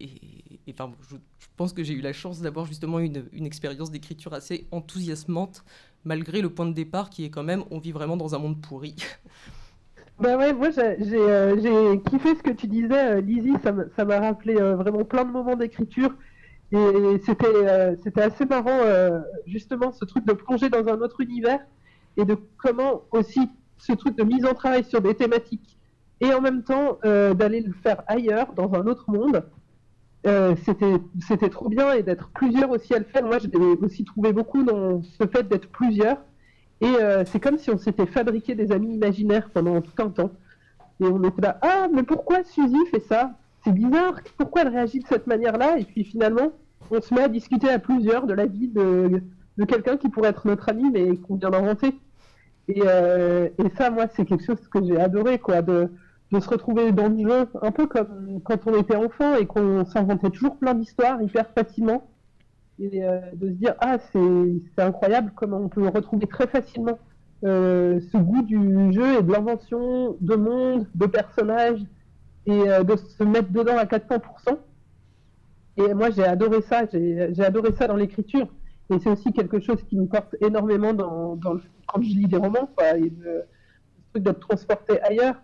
et, 0.00 0.72
enfin, 0.72 0.92
je, 1.08 1.16
pense 1.56 1.72
que 1.72 1.82
j'ai 1.82 1.94
eu 1.94 2.00
la 2.00 2.12
chance 2.12 2.40
d'avoir 2.40 2.66
justement 2.66 2.98
une, 2.98 3.24
expérience 3.44 3.90
d'écriture 3.90 4.32
assez 4.32 4.66
enthousiasmante 4.70 5.64
malgré 6.04 6.40
le 6.40 6.50
point 6.50 6.66
de 6.66 6.72
départ 6.72 7.10
qui 7.10 7.24
est 7.24 7.30
quand 7.30 7.42
même 7.42 7.64
on 7.70 7.78
vit 7.78 7.92
vraiment 7.92 8.16
dans 8.16 8.34
un 8.34 8.38
monde 8.38 8.60
pourri. 8.60 8.96
Bah 10.20 10.36
ouais, 10.36 10.52
moi 10.52 10.68
euh, 10.76 11.56
j'ai 11.62 12.02
kiffé 12.02 12.36
ce 12.36 12.42
que 12.42 12.50
tu 12.50 12.66
disais, 12.66 13.16
euh, 13.16 13.20
Lizzie, 13.22 13.54
ça 13.62 14.04
m'a 14.04 14.20
rappelé 14.20 14.54
euh, 14.56 14.76
vraiment 14.76 15.02
plein 15.02 15.24
de 15.24 15.30
moments 15.30 15.56
d'écriture. 15.56 16.14
Et 16.72 16.78
c'était 17.24 17.96
c'était 18.04 18.22
assez 18.22 18.44
marrant, 18.44 18.78
justement, 19.44 19.90
ce 19.90 20.04
truc 20.04 20.24
de 20.24 20.34
plonger 20.34 20.68
dans 20.68 20.86
un 20.86 21.00
autre 21.00 21.20
univers 21.20 21.58
et 22.16 22.24
de 22.24 22.36
comment 22.58 23.02
aussi 23.10 23.40
ce 23.78 23.92
truc 23.92 24.16
de 24.16 24.22
mise 24.22 24.44
en 24.44 24.54
travail 24.54 24.84
sur 24.84 25.00
des 25.00 25.16
thématiques 25.16 25.78
et 26.20 26.32
en 26.32 26.40
même 26.40 26.62
temps 26.62 27.00
d'aller 27.02 27.62
le 27.62 27.72
faire 27.72 28.04
ailleurs, 28.06 28.52
dans 28.52 28.72
un 28.74 28.86
autre 28.86 29.10
monde. 29.10 29.42
Euh, 30.26 30.54
c'était 31.26 31.48
trop 31.48 31.68
bien 31.68 31.94
et 31.94 32.02
d'être 32.02 32.28
plusieurs 32.34 32.70
aussi 32.70 32.94
à 32.94 32.98
le 32.98 33.04
faire. 33.04 33.24
Moi, 33.24 33.38
j'ai 33.38 33.50
aussi 33.80 34.04
trouvé 34.04 34.32
beaucoup 34.32 34.62
dans 34.62 35.02
ce 35.02 35.26
fait 35.26 35.48
d'être 35.48 35.68
plusieurs. 35.68 36.18
Et 36.82 36.86
euh, 36.86 37.24
c'est 37.24 37.40
comme 37.40 37.58
si 37.58 37.70
on 37.70 37.78
s'était 37.78 38.06
fabriqué 38.06 38.54
des 38.54 38.72
amis 38.72 38.94
imaginaires 38.94 39.48
pendant 39.50 39.80
tout 39.80 40.02
un 40.02 40.08
temps. 40.08 40.32
Et 41.00 41.04
on 41.04 41.22
était 41.24 41.42
là, 41.42 41.58
ah, 41.62 41.88
mais 41.92 42.02
pourquoi 42.02 42.44
Suzy 42.44 42.86
fait 42.90 43.00
ça? 43.00 43.32
C'est 43.64 43.72
bizarre, 43.72 44.20
pourquoi 44.36 44.62
elle 44.62 44.68
réagit 44.68 45.00
de 45.00 45.06
cette 45.06 45.26
manière-là? 45.26 45.78
Et 45.78 45.84
puis 45.84 46.04
finalement, 46.04 46.52
on 46.90 47.00
se 47.00 47.14
met 47.14 47.22
à 47.22 47.28
discuter 47.28 47.70
à 47.70 47.78
plusieurs 47.78 48.26
de 48.26 48.34
la 48.34 48.46
vie 48.46 48.68
de, 48.68 49.22
de 49.56 49.64
quelqu'un 49.64 49.96
qui 49.96 50.08
pourrait 50.08 50.30
être 50.30 50.46
notre 50.46 50.68
ami, 50.68 50.90
mais 50.90 51.16
qu'on 51.16 51.36
vient 51.36 51.50
d'inventer. 51.50 51.98
Et, 52.68 52.82
euh, 52.84 53.48
et, 53.58 53.70
ça, 53.76 53.90
moi, 53.90 54.06
c'est 54.14 54.24
quelque 54.24 54.44
chose 54.44 54.66
que 54.68 54.84
j'ai 54.84 54.98
adoré, 54.98 55.38
quoi, 55.38 55.62
de, 55.62 55.90
de 56.32 56.40
se 56.40 56.48
retrouver 56.48 56.92
dans 56.92 57.08
le 57.08 57.18
jeu, 57.18 57.48
un 57.60 57.70
peu 57.72 57.86
comme 57.86 58.40
quand 58.44 58.66
on 58.66 58.78
était 58.78 58.96
enfant 58.96 59.34
et 59.34 59.46
qu'on 59.46 59.84
s'inventait 59.84 60.30
toujours 60.30 60.56
plein 60.56 60.74
d'histoires 60.74 61.20
hyper 61.20 61.50
facilement. 61.50 62.08
Et 62.78 63.04
euh, 63.04 63.20
de 63.34 63.48
se 63.48 63.52
dire, 63.52 63.74
ah, 63.80 63.98
c'est 64.12 64.82
incroyable 64.82 65.32
comment 65.34 65.58
on 65.58 65.68
peut 65.68 65.86
retrouver 65.88 66.26
très 66.26 66.46
facilement 66.46 66.98
euh, 67.44 68.00
ce 68.12 68.16
goût 68.16 68.42
du 68.42 68.92
jeu 68.92 69.18
et 69.18 69.22
de 69.22 69.32
l'invention 69.32 70.16
de 70.20 70.34
monde, 70.36 70.86
de 70.94 71.06
personnages, 71.06 71.80
et 72.46 72.68
euh, 72.70 72.82
de 72.84 72.96
se 72.96 73.22
mettre 73.24 73.50
dedans 73.50 73.76
à 73.76 73.84
400%. 73.84 74.20
Et 75.76 75.94
moi, 75.94 76.10
j'ai 76.10 76.24
adoré 76.24 76.62
ça, 76.62 76.84
j'ai 76.90 77.42
adoré 77.44 77.72
ça 77.72 77.86
dans 77.86 77.96
l'écriture. 77.96 78.48
Et 78.90 78.98
c'est 78.98 79.10
aussi 79.10 79.32
quelque 79.32 79.60
chose 79.60 79.82
qui 79.84 79.96
me 79.96 80.06
porte 80.06 80.34
énormément 80.40 80.92
dans, 80.92 81.36
quand 81.36 82.02
je 82.02 82.08
lis 82.08 82.26
des 82.26 82.36
romans, 82.36 82.68
quoi, 82.76 82.96
et 82.96 83.12
le 83.18 83.44
truc 84.12 84.24
d'être 84.24 84.40
transporté 84.40 85.00
ailleurs. 85.02 85.36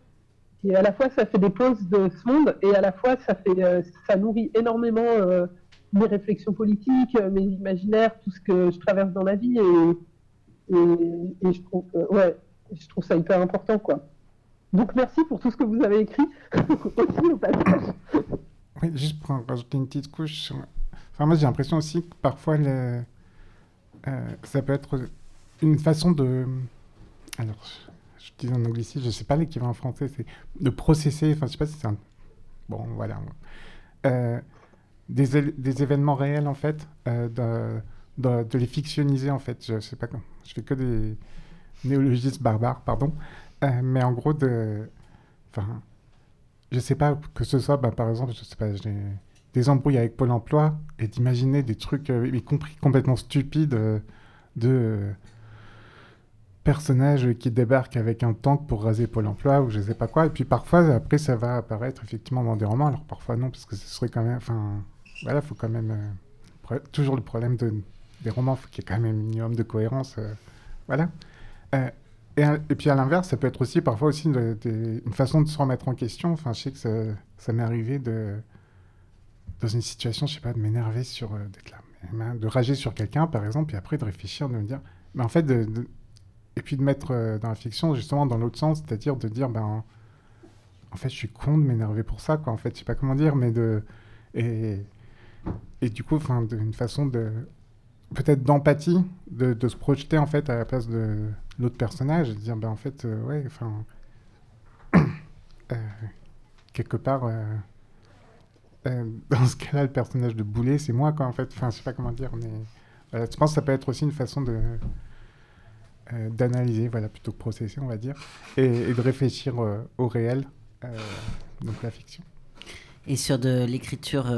Et 0.69 0.75
à 0.75 0.83
la 0.83 0.93
fois, 0.93 1.09
ça 1.11 1.25
fait 1.27 1.39
des 1.39 1.51
pauses 1.51 1.89
de 1.89 2.11
ce 2.11 2.29
monde, 2.29 2.57
et 2.61 2.75
à 2.75 2.81
la 2.81 2.91
fois, 2.91 3.17
ça, 3.25 3.39
euh, 3.47 3.83
nourrit 4.19 4.51
énormément 4.53 5.01
euh, 5.01 5.47
mes 5.93 6.07
réflexions 6.07 6.53
politiques, 6.53 7.17
euh, 7.21 7.31
mes 7.31 7.43
imaginaires, 7.43 8.19
tout 8.21 8.33
ce 8.33 8.41
que 8.41 8.73
je 8.73 8.79
traverse 8.81 9.13
dans 9.13 9.23
la 9.23 9.37
vie. 9.37 9.59
Et, 9.59 11.53
je, 11.53 11.63
trouve, 11.63 11.85
ouais, 12.11 12.37
je 12.73 12.89
trouve 12.89 13.05
ça 13.05 13.15
hyper 13.15 13.41
important. 13.41 13.79
quoi. 13.79 14.09
Donc 14.73 14.97
merci 14.97 15.25
pour 15.29 15.39
tout 15.39 15.53
ce 15.53 15.57
que 15.57 15.63
vous 15.63 15.81
avez 15.85 16.01
écrit, 16.01 16.27
aussi 16.97 17.33
au 17.33 17.37
passage. 17.37 17.95
Oui, 18.83 18.91
juste 18.95 19.21
pour 19.21 19.39
rajouter 19.49 19.79
une 19.79 19.87
petite 19.87 20.11
couche. 20.11 20.53
Enfin, 21.13 21.27
moi, 21.27 21.37
j'ai 21.37 21.47
l'impression 21.47 21.77
aussi 21.77 22.03
que 22.03 22.15
parfois, 22.21 22.57
ça 24.43 24.63
peut 24.63 24.73
être 24.73 24.99
une 25.63 25.79
façon 25.79 26.11
de. 26.11 26.45
Alors, 27.39 27.55
je 28.27 28.33
dis 28.47 28.53
en 28.53 28.65
anglais 28.65 28.83
je 28.95 28.99
ne 28.99 29.11
sais 29.11 29.25
pas 29.25 29.37
l'équivalent 29.37 29.71
en 29.71 29.75
français, 29.75 30.09
c'est 30.09 30.27
de 30.61 30.71
processer, 30.71 31.33
enfin 31.35 31.47
je 31.47 31.53
sais 31.53 31.59
pas 31.59 31.67
si 31.67 31.75
c'est 31.79 31.87
un... 31.87 31.97
Bon, 32.69 32.85
voilà. 32.97 33.21
Euh, 34.07 34.41
des, 35.09 35.83
événements 35.83 36.17
réels, 36.17 36.49
en 36.49 36.55
fait, 36.55 36.89
euh, 37.07 37.79
de, 38.19 38.59
les 38.59 38.67
fictionniser, 38.67 39.31
en 39.31 39.39
fait. 39.39 39.65
Je 39.65 39.79
sais 39.79 39.95
pas. 39.95 40.09
Je 40.45 40.53
fais 40.53 40.63
que 40.63 40.75
des 40.75 41.17
néologismes 41.85 42.43
barbares, 42.43 42.81
pardon. 42.81 43.13
Euh, 43.63 43.81
mais 43.83 44.03
en 44.03 44.13
gros, 44.13 44.33
de... 44.33 44.91
Enfin, 45.51 45.81
je 46.73 46.81
sais 46.81 46.97
pas, 46.97 47.19
que 47.35 47.45
ce 47.45 47.61
soit, 47.61 47.77
bah, 47.77 47.93
par 47.93 48.11
exemple, 48.11 48.33
je 48.33 48.43
sais 48.43 48.57
pas, 48.57 48.67
des 49.55 49.69
embrouilles 49.69 49.99
avec 49.99 50.17
Pôle 50.17 50.33
emploi 50.33 50.77
et 50.99 51.07
d'imaginer 51.07 51.63
des 51.63 51.77
trucs, 51.77 52.09
y 52.09 52.43
compris 52.43 52.75
complètement 52.77 53.15
stupides, 53.15 53.79
de 54.57 55.15
personnage 56.67 57.33
qui 57.35 57.53
débarque 57.53 57.97
avec 57.97 58.25
un 58.25 58.35
tank 58.35 58.67
pour 58.67 58.83
raser 58.83 59.07
Pôle 59.07 59.29
emploi 59.29 59.61
ou 59.61 59.71
je 59.71 59.81
sais 59.81 59.95
pas 59.95 60.09
quoi. 60.09 60.27
Et 60.27 60.31
puis 60.31 60.45
parfois, 60.45 60.81
après, 60.93 61.17
ça 61.17 61.37
va 61.37 61.59
apparaître 61.59 62.03
effectivement 62.03 62.43
dans 62.43 62.57
des 62.57 62.65
romans. 62.65 62.89
Alors 62.89 63.05
parfois, 63.05 63.37
non, 63.37 63.51
parce 63.51 63.65
que 63.65 63.77
ce 63.77 63.87
serait 63.87 64.09
quand 64.09 64.25
même. 64.25 64.37
Enfin, 64.37 64.83
voilà, 65.23 65.41
faut 65.41 65.55
quand 65.55 65.69
même. 65.69 65.93
Euh, 66.73 66.79
toujours 66.91 67.15
le 67.15 67.23
problème 67.23 67.57
de, 67.57 67.73
des 68.23 68.31
romans, 68.31 68.57
faut 68.57 68.69
qu'il 68.69 68.83
y 68.83 68.85
ait 68.85 68.89
quand 68.89 69.01
même 69.01 69.15
un 69.15 69.17
minimum 69.17 69.55
de 69.55 69.63
cohérence. 69.63 70.17
Euh, 70.19 70.35
voilà. 70.89 71.09
Euh, 71.77 71.89
et, 72.37 72.43
et, 72.43 72.75
puis 72.75 72.91
à 72.91 72.97
l'inverse, 72.97 73.29
ça 73.29 73.37
peut 73.37 73.47
être 73.47 73.63
aussi 73.63 73.81
parfois 73.81 74.09
aussi 74.09 74.27
une, 74.27 75.01
façon 75.13 75.43
de 75.43 75.49
se 75.49 75.57
remettre 75.57 75.87
en 75.87 75.95
question. 75.95 76.33
Enfin, 76.33 76.53
je 76.53 76.63
sais 76.63 76.73
que 76.73 77.15
ça, 77.39 77.53
m'est 77.53 77.63
arrivé 77.63 78.01
de. 78.01 78.35
Dans 79.61 79.69
une 79.69 79.83
situation, 79.83 80.27
je 80.27 80.35
sais 80.35 80.41
pas, 80.41 80.53
de 80.53 80.59
m'énerver 80.59 81.05
sur. 81.05 81.31
d'être 81.31 82.41
de 82.41 82.47
rager 82.49 82.75
sur 82.75 82.93
quelqu'un, 82.93 83.29
par 83.29 83.47
exemple, 83.47 83.73
et 83.75 83.77
après 83.77 83.99
de 83.99 84.05
réfléchir, 84.05 84.49
de 84.49 84.55
me 84.55 84.65
dire. 84.65 84.81
Mais 85.15 85.25
en 85.25 85.29
fait, 85.29 85.45
de 85.45 85.87
et 86.57 86.63
puis 86.63 86.77
de 86.77 86.83
mettre 86.83 87.39
dans 87.39 87.49
la 87.49 87.55
fiction 87.55 87.95
justement 87.95 88.27
dans 88.27 88.39
l'autre 88.39 88.59
sens, 88.59 88.79
c'est-à-dire 88.79 89.17
de 89.17 89.29
dire 89.29 89.49
ben 89.49 89.85
en 90.91 90.97
fait 90.97 91.09
je 91.09 91.15
suis 91.15 91.29
con 91.29 91.59
de 91.59 91.63
m'énerver 91.63 92.03
pour 92.03 92.21
ça 92.21 92.37
quoi. 92.37 92.53
En 92.53 92.57
fait 92.57 92.75
je 92.75 92.79
sais 92.81 92.85
pas 92.85 92.95
comment 92.95 93.15
dire, 93.15 93.37
mais 93.37 93.51
de 93.51 93.83
et 94.35 94.79
et 95.81 95.91
du 95.91 96.03
coup 96.03 96.17
enfin 96.17 96.43
d'une 96.43 96.75
façon 96.75 97.07
de 97.07 97.31
peut-être 98.15 98.43
d'empathie, 98.43 99.05
de, 99.31 99.69
se 99.69 99.77
projeter 99.77 100.19
en 100.19 100.27
fait 100.27 100.49
à 100.49 100.57
la 100.57 100.65
place 100.65 100.89
de 100.89 101.29
l'autre 101.59 101.77
personnage 101.77 102.31
et 102.31 102.35
de 102.35 102.41
dire 102.41 102.57
ben 102.57 102.69
en 102.69 102.77
fait 102.77 103.05
ouais 103.05 103.45
enfin 103.47 103.85
quelque 106.73 106.97
part 106.97 107.31
euh, 108.87 109.05
dans 109.31 109.47
ce 109.47 109.57
cas-là, 109.57 109.83
le 109.85 109.91
personnage 109.91 110.37
de 110.37 110.43
Boulet, 110.43 110.79
c'est 110.79 110.93
moi, 110.93 111.13
quoi, 111.13 111.27
en 111.27 111.33
fait. 111.33 111.49
Enfin, 111.53 111.71
je 111.71 111.77
sais 111.77 111.83
pas 111.83 111.93
comment 111.93 112.13
dire, 112.13 112.31
mais 112.37 112.51
euh, 113.15 113.27
je 113.31 113.37
pense 113.37 113.51
que 113.51 113.55
ça 113.55 113.63
peut 113.63 113.73
être 113.73 113.89
aussi 113.89 114.05
une 114.05 114.13
façon 114.13 114.43
de 114.43 114.61
euh, 116.13 116.31
d'analyser, 116.31 116.89
voilà, 116.89 117.09
plutôt 117.09 117.33
que 117.33 117.39
processer, 117.39 117.81
on 117.81 117.87
va 117.87 117.97
dire, 117.97 118.15
et, 118.57 118.93
de 118.93 119.01
réfléchir 119.01 119.55
au 119.99 120.09
réel, 120.09 120.45
donc 121.63 121.83
la 121.83 121.91
fiction. 121.91 122.23
Et 123.07 123.17
sur 123.17 123.39
de 123.39 123.65
l'écriture 123.65 124.33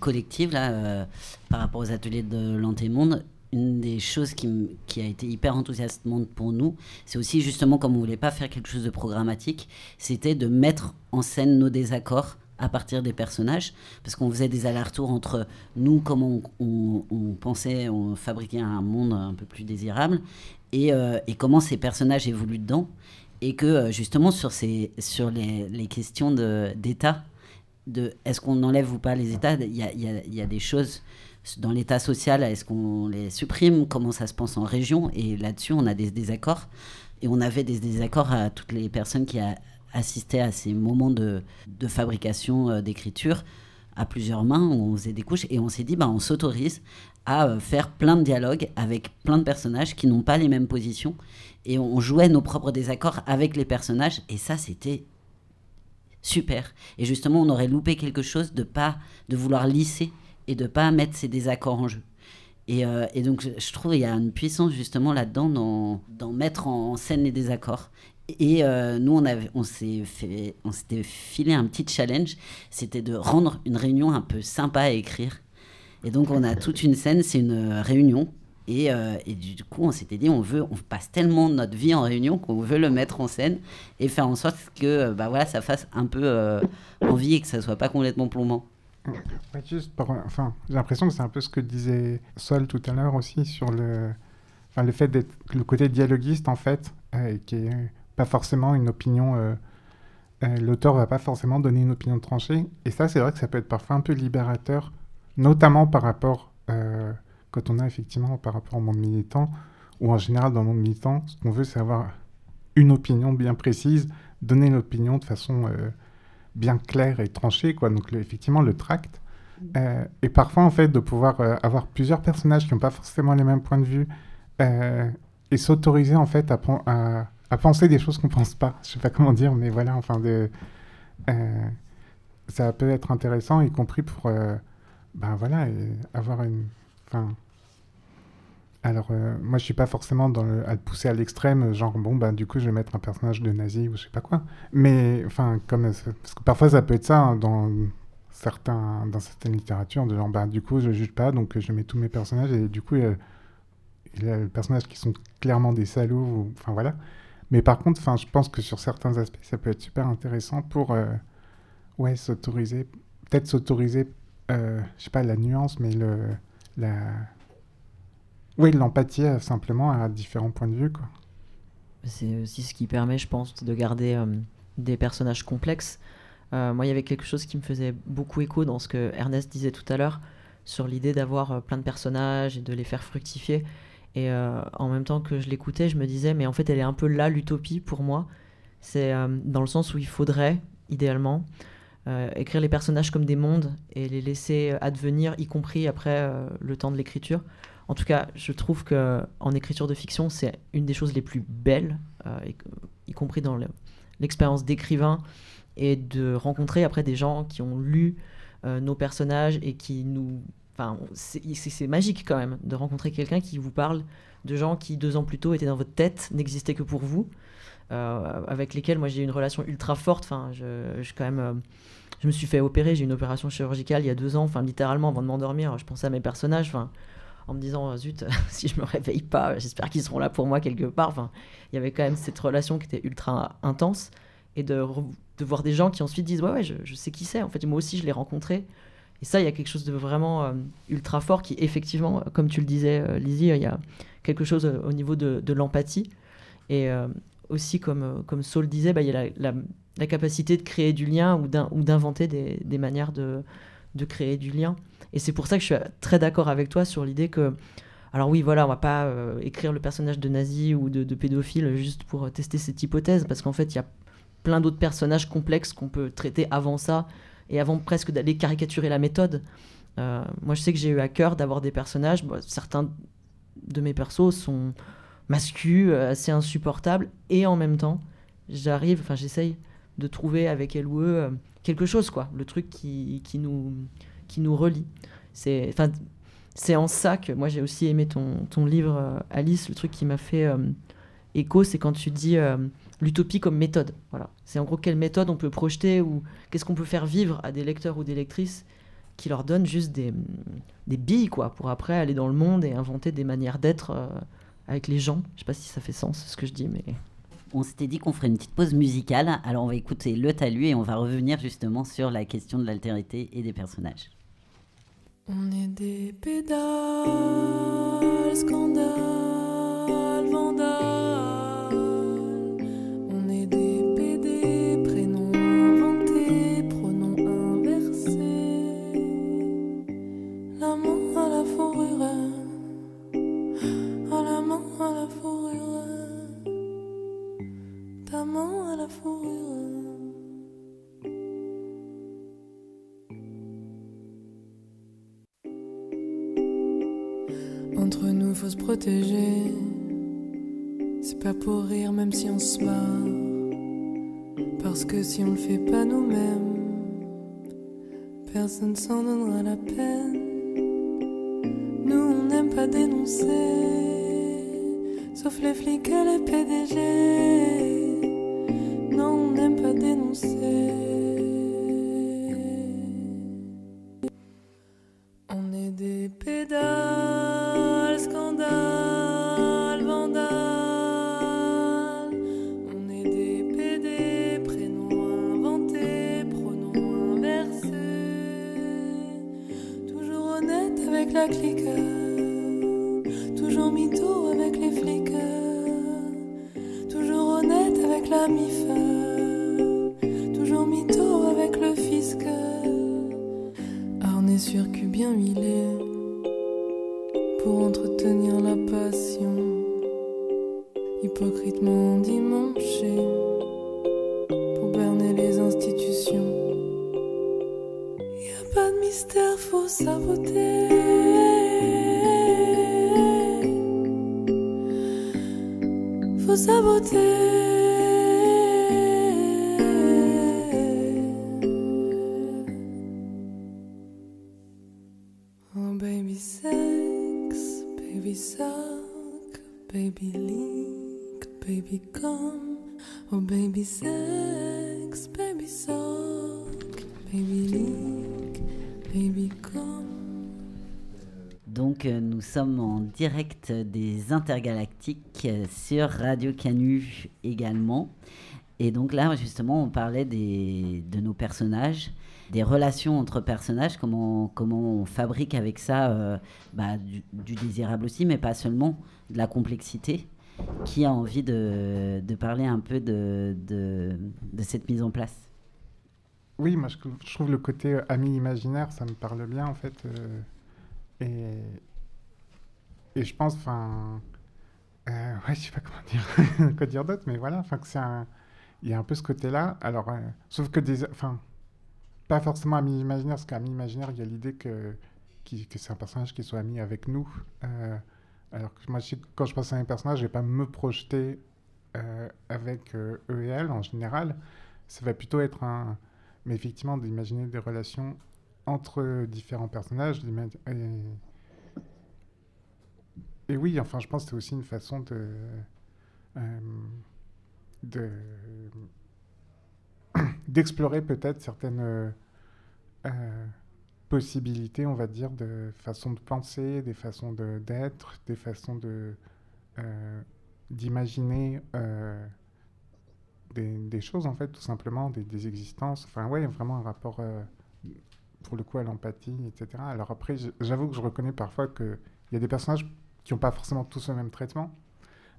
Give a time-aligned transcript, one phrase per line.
[0.00, 1.06] collective, là,
[1.48, 6.52] par rapport aux ateliers de l'antémonde, une des choses qui, a été hyper enthousiasmante pour
[6.52, 9.68] nous, c'est aussi justement comme on voulait pas faire quelque chose de programmatique,
[9.98, 14.66] c'était de mettre en scène nos désaccords à partir des personnages, parce qu'on faisait des
[14.66, 15.46] allers-retours entre
[15.76, 20.20] nous, comment on, pensait, on fabriquait un monde un peu plus désirable,
[20.72, 22.88] et, euh, et comment ces personnages évoluent dedans,
[23.40, 26.30] et que euh, justement sur, ces, sur les, les questions
[26.76, 27.24] d'État,
[27.86, 30.46] de, est-ce qu'on enlève ou pas les États, il y a, y, a, y a,
[30.46, 31.02] des choses
[31.58, 35.72] dans l'État social, est-ce qu'on les supprime, comment ça se pense en région, et là-dessus
[35.72, 36.68] on a des désaccords.
[37.20, 39.54] Et on avait des désaccords à toutes les personnes qui a,
[39.92, 43.44] assister à ces moments de, de fabrication euh, d'écriture
[43.94, 46.80] à plusieurs mains, où on faisait des couches, et on s'est dit, bah, on s'autorise
[47.26, 50.68] à euh, faire plein de dialogues avec plein de personnages qui n'ont pas les mêmes
[50.68, 51.14] positions,
[51.64, 55.04] et on jouait nos propres désaccords avec les personnages, et ça, c'était
[56.22, 56.72] super.
[56.98, 58.98] Et justement, on aurait loupé quelque chose de pas
[59.28, 60.12] de vouloir lisser
[60.46, 62.02] et de pas mettre ces désaccords en jeu.
[62.68, 66.32] Et, euh, et donc, je trouve qu'il y a une puissance justement là-dedans dans, dans
[66.32, 67.90] mettre en scène les désaccords.
[68.38, 72.36] Et euh, nous, on, avait, on fait, on s'était filé un petit challenge,
[72.70, 75.41] c'était de rendre une réunion un peu sympa à écrire.
[76.04, 78.28] Et donc, on a toute une scène, c'est une réunion.
[78.68, 81.94] Et, euh, et, du coup, on s'était dit, on veut, on passe tellement notre vie
[81.94, 83.58] en réunion qu'on veut le mettre en scène
[83.98, 86.60] et faire en sorte que, bah voilà, ça fasse un peu euh,
[87.00, 88.64] envie et que ça soit pas complètement plombant.
[89.64, 93.16] juste enfin, j'ai l'impression que c'est un peu ce que disait Sol tout à l'heure
[93.16, 94.12] aussi sur le,
[94.70, 96.92] enfin, le fait d'être le côté dialoguiste en fait,
[97.46, 99.36] qui est pas forcément une opinion.
[99.36, 99.54] Euh,
[100.44, 102.66] euh, l'auteur va pas forcément donner une opinion tranchée.
[102.84, 104.92] Et ça, c'est vrai que ça peut être parfois un peu libérateur,
[105.36, 107.12] notamment par rapport, euh,
[107.50, 109.50] quand on a effectivement par rapport au monde militant,
[110.00, 112.10] ou en général dans le monde militant, ce qu'on veut, c'est avoir
[112.76, 114.08] une opinion bien précise,
[114.40, 115.70] donner une opinion de façon
[116.56, 117.90] bien claire et tranchée, quoi.
[117.90, 119.20] Donc effectivement, le tract.
[120.22, 123.62] et parfois, en fait, de pouvoir avoir plusieurs personnages qui n'ont pas forcément les mêmes
[123.62, 124.08] points de vue
[124.58, 128.74] et s'autoriser, en fait, à, à à penser des choses qu'on pense pas.
[128.82, 130.50] Je sais pas comment dire, mais voilà, enfin, de,
[131.28, 131.68] euh,
[132.48, 134.56] ça peut être intéressant, y compris pour, euh,
[135.14, 135.66] ben voilà,
[136.14, 136.66] avoir une,
[137.08, 137.34] enfin,
[138.82, 141.96] alors euh, moi je suis pas forcément dans le, à le pousser à l'extrême, genre
[141.98, 144.20] bon ben du coup je vais mettre un personnage de nazi ou je sais pas
[144.20, 144.42] quoi,
[144.72, 147.70] mais enfin comme parce que parfois ça peut être ça hein, dans
[148.30, 151.84] certains dans certaines littératures de genre ben du coup je juge pas donc je mets
[151.84, 153.02] tous mes personnages et du coup il
[154.22, 156.94] y a des personnages qui sont clairement des salauds, enfin voilà.
[157.50, 160.62] Mais par contre, enfin, je pense que sur certains aspects, ça peut être super intéressant
[160.62, 161.06] pour, euh,
[161.98, 162.84] ouais, s'autoriser,
[163.30, 164.08] peut-être s'autoriser,
[164.50, 166.28] euh, je sais pas, la nuance, mais le,
[166.76, 166.94] la,
[168.58, 171.08] oui, l'empathie euh, simplement à différents points de vue, quoi.
[172.04, 174.26] C'est aussi ce qui permet, je pense, de garder euh,
[174.76, 176.00] des personnages complexes.
[176.50, 179.50] moi, il y avait quelque chose qui me faisait beaucoup écho dans ce que Ernest
[179.50, 180.20] disait tout à l'heure
[180.64, 183.64] sur l'idée d'avoir plein de personnages et de les faire fructifier.
[184.14, 186.78] Et euh, en même temps que je l'écoutais, je me disais, mais en fait, elle
[186.78, 188.26] est un peu là l'utopie pour moi.
[188.80, 191.44] C'est euh, dans le sens où il faudrait, idéalement,
[192.06, 196.30] euh, écrire les personnages comme des mondes et les laisser advenir, y compris après
[196.60, 197.42] le temps de l'écriture.
[197.88, 201.22] En tout cas, je trouve que en écriture de fiction, c'est une des choses les
[201.22, 201.98] plus belles,
[203.06, 203.58] y compris dans
[204.20, 205.18] l'expérience d'écrivain,
[205.76, 208.16] et de rencontrer après des gens qui ont lu
[208.64, 210.42] nos personnages et qui nous
[210.74, 214.04] Enfin, c'est magique quand même de rencontrer quelqu'un qui vous parle
[214.44, 217.28] de gens qui deux ans plus tôt étaient dans votre tête, n'existaient que pour vous,
[217.28, 217.34] euh,
[217.90, 220.24] avec lesquels moi j'ai une relation ultra forte.
[220.24, 221.52] Enfin, je, quand même, euh,
[222.20, 224.44] je me suis fait opérer, j'ai une opération chirurgicale il y a deux ans.
[224.44, 226.72] Enfin, littéralement avant de m'endormir, je pensais à mes personnages.
[227.48, 230.60] En me disant zut, si je me réveille pas, j'espère qu'ils seront là pour moi
[230.60, 231.08] quelque part.
[231.08, 231.30] Enfin,
[231.72, 234.10] il y avait quand même cette relation qui était ultra intense
[234.54, 234.86] et de,
[235.38, 237.42] de voir des gens qui ensuite disent ouais ouais, je, je sais qui c'est.
[237.42, 238.64] En fait, moi aussi je l'ai rencontré.
[239.22, 240.52] Et ça, il y a quelque chose de vraiment euh,
[240.88, 243.78] ultra fort qui, effectivement, comme tu le disais, euh, Lizzie, il y a
[244.24, 246.10] quelque chose euh, au niveau de, l'empathie.
[246.68, 246.88] Et
[247.52, 251.36] aussi, comme, comme Saul disait, bah, il y a la, capacité de créer du lien
[251.36, 253.42] ou d'inventer des, des, manières de,
[253.94, 254.74] de créer du lien.
[255.12, 257.54] Et c'est pour ça que je suis très d'accord avec toi sur l'idée que
[258.12, 261.76] Alors oui, voilà, on va pas euh, écrire le personnage de nazi ou de, pédophile
[261.76, 263.86] juste pour tester cette hypothèse, parce qu'en fait, il y a
[264.42, 267.06] plein d'autres personnages complexes qu'on peut traiter avant ça,
[267.50, 269.42] et avant presque d'aller caricaturer la méthode.
[269.98, 272.90] moi, je sais que j'ai eu à cœur d'avoir des personnages, certains
[273.62, 274.72] de mes persos sont
[275.32, 278.00] masculins, assez insupportables, et en même temps,
[278.48, 279.56] j'arrive, enfin j'essaye
[279.98, 281.30] de trouver avec elle ou eux euh,
[281.62, 282.28] quelque chose, quoi.
[282.34, 283.72] Le truc qui, qui, nous,
[284.28, 284.84] qui nous relie.
[285.32, 285.90] C'est, enfin,
[286.54, 289.68] c'est en ça que moi j'ai aussi aimé ton, ton livre, euh, Alice.
[289.68, 290.58] Le truc qui m'a fait euh,
[291.34, 292.36] écho, c'est quand tu dis
[293.00, 293.94] l'utopie comme méthode.
[294.10, 294.28] Voilà.
[294.44, 297.52] C'est en gros quelle méthode on peut projeter ou qu'est-ce qu'on peut faire vivre à
[297.52, 298.64] des lecteurs ou des lectrices
[299.16, 300.12] qui leur donnent juste des,
[300.86, 304.08] des billes, quoi, pour après aller dans le monde et inventer des manières d'être
[304.68, 305.22] avec les gens.
[305.34, 306.84] Je sais pas si ça fait sens ce que je dis, mais
[307.54, 309.40] on s'était dit qu'on ferait une petite pause musicale.
[309.44, 312.64] Alors on va écouter Le Talus et on va revenir justement sur la question de
[312.64, 314.10] l'altérité et des personnages.
[315.28, 316.56] On est des pédales,
[318.34, 320.11] scandales,
[338.38, 339.28] à la fourrure.
[347.76, 349.52] Entre nous, faut se protéger.
[351.02, 353.08] C'est pas pour rire, même si on se marre.
[354.62, 356.56] Parce que si on le fait pas nous-mêmes,
[358.32, 360.18] personne s'en donnera la peine.
[361.84, 363.26] Nous, on n'aime pas dénoncer,
[365.14, 367.91] sauf les flics et les PDG
[368.96, 370.70] non, on n'aime pas dénoncer.
[375.30, 376.71] On est des pédales,
[426.42, 427.31] Faut saboter.
[452.92, 457.90] Direct des intergalactiques euh, sur Radio Canu également.
[458.58, 461.90] Et donc là, justement, on parlait des, de nos personnages,
[462.30, 466.18] des relations entre personnages, comment, comment on fabrique avec ça euh,
[466.52, 468.78] bah, du, désirable aussi, mais pas seulement
[469.10, 470.06] de la complexité.
[470.64, 475.28] Qui a envie de, de parler un peu de, de, cette mise en place?
[476.38, 476.78] Oui, moi je,
[477.14, 479.84] trouve le côté euh, ami imaginaire, ça me parle bien en fait.
[481.00, 481.32] Et,
[482.94, 484.00] et je pense, enfin,
[484.88, 487.78] euh, ouais, je sais pas comment dire, quoi dire d'autre, mais voilà, enfin c'est
[488.62, 489.58] il y a un peu ce côté-là.
[489.60, 491.20] Alors, euh, sauf que des, enfin,
[492.08, 494.76] pas forcément ami imaginaire, parce qu'ami imaginaire, il y a l'idée que,
[495.24, 497.08] que c'est un personnage qui soit ami avec nous.
[497.44, 497.76] Euh,
[498.32, 498.80] alors que moi,
[499.14, 501.20] quand je pense à un personnage, je vais pas me projeter
[501.76, 504.16] euh, avec eux et elle en général.
[504.68, 505.76] Ça va plutôt être un.
[506.24, 507.96] Mais effectivement, d'imaginer des relations
[508.46, 510.02] entre différents personnages.
[513.28, 513.36] Et...
[513.36, 515.08] oui, enfin, je pense que c'est aussi une façon de.
[516.16, 516.40] Euh,
[517.62, 517.90] de
[520.28, 521.94] d'explorer peut-être certaines
[523.92, 528.96] possibilités, on va dire, de façons de penser, des façons d'être, des façons de
[529.58, 530.00] euh,
[530.50, 532.06] d'imaginer euh,
[533.34, 535.84] des, choses, en fait, tout simplement, des, des existences.
[535.84, 537.22] Enfin, ouais, vraiment un rapport, euh,
[538.22, 539.62] pour le coup, à l'empathie, etc.
[539.62, 541.78] Alors après, j'avoue que je reconnais parfois qu'il
[542.12, 542.66] y a des personnages
[543.04, 544.54] qui n'ont pas forcément tous le même traitement.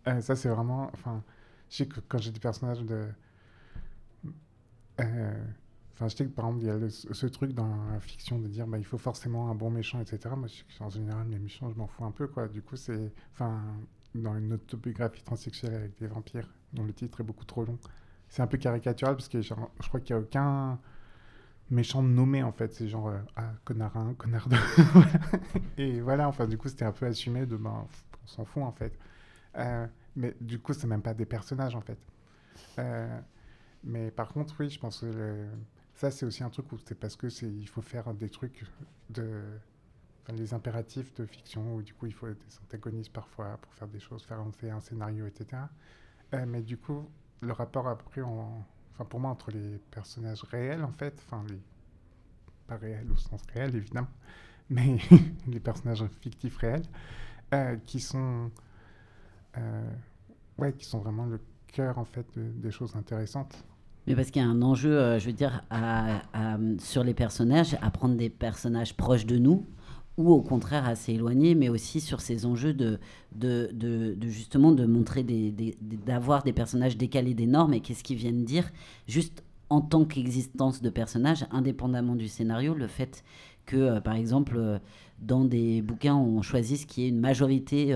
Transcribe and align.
ça, 0.06 0.36
c'est 0.36 0.50
vraiment... 0.50 0.90
Enfin, 0.94 1.24
je 1.70 1.78
sais 1.78 1.88
que 1.88 2.00
quand 2.02 2.18
j'ai 2.18 2.32
des 2.32 2.40
personnages 2.40 2.84
de 2.84 3.08
Enfin, 5.94 6.08
je 6.08 6.16
sais 6.16 6.26
que 6.26 6.32
par 6.32 6.46
exemple, 6.46 6.64
il 6.64 6.68
y 6.68 6.72
a 6.72 6.90
ce 6.90 7.28
truc 7.28 7.54
dans 7.54 7.86
la 7.92 8.00
fiction 8.00 8.40
de 8.40 8.48
dire 8.48 8.66
bah, 8.66 8.80
il 8.80 8.86
faut 8.86 8.98
forcément 8.98 9.50
un 9.50 9.56
bon 9.56 9.70
méchant, 9.70 10.00
etc. 10.02 10.34
Moi, 10.36 10.48
je, 10.48 10.84
en 10.84 10.90
général, 10.90 11.28
mes 11.28 11.38
méchants, 11.38 11.70
je 11.70 11.76
m'en 11.76 11.88
fous 11.88 12.04
un 12.04 12.12
peu, 12.12 12.28
quoi. 12.28 12.48
Du 12.48 12.62
coup, 12.62 12.76
c'est. 12.76 13.12
Enfin, 13.32 13.62
dans 14.16 14.36
une 14.36 14.54
autobiographie 14.54 15.24
transsexuelle 15.24 15.76
avec 15.76 15.98
des 16.00 16.08
vampires, 16.08 16.52
dont 16.74 16.84
le 16.84 16.94
titre 16.94 17.22
est 17.22 17.24
beaucoup 17.24 17.46
trop 17.46 17.64
long, 17.64 17.78
c'est 18.28 18.42
un 18.42 18.48
peu 18.48 18.58
caricatural 18.58 19.16
parce 19.16 19.30
que 19.30 19.42
je 19.42 19.54
crois 19.54 20.00
qu'il 20.00 20.16
n'y 20.16 20.22
a 20.22 20.24
aucun 20.24 20.80
méchant 21.70 22.04
nommé, 22.04 22.44
en 22.44 22.52
fait. 22.52 22.74
C'est 22.74 22.88
genre, 22.88 23.10
euh, 23.10 23.18
ah, 23.36 23.52
connard 23.64 23.96
1, 23.96 24.14
connard 24.16 24.48
2. 24.50 24.58
Et 25.78 26.02
voilà, 26.02 26.28
enfin, 26.28 26.48
du 26.48 26.58
coup, 26.58 26.68
c'était 26.70 26.86
un 26.86 26.92
peu 26.92 27.06
assumé 27.06 27.46
de 27.46 27.58
ben, 27.58 27.88
on 28.24 28.28
s'en 28.28 28.46
fout, 28.46 28.64
en 28.64 28.72
fait. 28.72 28.98
Euh, 29.58 29.88
mais 30.16 30.36
du 30.42 30.60
coup, 30.60 30.74
c'est 30.74 30.88
même 30.88 31.02
pas 31.02 31.14
des 31.14 31.26
personnages, 31.26 31.76
en 31.76 31.82
fait. 31.82 32.00
Euh, 32.80 33.20
mais 33.84 34.12
par 34.12 34.34
contre, 34.34 34.56
oui, 34.60 34.70
je 34.70 34.80
pense 34.80 35.02
que 35.02 35.48
ça, 35.96 36.12
c'est 36.12 36.26
aussi 36.26 36.44
un 36.44 36.50
truc 36.50 36.72
où 36.72 36.78
c'est 36.78 36.96
parce 36.96 37.16
que 37.16 37.30
c'est 37.30 37.48
il 37.48 37.68
faut 37.68 37.82
faire 37.82 38.14
des 38.14 38.30
trucs 38.30 38.66
de 39.10 39.44
les 40.32 40.54
impératifs 40.54 41.14
de 41.16 41.26
fiction 41.26 41.76
où 41.76 41.82
du 41.82 41.94
coup 41.94 42.06
il 42.06 42.14
faut 42.14 42.28
des 42.28 42.58
antagonistes 42.64 43.12
parfois 43.12 43.58
pour 43.62 43.74
faire 43.74 43.88
des 43.88 44.00
choses, 44.00 44.24
faire 44.24 44.40
avancer 44.40 44.70
un 44.70 44.80
scénario, 44.80 45.26
etc. 45.26 45.64
Euh, 46.34 46.46
mais 46.48 46.62
du 46.62 46.78
coup, 46.78 47.10
le 47.42 47.52
rapport 47.52 47.88
après, 47.88 48.22
en, 48.22 48.66
enfin 48.94 49.06
pour 49.06 49.20
moi 49.20 49.32
entre 49.32 49.52
les 49.52 49.80
personnages 49.92 50.44
réels 50.44 50.84
en 50.84 50.92
fait, 50.92 51.14
enfin 51.26 51.44
pas 52.68 52.78
réels 52.78 53.12
au 53.12 53.18
sens 53.18 53.42
réel 53.54 53.76
évidemment, 53.76 54.08
mais 54.70 54.98
les 55.48 55.60
personnages 55.60 56.06
fictifs 56.22 56.58
réels 56.58 56.86
euh, 57.54 57.76
qui 57.86 58.00
sont 58.00 58.52
euh, 59.58 59.92
ouais 60.58 60.74
qui 60.74 60.86
sont 60.86 61.00
vraiment 61.00 61.26
le 61.26 61.40
cœur 61.68 61.98
en 61.98 62.06
fait 62.06 62.26
des 62.36 62.72
choses 62.72 62.96
intéressantes. 62.96 63.64
Mais 64.06 64.16
parce 64.16 64.32
qu'il 64.32 64.42
y 64.42 64.46
a 64.46 64.50
un 64.50 64.62
enjeu, 64.62 65.00
euh, 65.00 65.18
je 65.18 65.28
veux 65.28 65.34
dire, 65.34 65.64
sur 66.80 67.06
les 67.06 67.14
personnages, 67.14 67.78
à 67.82 67.90
prendre 67.90 68.16
des 68.16 68.30
personnages 68.30 68.98
proches 68.98 69.26
de 69.26 69.38
nous, 69.38 69.66
ou 70.18 70.32
au 70.32 70.42
contraire 70.42 70.88
assez 70.88 71.14
éloignés, 71.14 71.56
mais 71.56 71.70
aussi 71.70 72.00
sur 72.00 72.22
ces 72.22 72.46
enjeux 72.46 72.74
de, 72.74 73.00
de, 73.36 73.70
de, 73.74 74.16
justement 74.28 74.72
de 74.72 74.86
montrer 74.86 75.24
des, 75.24 75.76
d'avoir 75.82 76.44
des 76.44 76.54
personnages 76.54 76.98
décalés 76.98 77.34
des 77.34 77.48
normes. 77.48 77.74
Et 77.74 77.80
qu'est-ce 77.80 78.04
qu'ils 78.04 78.18
viennent 78.18 78.46
dire, 78.46 78.72
juste 79.08 79.44
en 79.70 79.82
tant 79.82 80.06
qu'existence 80.06 80.82
de 80.82 80.90
personnages, 80.90 81.46
indépendamment 81.52 82.16
du 82.16 82.28
scénario, 82.28 82.76
le 82.76 82.88
fait 82.88 83.24
que, 83.66 83.78
euh, 83.78 84.02
par 84.02 84.16
exemple, 84.16 84.56
euh, 84.58 84.78
dans 85.20 85.46
des 85.46 85.82
bouquins, 85.82 86.16
on 86.16 86.42
choisisse 86.42 86.86
qu'il 86.86 87.04
y 87.04 87.06
ait 87.08 87.10
une 87.10 87.20
majorité 87.20 87.96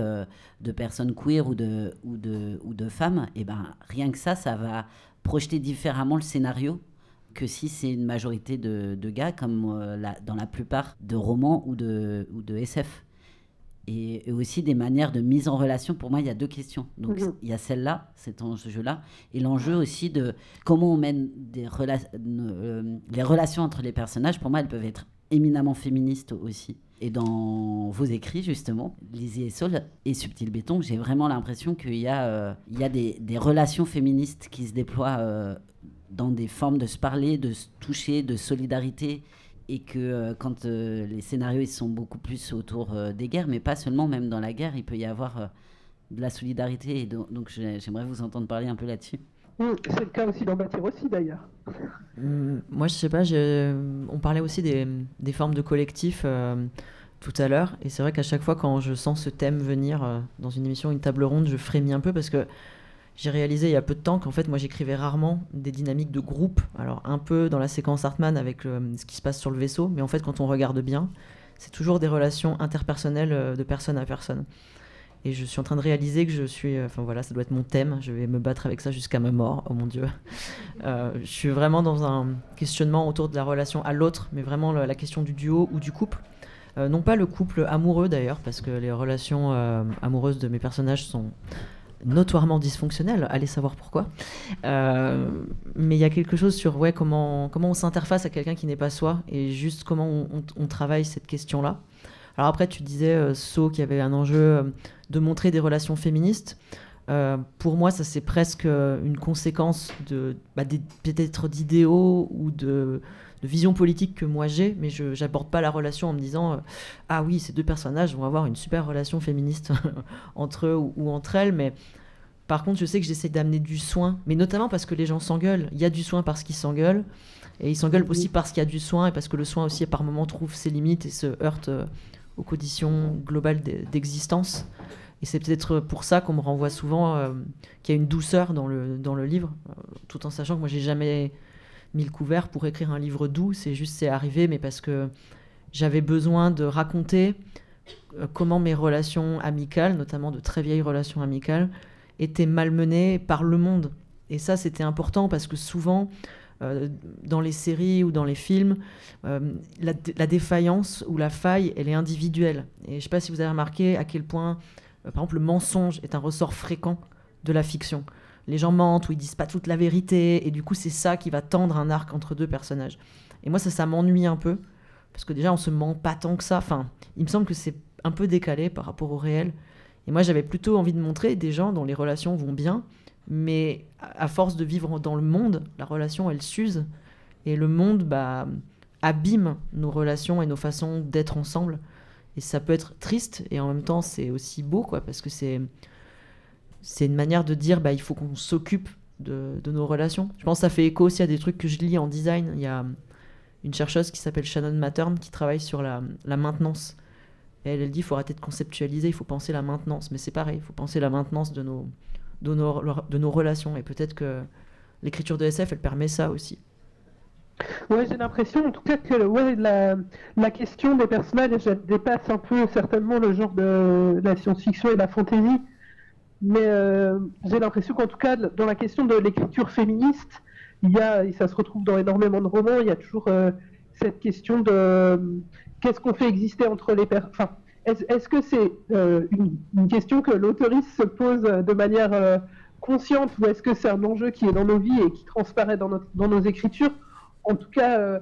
de 0.60 0.72
personnes 0.72 1.14
queer 1.14 1.46
ou 1.46 1.54
de, 1.54 1.92
ou 2.02 2.16
de, 2.16 2.58
ou 2.64 2.72
de 2.72 2.88
femmes, 2.88 3.26
et 3.36 3.44
ben 3.44 3.74
rien 3.88 4.10
que 4.10 4.16
ça, 4.16 4.34
ça 4.34 4.56
va 4.56 4.86
projeter 5.22 5.58
différemment 5.58 6.16
le 6.16 6.22
scénario 6.22 6.80
que 7.38 7.46
si 7.46 7.68
c'est 7.68 7.92
une 7.92 8.04
majorité 8.04 8.58
de, 8.58 9.10
gars, 9.10 9.30
comme 9.30 9.64
euh, 9.80 10.12
dans 10.26 10.34
la 10.34 10.46
plupart 10.46 10.96
de 11.00 11.14
romans 11.14 11.62
ou 11.68 11.76
de, 11.76 12.28
ou 12.34 12.42
de 12.42 12.56
SF. 12.56 13.04
Et, 13.86 14.32
aussi 14.32 14.62
des 14.64 14.74
manières 14.74 15.12
de 15.12 15.20
mise 15.20 15.46
en 15.48 15.56
relation. 15.56 15.94
Pour 15.94 16.10
moi, 16.10 16.18
il 16.20 16.26
y 16.26 16.30
a 16.30 16.34
deux 16.34 16.48
questions. 16.48 16.86
Donc, 16.98 17.20
mhm. 17.20 17.34
il 17.42 17.48
y 17.48 17.52
a 17.52 17.58
celle-là, 17.58 18.10
cet 18.16 18.42
enjeu-là, 18.42 19.02
et 19.32 19.40
l'enjeu 19.40 19.76
aussi 19.76 20.10
de 20.10 20.34
comment 20.64 20.92
on 20.92 20.96
mène 20.96 21.30
des 21.36 21.68
euh, 21.68 22.98
les 23.08 23.22
relations 23.22 23.62
entre 23.62 23.82
les 23.82 23.92
personnages. 23.92 24.40
Pour 24.40 24.50
moi, 24.50 24.58
elles 24.58 24.68
peuvent 24.68 24.84
être 24.84 25.06
éminemment 25.30 25.74
féministes 25.74 26.32
aussi. 26.32 26.76
Et 27.00 27.10
dans 27.10 27.90
vos 27.90 28.04
écrits, 28.04 28.42
justement, 28.42 28.96
Lizzie 29.12 29.44
et 29.44 29.50
Sol 29.50 29.82
et 30.04 30.12
Subtil 30.12 30.50
Béton, 30.50 30.80
j'ai 30.80 30.96
vraiment 30.96 31.28
l'impression 31.28 31.76
qu'il 31.76 31.94
y 31.94 32.08
a, 32.08 32.26
euh, 32.26 32.54
il 32.68 32.80
y 32.80 32.84
a 32.84 32.88
des, 32.88 33.16
des, 33.20 33.38
relations 33.38 33.84
féministes 33.84 34.48
qui 34.50 34.66
se 34.66 34.72
déploient 34.72 35.56
dans 36.10 36.30
des 36.30 36.48
formes 36.48 36.78
de 36.78 36.86
se 36.86 36.98
parler, 36.98 37.38
de 37.38 37.52
se 37.52 37.66
toucher, 37.80 38.22
de 38.22 38.36
solidarité. 38.36 39.22
Et 39.70 39.80
que 39.80 39.98
euh, 39.98 40.34
quand 40.34 40.64
les 40.64 41.20
scénarios 41.20 41.60
ils 41.60 41.66
sont 41.66 41.88
beaucoup 41.88 42.18
plus 42.18 42.52
autour 42.52 42.96
des 43.12 43.28
guerres, 43.28 43.48
mais 43.48 43.60
pas 43.60 43.76
seulement, 43.76 44.08
même 44.08 44.28
dans 44.28 44.40
la 44.40 44.52
guerre, 44.52 44.76
il 44.76 44.84
peut 44.84 44.96
y 44.96 45.04
avoir 45.04 45.50
de 46.10 46.20
la 46.20 46.30
solidarité. 46.30 47.02
Et 47.02 47.06
donc, 47.06 47.32
donc 47.32 47.50
j'aimerais 47.50 48.04
vous 48.04 48.22
entendre 48.22 48.46
parler 48.46 48.68
un 48.68 48.76
peu 48.76 48.86
là-dessus. 48.86 49.18
Mmh, 49.58 49.72
c'est 49.90 50.00
le 50.00 50.06
cas 50.06 50.26
aussi 50.26 50.44
dans 50.44 50.54
Bâtir 50.54 50.82
aussi 50.84 51.08
d'ailleurs. 51.08 51.48
Mmh, 52.16 52.58
moi 52.70 52.86
je 52.86 52.94
sais 52.94 53.08
pas, 53.08 53.22
on 54.08 54.18
parlait 54.18 54.40
aussi 54.40 54.62
des, 54.62 54.86
des 55.18 55.32
formes 55.32 55.54
de 55.54 55.62
collectifs 55.62 56.22
euh, 56.24 56.64
tout 57.18 57.32
à 57.38 57.48
l'heure, 57.48 57.76
et 57.82 57.88
c'est 57.88 58.02
vrai 58.02 58.12
qu'à 58.12 58.22
chaque 58.22 58.42
fois 58.42 58.54
quand 58.54 58.78
je 58.78 58.94
sens 58.94 59.20
ce 59.20 59.30
thème 59.30 59.58
venir 59.58 60.04
euh, 60.04 60.20
dans 60.38 60.50
une 60.50 60.64
émission, 60.64 60.92
une 60.92 61.00
table 61.00 61.24
ronde, 61.24 61.48
je 61.48 61.56
frémis 61.56 61.92
un 61.92 61.98
peu 61.98 62.12
parce 62.12 62.30
que 62.30 62.46
j'ai 63.18 63.30
réalisé 63.30 63.68
il 63.68 63.72
y 63.72 63.76
a 63.76 63.82
peu 63.82 63.94
de 63.94 64.00
temps 64.00 64.18
qu'en 64.18 64.30
fait 64.30 64.48
moi 64.48 64.56
j'écrivais 64.56 64.94
rarement 64.94 65.42
des 65.52 65.72
dynamiques 65.72 66.10
de 66.10 66.20
groupe, 66.20 66.62
alors 66.78 67.02
un 67.04 67.18
peu 67.18 67.50
dans 67.50 67.58
la 67.58 67.68
séquence 67.68 68.06
Hartmann 68.06 68.38
avec 68.38 68.62
ce 68.62 69.04
qui 69.04 69.16
se 69.16 69.22
passe 69.22 69.38
sur 69.38 69.50
le 69.50 69.58
vaisseau, 69.58 69.88
mais 69.88 70.00
en 70.00 70.08
fait 70.08 70.22
quand 70.22 70.40
on 70.40 70.46
regarde 70.46 70.80
bien, 70.80 71.10
c'est 71.58 71.72
toujours 71.72 71.98
des 71.98 72.08
relations 72.08 72.58
interpersonnelles 72.60 73.32
euh, 73.32 73.56
de 73.56 73.62
personne 73.64 73.98
à 73.98 74.06
personne. 74.06 74.44
Et 75.24 75.32
je 75.32 75.44
suis 75.44 75.58
en 75.58 75.64
train 75.64 75.76
de 75.76 75.80
réaliser 75.80 76.26
que 76.26 76.32
je 76.32 76.44
suis. 76.44 76.76
Euh, 76.76 76.86
enfin 76.86 77.02
voilà, 77.02 77.22
ça 77.22 77.34
doit 77.34 77.42
être 77.42 77.50
mon 77.50 77.62
thème. 77.64 77.98
Je 78.00 78.12
vais 78.12 78.26
me 78.26 78.38
battre 78.38 78.66
avec 78.66 78.80
ça 78.80 78.90
jusqu'à 78.90 79.18
ma 79.18 79.32
mort. 79.32 79.64
Oh 79.68 79.74
mon 79.74 79.86
Dieu. 79.86 80.06
Euh, 80.84 81.10
je 81.22 81.26
suis 81.26 81.48
vraiment 81.48 81.82
dans 81.82 82.04
un 82.04 82.36
questionnement 82.54 83.08
autour 83.08 83.28
de 83.28 83.34
la 83.34 83.42
relation 83.42 83.82
à 83.82 83.92
l'autre, 83.92 84.28
mais 84.32 84.42
vraiment 84.42 84.70
la, 84.70 84.94
question 84.94 85.22
du 85.22 85.32
duo 85.32 85.68
ou 85.72 85.80
du 85.80 85.90
couple. 85.90 86.18
Euh, 86.76 86.88
non 86.88 87.02
pas 87.02 87.16
le 87.16 87.26
couple 87.26 87.66
amoureux 87.68 88.08
d'ailleurs, 88.08 88.38
parce 88.38 88.60
que 88.60 88.70
les 88.70 88.92
relations 88.92 89.50
amoureuses 90.02 90.38
de 90.38 90.46
mes 90.46 90.60
personnages 90.60 91.04
sont 91.04 91.32
notoirement 92.04 92.58
dysfonctionnelles. 92.58 93.26
Allez 93.30 93.46
savoir 93.46 93.76
pourquoi. 93.76 94.08
mais 94.64 95.96
il 95.96 95.98
y 95.98 96.04
a 96.04 96.10
quelque 96.10 96.36
chose 96.36 96.54
sur 96.54 96.78
ouais, 96.78 96.92
comment, 96.92 97.48
comment 97.48 97.70
on 97.70 97.74
s'interface 97.74 98.26
à 98.26 98.30
quelqu'un 98.30 98.54
qui 98.54 98.66
n'est 98.66 98.76
pas 98.76 98.90
soi 98.90 99.22
et 99.28 99.50
juste 99.50 99.84
comment 99.84 100.08
on, 100.08 100.42
on 100.56 100.66
travaille 100.66 101.04
cette 101.04 101.26
question-là. 101.26 101.80
Alors 102.38 102.48
après, 102.48 102.68
tu 102.68 102.84
disais, 102.84 103.14
euh, 103.14 103.34
So, 103.34 103.68
qu'il 103.68 103.80
y 103.80 103.82
avait 103.82 104.00
un 104.00 104.12
enjeu 104.12 104.36
euh, 104.36 104.62
de 105.10 105.18
montrer 105.18 105.50
des 105.50 105.58
relations 105.58 105.96
féministes. 105.96 106.56
Euh, 107.10 107.36
pour 107.58 107.76
moi, 107.76 107.90
ça 107.90 108.04
c'est 108.04 108.20
presque 108.20 108.64
une 108.64 109.16
conséquence 109.16 109.90
de 110.08 110.36
bah, 110.56 110.64
peut-être 111.02 111.48
d'idéaux 111.48 112.28
ou 112.30 112.50
de, 112.50 113.00
de, 113.42 113.48
vision 113.48 113.72
politique 113.72 114.14
que 114.14 114.24
moi 114.24 114.46
j'ai, 114.46 114.76
mais 114.78 114.90
je 114.90 115.18
n'aborde 115.20 115.50
pas 115.50 115.60
la 115.60 115.70
relation 115.70 116.08
en 116.08 116.12
me 116.12 116.20
disant 116.20 116.60
ah 117.08 117.22
oui, 117.22 117.40
ces 117.40 117.52
deux 117.52 117.62
personnages 117.62 118.14
vont 118.14 118.24
avoir 118.24 118.46
une 118.46 118.56
super 118.56 118.86
relation 118.86 119.20
féministe 119.20 119.72
entre 120.34 120.66
eux 120.66 120.76
ou, 120.76 121.10
entre 121.10 121.36
elles, 121.36 121.52
mais 121.52 121.72
par 122.46 122.64
contre, 122.64 122.78
je 122.78 122.86
sais 122.86 123.00
que 123.00 123.06
j'essaie 123.06 123.28
d'amener 123.28 123.58
du 123.58 123.78
soin, 123.78 124.18
mais 124.26 124.34
notamment 124.34 124.68
parce 124.68 124.86
que 124.86 124.94
les 124.94 125.04
gens 125.04 125.20
s'engueulent. 125.20 125.68
Il 125.72 125.78
y 125.78 125.84
a 125.84 125.90
du 125.90 126.02
soin 126.02 126.22
parce 126.22 126.42
qu'ils 126.42 126.54
s'engueulent, 126.54 127.04
et 127.60 127.70
ils 127.70 127.76
s'engueulent 127.76 128.06
aussi 128.08 128.28
parce 128.28 128.52
qu'il 128.52 128.62
y 128.62 128.66
a 128.66 128.70
du 128.70 128.78
soin 128.78 129.08
et 129.08 129.12
parce 129.12 129.28
que 129.28 129.36
le 129.36 129.44
soin 129.44 129.64
aussi 129.64 129.84
par 129.84 130.02
moments 130.02 130.26
trouve 130.26 130.54
ses 130.54 130.70
limites 130.70 131.04
et 131.04 131.10
se 131.10 131.42
heurte 131.42 131.70
aux 132.38 132.42
conditions 132.42 133.20
globales 133.26 133.62
d'existence. 133.62 134.66
Et 135.22 135.26
c'est 135.26 135.40
peut-être 135.40 135.80
pour 135.80 136.04
ça 136.04 136.20
qu'on 136.20 136.32
me 136.32 136.40
renvoie 136.40 136.70
souvent 136.70 137.16
euh, 137.16 137.32
qu'il 137.82 137.94
y 137.94 137.98
a 137.98 138.00
une 138.00 138.06
douceur 138.06 138.54
dans 138.54 138.68
le, 138.68 138.96
dans 138.98 139.14
le 139.14 139.26
livre, 139.26 139.52
euh, 139.68 139.72
tout 140.06 140.26
en 140.26 140.30
sachant 140.30 140.54
que 140.54 140.60
moi 140.60 140.68
j'ai 140.68 140.80
jamais 140.80 141.32
mis 141.94 142.04
le 142.04 142.10
couvert 142.10 142.48
pour 142.48 142.66
écrire 142.66 142.90
un 142.90 142.98
livre 142.98 143.28
doux, 143.28 143.52
c'est 143.52 143.74
juste 143.74 143.94
c'est 143.94 144.08
arrivé, 144.08 144.48
mais 144.48 144.58
parce 144.58 144.80
que 144.80 145.08
j'avais 145.72 146.00
besoin 146.00 146.50
de 146.50 146.64
raconter 146.64 147.34
euh, 148.18 148.26
comment 148.32 148.58
mes 148.58 148.74
relations 148.74 149.40
amicales, 149.40 149.96
notamment 149.96 150.30
de 150.30 150.40
très 150.40 150.62
vieilles 150.62 150.82
relations 150.82 151.22
amicales, 151.22 151.70
étaient 152.18 152.46
malmenées 152.46 153.18
par 153.18 153.42
le 153.42 153.58
monde. 153.58 153.92
Et 154.30 154.38
ça 154.38 154.56
c'était 154.56 154.82
important 154.82 155.28
parce 155.28 155.46
que 155.46 155.56
souvent 155.56 156.10
euh, 156.60 156.88
dans 157.22 157.40
les 157.40 157.52
séries 157.52 158.02
ou 158.02 158.10
dans 158.10 158.24
les 158.24 158.34
films, 158.34 158.76
euh, 159.24 159.38
la, 159.80 160.26
défaillance 160.26 161.04
ou 161.06 161.16
la 161.16 161.30
faille, 161.30 161.72
elle 161.76 161.88
est 161.88 161.94
individuelle. 161.94 162.66
Et 162.86 162.92
je 162.92 162.96
ne 162.96 163.00
sais 163.00 163.08
pas 163.08 163.20
si 163.20 163.30
vous 163.30 163.40
avez 163.40 163.50
remarqué 163.50 163.96
à 163.96 164.04
quel 164.04 164.24
point, 164.24 164.58
par 165.04 165.12
exemple, 165.14 165.34
le 165.34 165.40
mensonge 165.40 166.00
est 166.02 166.14
un 166.14 166.18
ressort 166.18 166.54
fréquent 166.54 166.98
de 167.44 167.52
la 167.52 167.62
fiction. 167.62 168.04
Les 168.48 168.58
gens 168.58 168.72
mentent 168.72 169.08
ou 169.08 169.12
ils 169.12 169.18
disent 169.18 169.34
pas 169.34 169.46
toute 169.46 169.66
la 169.66 169.76
vérité, 169.76 170.46
et 170.46 170.50
du 170.50 170.62
coup, 170.62 170.74
c'est 170.74 170.90
ça 170.90 171.16
qui 171.16 171.28
va 171.28 171.42
tendre 171.42 171.76
un 171.76 171.90
arc 171.90 172.12
entre 172.14 172.34
deux 172.34 172.46
personnages. 172.46 172.98
Et 173.44 173.50
moi, 173.50 173.58
ça, 173.58 173.70
ça 173.70 173.84
m'ennuie 173.86 174.26
un 174.26 174.36
peu, 174.36 174.58
parce 175.12 175.24
que 175.24 175.34
déjà, 175.34 175.52
on 175.52 175.58
se 175.58 175.70
ment 175.70 175.94
pas 175.94 176.14
tant 176.14 176.34
que 176.34 176.42
ça. 176.42 176.58
Enfin, 176.58 176.88
il 177.16 177.24
me 177.24 177.28
semble 177.28 177.44
que 177.44 177.54
c'est 177.54 177.74
un 178.04 178.10
peu 178.10 178.26
décalé 178.26 178.70
par 178.70 178.86
rapport 178.86 179.12
au 179.12 179.18
réel. 179.18 179.52
Et 180.06 180.12
moi, 180.12 180.22
j'avais 180.22 180.42
plutôt 180.42 180.78
envie 180.78 180.94
de 180.94 181.00
montrer 181.00 181.36
des 181.36 181.52
gens 181.52 181.72
dont 181.72 181.84
les 181.84 181.92
relations 181.92 182.36
vont 182.36 182.52
bien, 182.52 182.84
mais 183.28 183.84
à 184.00 184.28
force 184.28 184.56
de 184.56 184.64
vivre 184.64 184.98
dans 184.98 185.14
le 185.14 185.22
monde, 185.22 185.64
la 185.78 185.84
relation, 185.84 186.30
elle 186.30 186.40
s'use. 186.40 186.86
Et 187.44 187.54
le 187.54 187.68
monde 187.68 188.02
bah, 188.02 188.48
abîme 189.02 189.56
nos 189.74 189.90
relations 189.90 190.40
et 190.40 190.46
nos 190.46 190.56
façons 190.56 191.00
d'être 191.00 191.36
ensemble. 191.36 191.78
Et 192.38 192.40
ça 192.40 192.60
peut 192.60 192.72
être 192.72 192.98
triste, 192.98 193.44
et 193.50 193.60
en 193.60 193.68
même 193.68 193.82
temps, 193.82 194.00
c'est 194.00 194.30
aussi 194.30 194.62
beau, 194.62 194.82
quoi, 194.82 195.02
parce 195.02 195.20
que 195.20 195.28
c'est, 195.28 195.60
c'est 196.82 197.06
une 197.06 197.14
manière 197.14 197.44
de 197.44 197.54
dire 197.54 197.80
bah, 197.80 197.92
il 197.92 198.00
faut 198.00 198.14
qu'on 198.14 198.34
s'occupe 198.34 198.88
de, 199.20 199.60
nos 199.66 199.86
relations. 199.86 200.30
Je 200.38 200.44
pense 200.44 200.58
que 200.58 200.60
ça 200.62 200.70
fait 200.70 200.86
écho 200.86 201.04
aussi 201.04 201.22
à 201.22 201.26
des 201.26 201.38
trucs 201.38 201.58
que 201.58 201.68
je 201.68 201.78
lis 201.78 201.98
en 201.98 202.06
design. 202.06 202.52
Il 202.54 202.60
y 202.60 202.66
a 202.66 202.84
une 203.64 203.74
chercheuse 203.74 204.10
qui 204.10 204.20
s'appelle 204.20 204.44
Shannon 204.44 204.72
Mattern 204.72 205.18
qui 205.18 205.30
travaille 205.30 205.60
sur 205.60 205.82
la, 205.82 206.02
maintenance. 206.24 206.96
Elle, 207.64 207.90
dit 207.90 208.00
il 208.00 208.02
faut 208.02 208.14
arrêter 208.14 208.34
de 208.34 208.40
conceptualiser, 208.40 209.08
il 209.08 209.14
faut 209.14 209.24
penser 209.24 209.52
la 209.52 209.62
maintenance. 209.62 210.10
Mais 210.10 210.18
c'est 210.18 210.30
pareil, 210.30 210.58
il 210.58 210.62
faut 210.62 210.72
penser 210.72 211.00
la 211.00 211.10
maintenance 211.10 211.52
de 211.52 211.62
nos, 211.62 213.30
relations. 213.30 213.76
Et 213.76 213.82
peut-être 213.82 214.14
que 214.14 214.42
l'écriture 215.02 215.38
de 215.38 215.44
SF, 215.44 215.72
elle 215.72 215.80
permet 215.80 216.08
ça 216.08 216.30
aussi. 216.30 216.58
Ouais, 217.90 218.06
j'ai 218.08 218.16
l'impression 218.16 218.66
en 218.66 218.70
tout 218.70 218.82
cas 218.82 218.96
que 218.96 219.14
la, 219.14 220.50
question 220.52 220.96
des 220.96 221.08
personnages 221.08 221.64
dépasse 221.88 222.30
un 222.30 222.38
peu 222.38 222.68
certainement 222.72 223.18
le 223.18 223.32
genre 223.32 223.50
de, 223.50 224.20
la 224.22 224.36
science-fiction 224.36 224.90
et 224.90 224.92
de 224.92 224.98
la 224.98 225.08
fantasy. 225.08 225.60
Mais 226.40 226.66
euh, 226.66 227.18
j'ai 227.44 227.58
l'impression 227.58 227.94
qu'en 227.94 228.06
tout 228.06 228.16
cas, 228.16 228.36
dans 228.36 228.66
la 228.66 228.74
question 228.74 229.04
de 229.04 229.16
l'écriture 229.16 229.70
féministe, 229.70 230.42
il 230.82 230.90
y 230.92 231.00
a, 231.00 231.24
et 231.24 231.32
ça 231.32 231.48
se 231.48 231.54
retrouve 231.54 231.84
dans 231.84 231.98
énormément 231.98 232.40
de 232.40 232.46
romans, 232.46 232.78
il 232.80 232.86
y 232.86 232.90
a 232.90 232.96
toujours 232.96 233.24
euh, 233.28 233.50
cette 233.94 234.20
question 234.20 234.60
de 234.60 235.40
qu'est-ce 235.80 236.00
qu'on 236.00 236.14
fait 236.14 236.28
exister 236.28 236.66
entre 236.66 236.94
les 236.94 237.06
personnes. 237.06 237.30
Enfin, 237.30 237.50
est-ce 237.84 238.28
que 238.28 238.40
c'est 238.42 238.70
euh, 238.92 239.26
une, 239.30 239.88
question 239.88 240.22
que 240.22 240.30
l'autoriste 240.30 240.90
se 240.96 241.02
pose 241.02 241.42
de 241.42 241.72
manière 241.72 242.40
consciente 242.80 243.30
ou 243.38 243.46
est-ce 243.46 243.62
que 243.62 243.74
c'est 243.74 243.88
un 243.88 244.04
enjeu 244.04 244.30
qui 244.30 244.46
est 244.46 244.52
dans 244.52 244.66
nos 244.66 244.78
vies 244.78 245.00
et 245.00 245.10
qui 245.10 245.24
transparaît 245.24 245.78
dans, 245.78 246.00
nos 246.14 246.40
écritures? 246.40 246.92
En 247.44 247.54
tout 247.56 247.70
cas, 247.70 248.20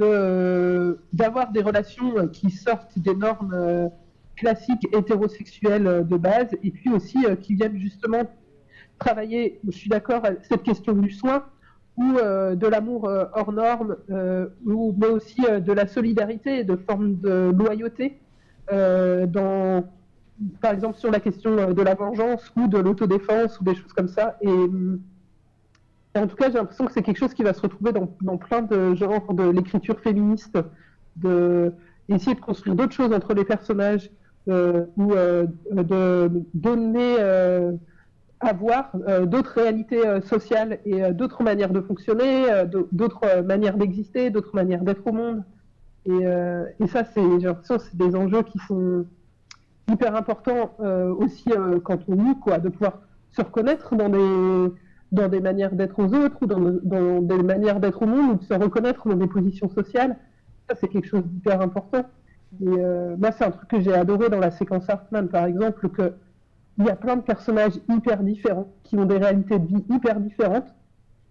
euh, 0.00 0.96
d'avoir 1.12 1.52
des 1.52 1.62
relations 1.62 2.18
euh, 2.18 2.26
qui 2.26 2.50
sortent 2.50 2.98
des 2.98 3.14
normes 3.14 3.54
euh, 3.54 3.88
classiques 4.36 4.86
hétérosexuelles 4.94 6.06
de 6.06 6.16
base, 6.16 6.48
et 6.62 6.70
puis 6.70 6.90
aussi 6.90 7.18
qui 7.42 7.54
viennent 7.54 7.78
justement 7.78 8.30
travailler, 8.98 9.60
je 9.66 9.72
suis 9.72 9.88
d'accord, 9.88 10.22
cette 10.48 10.62
question 10.62 10.92
du 10.92 11.10
soin, 11.10 11.44
ou 11.96 12.12
de 12.12 12.66
l'amour 12.66 13.10
hors 13.32 13.52
norme, 13.52 13.96
ou, 14.64 14.94
mais 14.98 15.08
aussi 15.08 15.40
de 15.40 15.72
la 15.72 15.86
solidarité 15.86 16.60
et 16.60 16.64
de 16.64 16.76
formes 16.76 17.16
de 17.20 17.50
loyauté, 17.56 18.18
dans, 18.70 19.84
par 20.60 20.72
exemple 20.72 20.98
sur 20.98 21.10
la 21.10 21.20
question 21.20 21.72
de 21.72 21.82
la 21.82 21.94
vengeance 21.94 22.52
ou 22.56 22.68
de 22.68 22.78
l'autodéfense 22.78 23.58
ou 23.60 23.64
des 23.64 23.74
choses 23.74 23.92
comme 23.92 24.08
ça. 24.08 24.36
Et 24.42 24.48
en 26.18 26.26
tout 26.26 26.36
cas, 26.36 26.50
j'ai 26.50 26.58
l'impression 26.58 26.86
que 26.86 26.92
c'est 26.92 27.02
quelque 27.02 27.18
chose 27.18 27.34
qui 27.34 27.42
va 27.42 27.52
se 27.52 27.60
retrouver 27.60 27.92
dans, 27.92 28.36
plein 28.36 28.62
de 28.62 28.94
genres 28.94 29.32
de 29.34 29.50
l'écriture 29.50 30.00
féministe, 30.00 30.58
de 31.16 31.72
de 32.08 32.40
construire 32.40 32.76
d'autres 32.76 32.92
choses 32.92 33.12
entre 33.12 33.34
les 33.34 33.44
personnages, 33.44 34.04
euh, 34.04 34.10
ou 34.46 35.12
euh, 35.12 35.46
de 35.72 36.30
donner 36.54 37.16
euh, 37.18 37.72
à 38.40 38.52
voir 38.52 38.92
d'autres 39.22 39.54
réalités 39.54 40.02
sociales 40.20 40.78
et 40.84 41.10
d'autres 41.12 41.42
manières 41.42 41.70
de 41.70 41.80
fonctionner, 41.80 42.44
d'autres 42.92 43.40
manières 43.40 43.78
d'exister, 43.78 44.28
d'autres 44.28 44.54
manières 44.54 44.82
d'être 44.82 45.06
au 45.06 45.12
monde. 45.12 45.42
Et, 46.04 46.86
ça, 46.86 47.04
c'est, 47.04 47.40
j'ai 47.40 47.46
l'impression, 47.46 47.78
c'est 47.78 47.96
des 47.96 48.14
enjeux 48.14 48.42
qui 48.42 48.58
sont 48.68 49.06
hyper 49.90 50.14
importants 50.14 50.72
aussi 51.18 51.50
quand 51.82 51.98
on 52.08 52.14
lit, 52.14 52.38
quoi, 52.38 52.58
de 52.58 52.68
pouvoir 52.68 53.00
se 53.32 53.40
reconnaître 53.40 53.96
dans 53.96 54.10
des 54.10 54.72
dans 55.12 55.28
des 55.28 55.40
manières 55.40 55.72
d'être 55.72 55.98
aux 55.98 56.12
autres 56.14 56.36
ou 56.42 56.46
dans, 56.46 57.20
des 57.20 57.42
manières 57.42 57.80
d'être 57.80 58.02
au 58.02 58.06
monde 58.06 58.32
ou 58.32 58.34
de 58.36 58.44
se 58.44 58.54
reconnaître 58.54 59.08
dans 59.08 59.16
des 59.16 59.26
positions 59.26 59.68
sociales. 59.68 60.16
Ça, 60.68 60.76
c'est 60.80 60.88
quelque 60.88 61.06
chose 61.06 61.24
d'hyper 61.24 61.60
important. 61.60 62.04
Et 62.60 62.68
euh, 62.68 63.16
moi, 63.16 63.32
c'est 63.32 63.44
un 63.44 63.50
truc 63.50 63.68
que 63.68 63.80
j'ai 63.80 63.94
adoré 63.94 64.28
dans 64.28 64.38
la 64.38 64.50
séquence 64.50 64.88
Hartman, 64.88 65.28
par 65.28 65.44
exemple, 65.46 65.88
que 65.88 66.14
il 66.78 66.84
y 66.84 66.90
a 66.90 66.96
plein 66.96 67.16
de 67.16 67.22
personnages 67.22 67.80
hyper 67.88 68.22
différents 68.22 68.68
qui 68.84 68.96
ont 68.96 69.06
des 69.06 69.16
réalités 69.16 69.58
de 69.58 69.66
vie 69.66 69.84
hyper 69.88 70.20
différentes. 70.20 70.74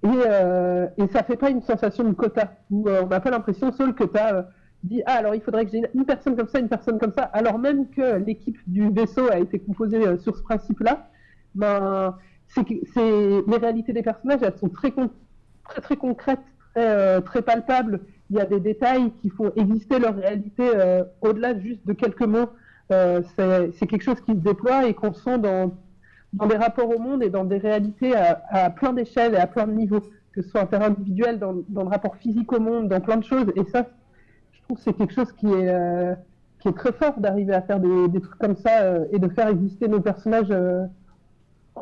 Et, 0.04 0.08
euh, 0.08 0.88
et 0.98 1.08
ça 1.08 1.24
fait 1.24 1.38
pas 1.38 1.50
une 1.50 1.62
sensation 1.62 2.04
de 2.04 2.14
quota 2.14 2.52
où 2.72 2.88
euh, 2.88 3.04
on 3.04 3.08
n'a 3.08 3.20
pas 3.20 3.30
l'impression 3.30 3.72
seul 3.72 3.94
que 3.94 4.04
tu 4.04 4.18
as 4.18 4.48
dit 4.84 5.02
ah 5.06 5.14
alors 5.14 5.34
il 5.34 5.42
faudrait 5.42 5.66
que 5.66 5.72
j'ai 5.72 5.84
une, 5.94 6.06
personne 6.06 6.36
comme 6.36 6.48
ça, 6.48 6.60
une 6.60 6.70
personne 6.70 7.00
comme 7.00 7.14
ça, 7.14 7.24
alors 7.24 7.58
même 7.58 7.90
que 7.90 8.18
l'équipe 8.18 8.58
du 8.68 8.90
vaisseau 8.90 9.30
a 9.32 9.40
été 9.40 9.60
composée 9.60 10.18
sur 10.18 10.36
ce 10.36 10.44
principe-là. 10.44 11.10
Ben, 11.56 12.16
les 12.98 13.58
réalités 13.58 13.94
des 13.94 14.04
personnages, 14.04 14.42
elles 14.44 14.58
sont 14.58 14.70
très, 14.70 14.94
très, 15.82 15.96
concrètes, 15.96 16.40
euh, 16.78 17.22
très, 17.22 17.42
palpables. 17.42 18.02
Il 18.30 18.38
y 18.38 18.40
a 18.40 18.46
des 18.46 18.60
détails 18.60 19.12
qui 19.22 19.30
font 19.30 19.52
exister 19.56 20.00
leur 20.00 20.16
réalité 20.16 20.64
euh, 20.64 21.04
au-delà 21.22 21.58
juste 21.60 21.86
de 21.86 21.94
quelques 21.94 22.24
mots. 22.24 22.50
Euh, 22.92 23.22
c'est 23.38 23.88
quelque 23.88 24.04
chose 24.04 24.22
qui 24.22 24.34
se 24.34 24.38
déploie 24.38 24.88
et 24.88 24.94
qu'on 24.94 25.14
sent 25.14 25.40
dans, 25.40 25.72
dans 26.34 26.48
des 26.48 26.58
rapports 26.58 26.90
au 26.90 27.00
monde 27.00 27.24
et 27.24 27.30
dans 27.30 27.46
des 27.46 27.58
réalités 27.58 28.16
à, 28.16 28.44
à 28.50 28.70
plein 28.70 28.94
d'échelles 28.94 29.34
et 29.34 29.38
à 29.38 29.48
plein 29.48 29.68
de 29.68 29.74
niveaux, 29.74 30.02
que 30.34 30.42
ce 30.42 30.50
soit 30.50 30.62
en 30.62 30.68
terrain 30.68 30.88
individuel, 30.88 31.40
dans, 31.40 31.56
dans, 31.70 31.84
le 31.84 31.90
rapport 31.90 32.16
physique 32.18 32.52
au 32.52 32.60
monde, 32.60 32.90
dans 32.90 33.00
plein 33.00 33.18
de 33.18 33.24
choses. 33.24 33.48
Et 33.56 33.64
ça, 33.66 33.88
je 34.54 34.62
trouve 34.64 34.78
que 34.78 34.84
c'est 34.84 34.94
quelque 34.94 35.14
chose 35.14 35.32
qui 35.34 35.48
est, 35.48 36.16
qui 36.60 36.68
est 36.68 36.74
très 36.74 36.92
fort 36.92 37.20
d'arriver 37.20 37.54
à 37.54 37.62
faire 37.62 37.80
des, 37.80 38.08
des, 38.08 38.22
trucs 38.22 38.40
comme 38.40 38.56
ça 38.56 38.98
et 39.12 39.20
de 39.20 39.28
faire 39.30 39.48
exister 39.48 39.88
nos 39.88 40.02
personnages 40.02 40.54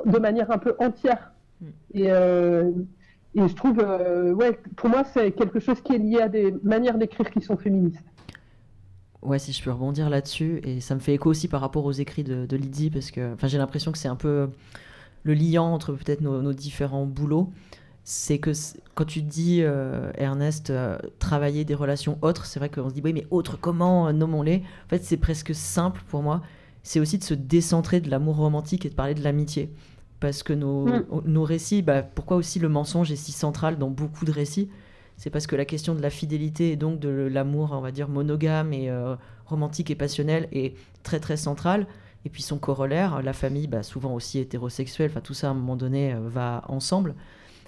de 0.06 0.20
manière 0.20 0.52
un 0.52 0.58
peu 0.58 0.76
entière. 0.80 1.32
Mm. 1.62 1.66
Et, 1.94 2.12
euh, 2.12 2.72
et 3.36 3.48
je 3.48 3.54
trouve, 3.56 3.80
euh, 3.80 4.34
ouais, 4.34 4.60
pour 4.76 4.90
moi, 4.90 5.04
c'est 5.04 5.32
quelque 5.32 5.60
chose 5.60 5.82
qui 5.82 5.94
est 5.94 5.98
lié 5.98 6.22
à 6.22 6.30
des 6.30 6.54
manières 6.64 6.98
d'écrire 6.98 7.30
qui 7.32 7.42
sont 7.42 7.58
féministes. 7.58 8.04
Ouais, 9.22 9.40
si 9.40 9.54
je 9.54 9.64
peux 9.64 9.72
rebondir 9.72 10.10
là-dessus, 10.10 10.60
et 10.64 10.82
ça 10.82 10.96
me 10.96 11.00
fait 11.00 11.14
écho 11.14 11.30
aussi 11.30 11.48
par 11.48 11.62
rapport 11.62 11.86
aux 11.86 11.92
écrits 11.92 12.24
de, 12.24 12.56
Lydie, 12.56 12.90
parce 12.90 13.10
que 13.10 13.36
j'ai 13.44 13.58
l'impression 13.58 13.92
que 13.92 13.98
c'est 13.98 14.10
un 14.10 14.18
peu 14.18 14.50
le 15.24 15.34
liant 15.34 15.74
entre 15.74 15.94
peut-être 15.94 16.22
nos, 16.22 16.54
différents 16.54 17.06
boulots. 17.06 17.52
C'est 18.04 18.38
que 18.38 18.52
quand 18.96 19.06
tu 19.06 19.22
dis, 19.22 19.60
euh, 19.62 20.12
Ernest, 20.18 20.74
travailler 21.20 21.64
des 21.64 21.74
relations 21.74 22.18
autres, 22.22 22.46
c'est 22.46 22.60
vrai 22.60 22.70
qu'on 22.70 22.90
se 22.90 22.94
dit, 22.94 23.02
oui, 23.04 23.14
mais 23.14 23.26
autres, 23.32 23.58
comment, 23.58 24.12
nommons-les? 24.12 24.58
En 24.86 24.90
fait, 24.90 25.04
c'est 25.04 25.18
presque 25.18 25.56
simple 25.56 26.02
pour 26.10 26.22
moi 26.22 26.42
c'est 26.84 27.00
aussi 27.00 27.18
de 27.18 27.24
se 27.24 27.34
décentrer 27.34 28.02
de 28.02 28.10
l'amour 28.10 28.36
romantique 28.36 28.86
et 28.86 28.90
de 28.90 28.94
parler 28.94 29.16
de 29.16 29.24
l'amitié. 29.24 29.70
Parce 30.24 30.41
que 30.41 30.53
nos, 30.53 30.86
mm. 30.86 31.24
nos 31.26 31.43
récits, 31.43 31.82
bah, 31.82 32.01
pourquoi 32.01 32.38
aussi 32.38 32.57
le 32.57 32.69
mensonge 32.69 33.11
est 33.11 33.17
si 33.17 33.34
central 33.34 33.78
dans 33.78 33.89
beaucoup 33.89 34.24
de 34.24 34.32
récits? 34.32 34.69
C'est 35.17 35.30
parce 35.30 35.47
que 35.47 35.57
la 35.57 35.65
question 35.65 35.95
de 35.95 36.01
la 36.01 36.09
fidélité 36.09 36.71
et 36.71 36.76
donc 36.78 37.01
de 37.01 37.09
l'amour, 37.09 37.71
on 37.74 37.82
va 37.82 37.91
dire, 37.91 38.07
monogame 38.07 38.71
et 38.71 38.89
euh, 38.89 39.17
romantique 39.45 39.91
et 39.91 39.95
passionnel 39.95 40.47
est 40.53 40.78
très 41.03 41.19
très 41.19 41.36
centrale. 41.36 41.88
Et 42.24 42.30
puis 42.30 42.41
son 42.41 42.57
corollaire, 42.57 43.21
la 43.21 43.34
famille, 43.34 43.67
bah, 43.67 43.84
souvent 43.84 44.13
aussi 44.13 44.39
hétérosexuelle, 44.39 45.11
enfin 45.11 45.19
tout 45.19 45.34
ça 45.34 45.47
à 45.47 45.49
un 45.49 45.55
moment 45.55 45.76
donné 45.76 46.13
euh, 46.13 46.19
va 46.26 46.63
ensemble. 46.69 47.15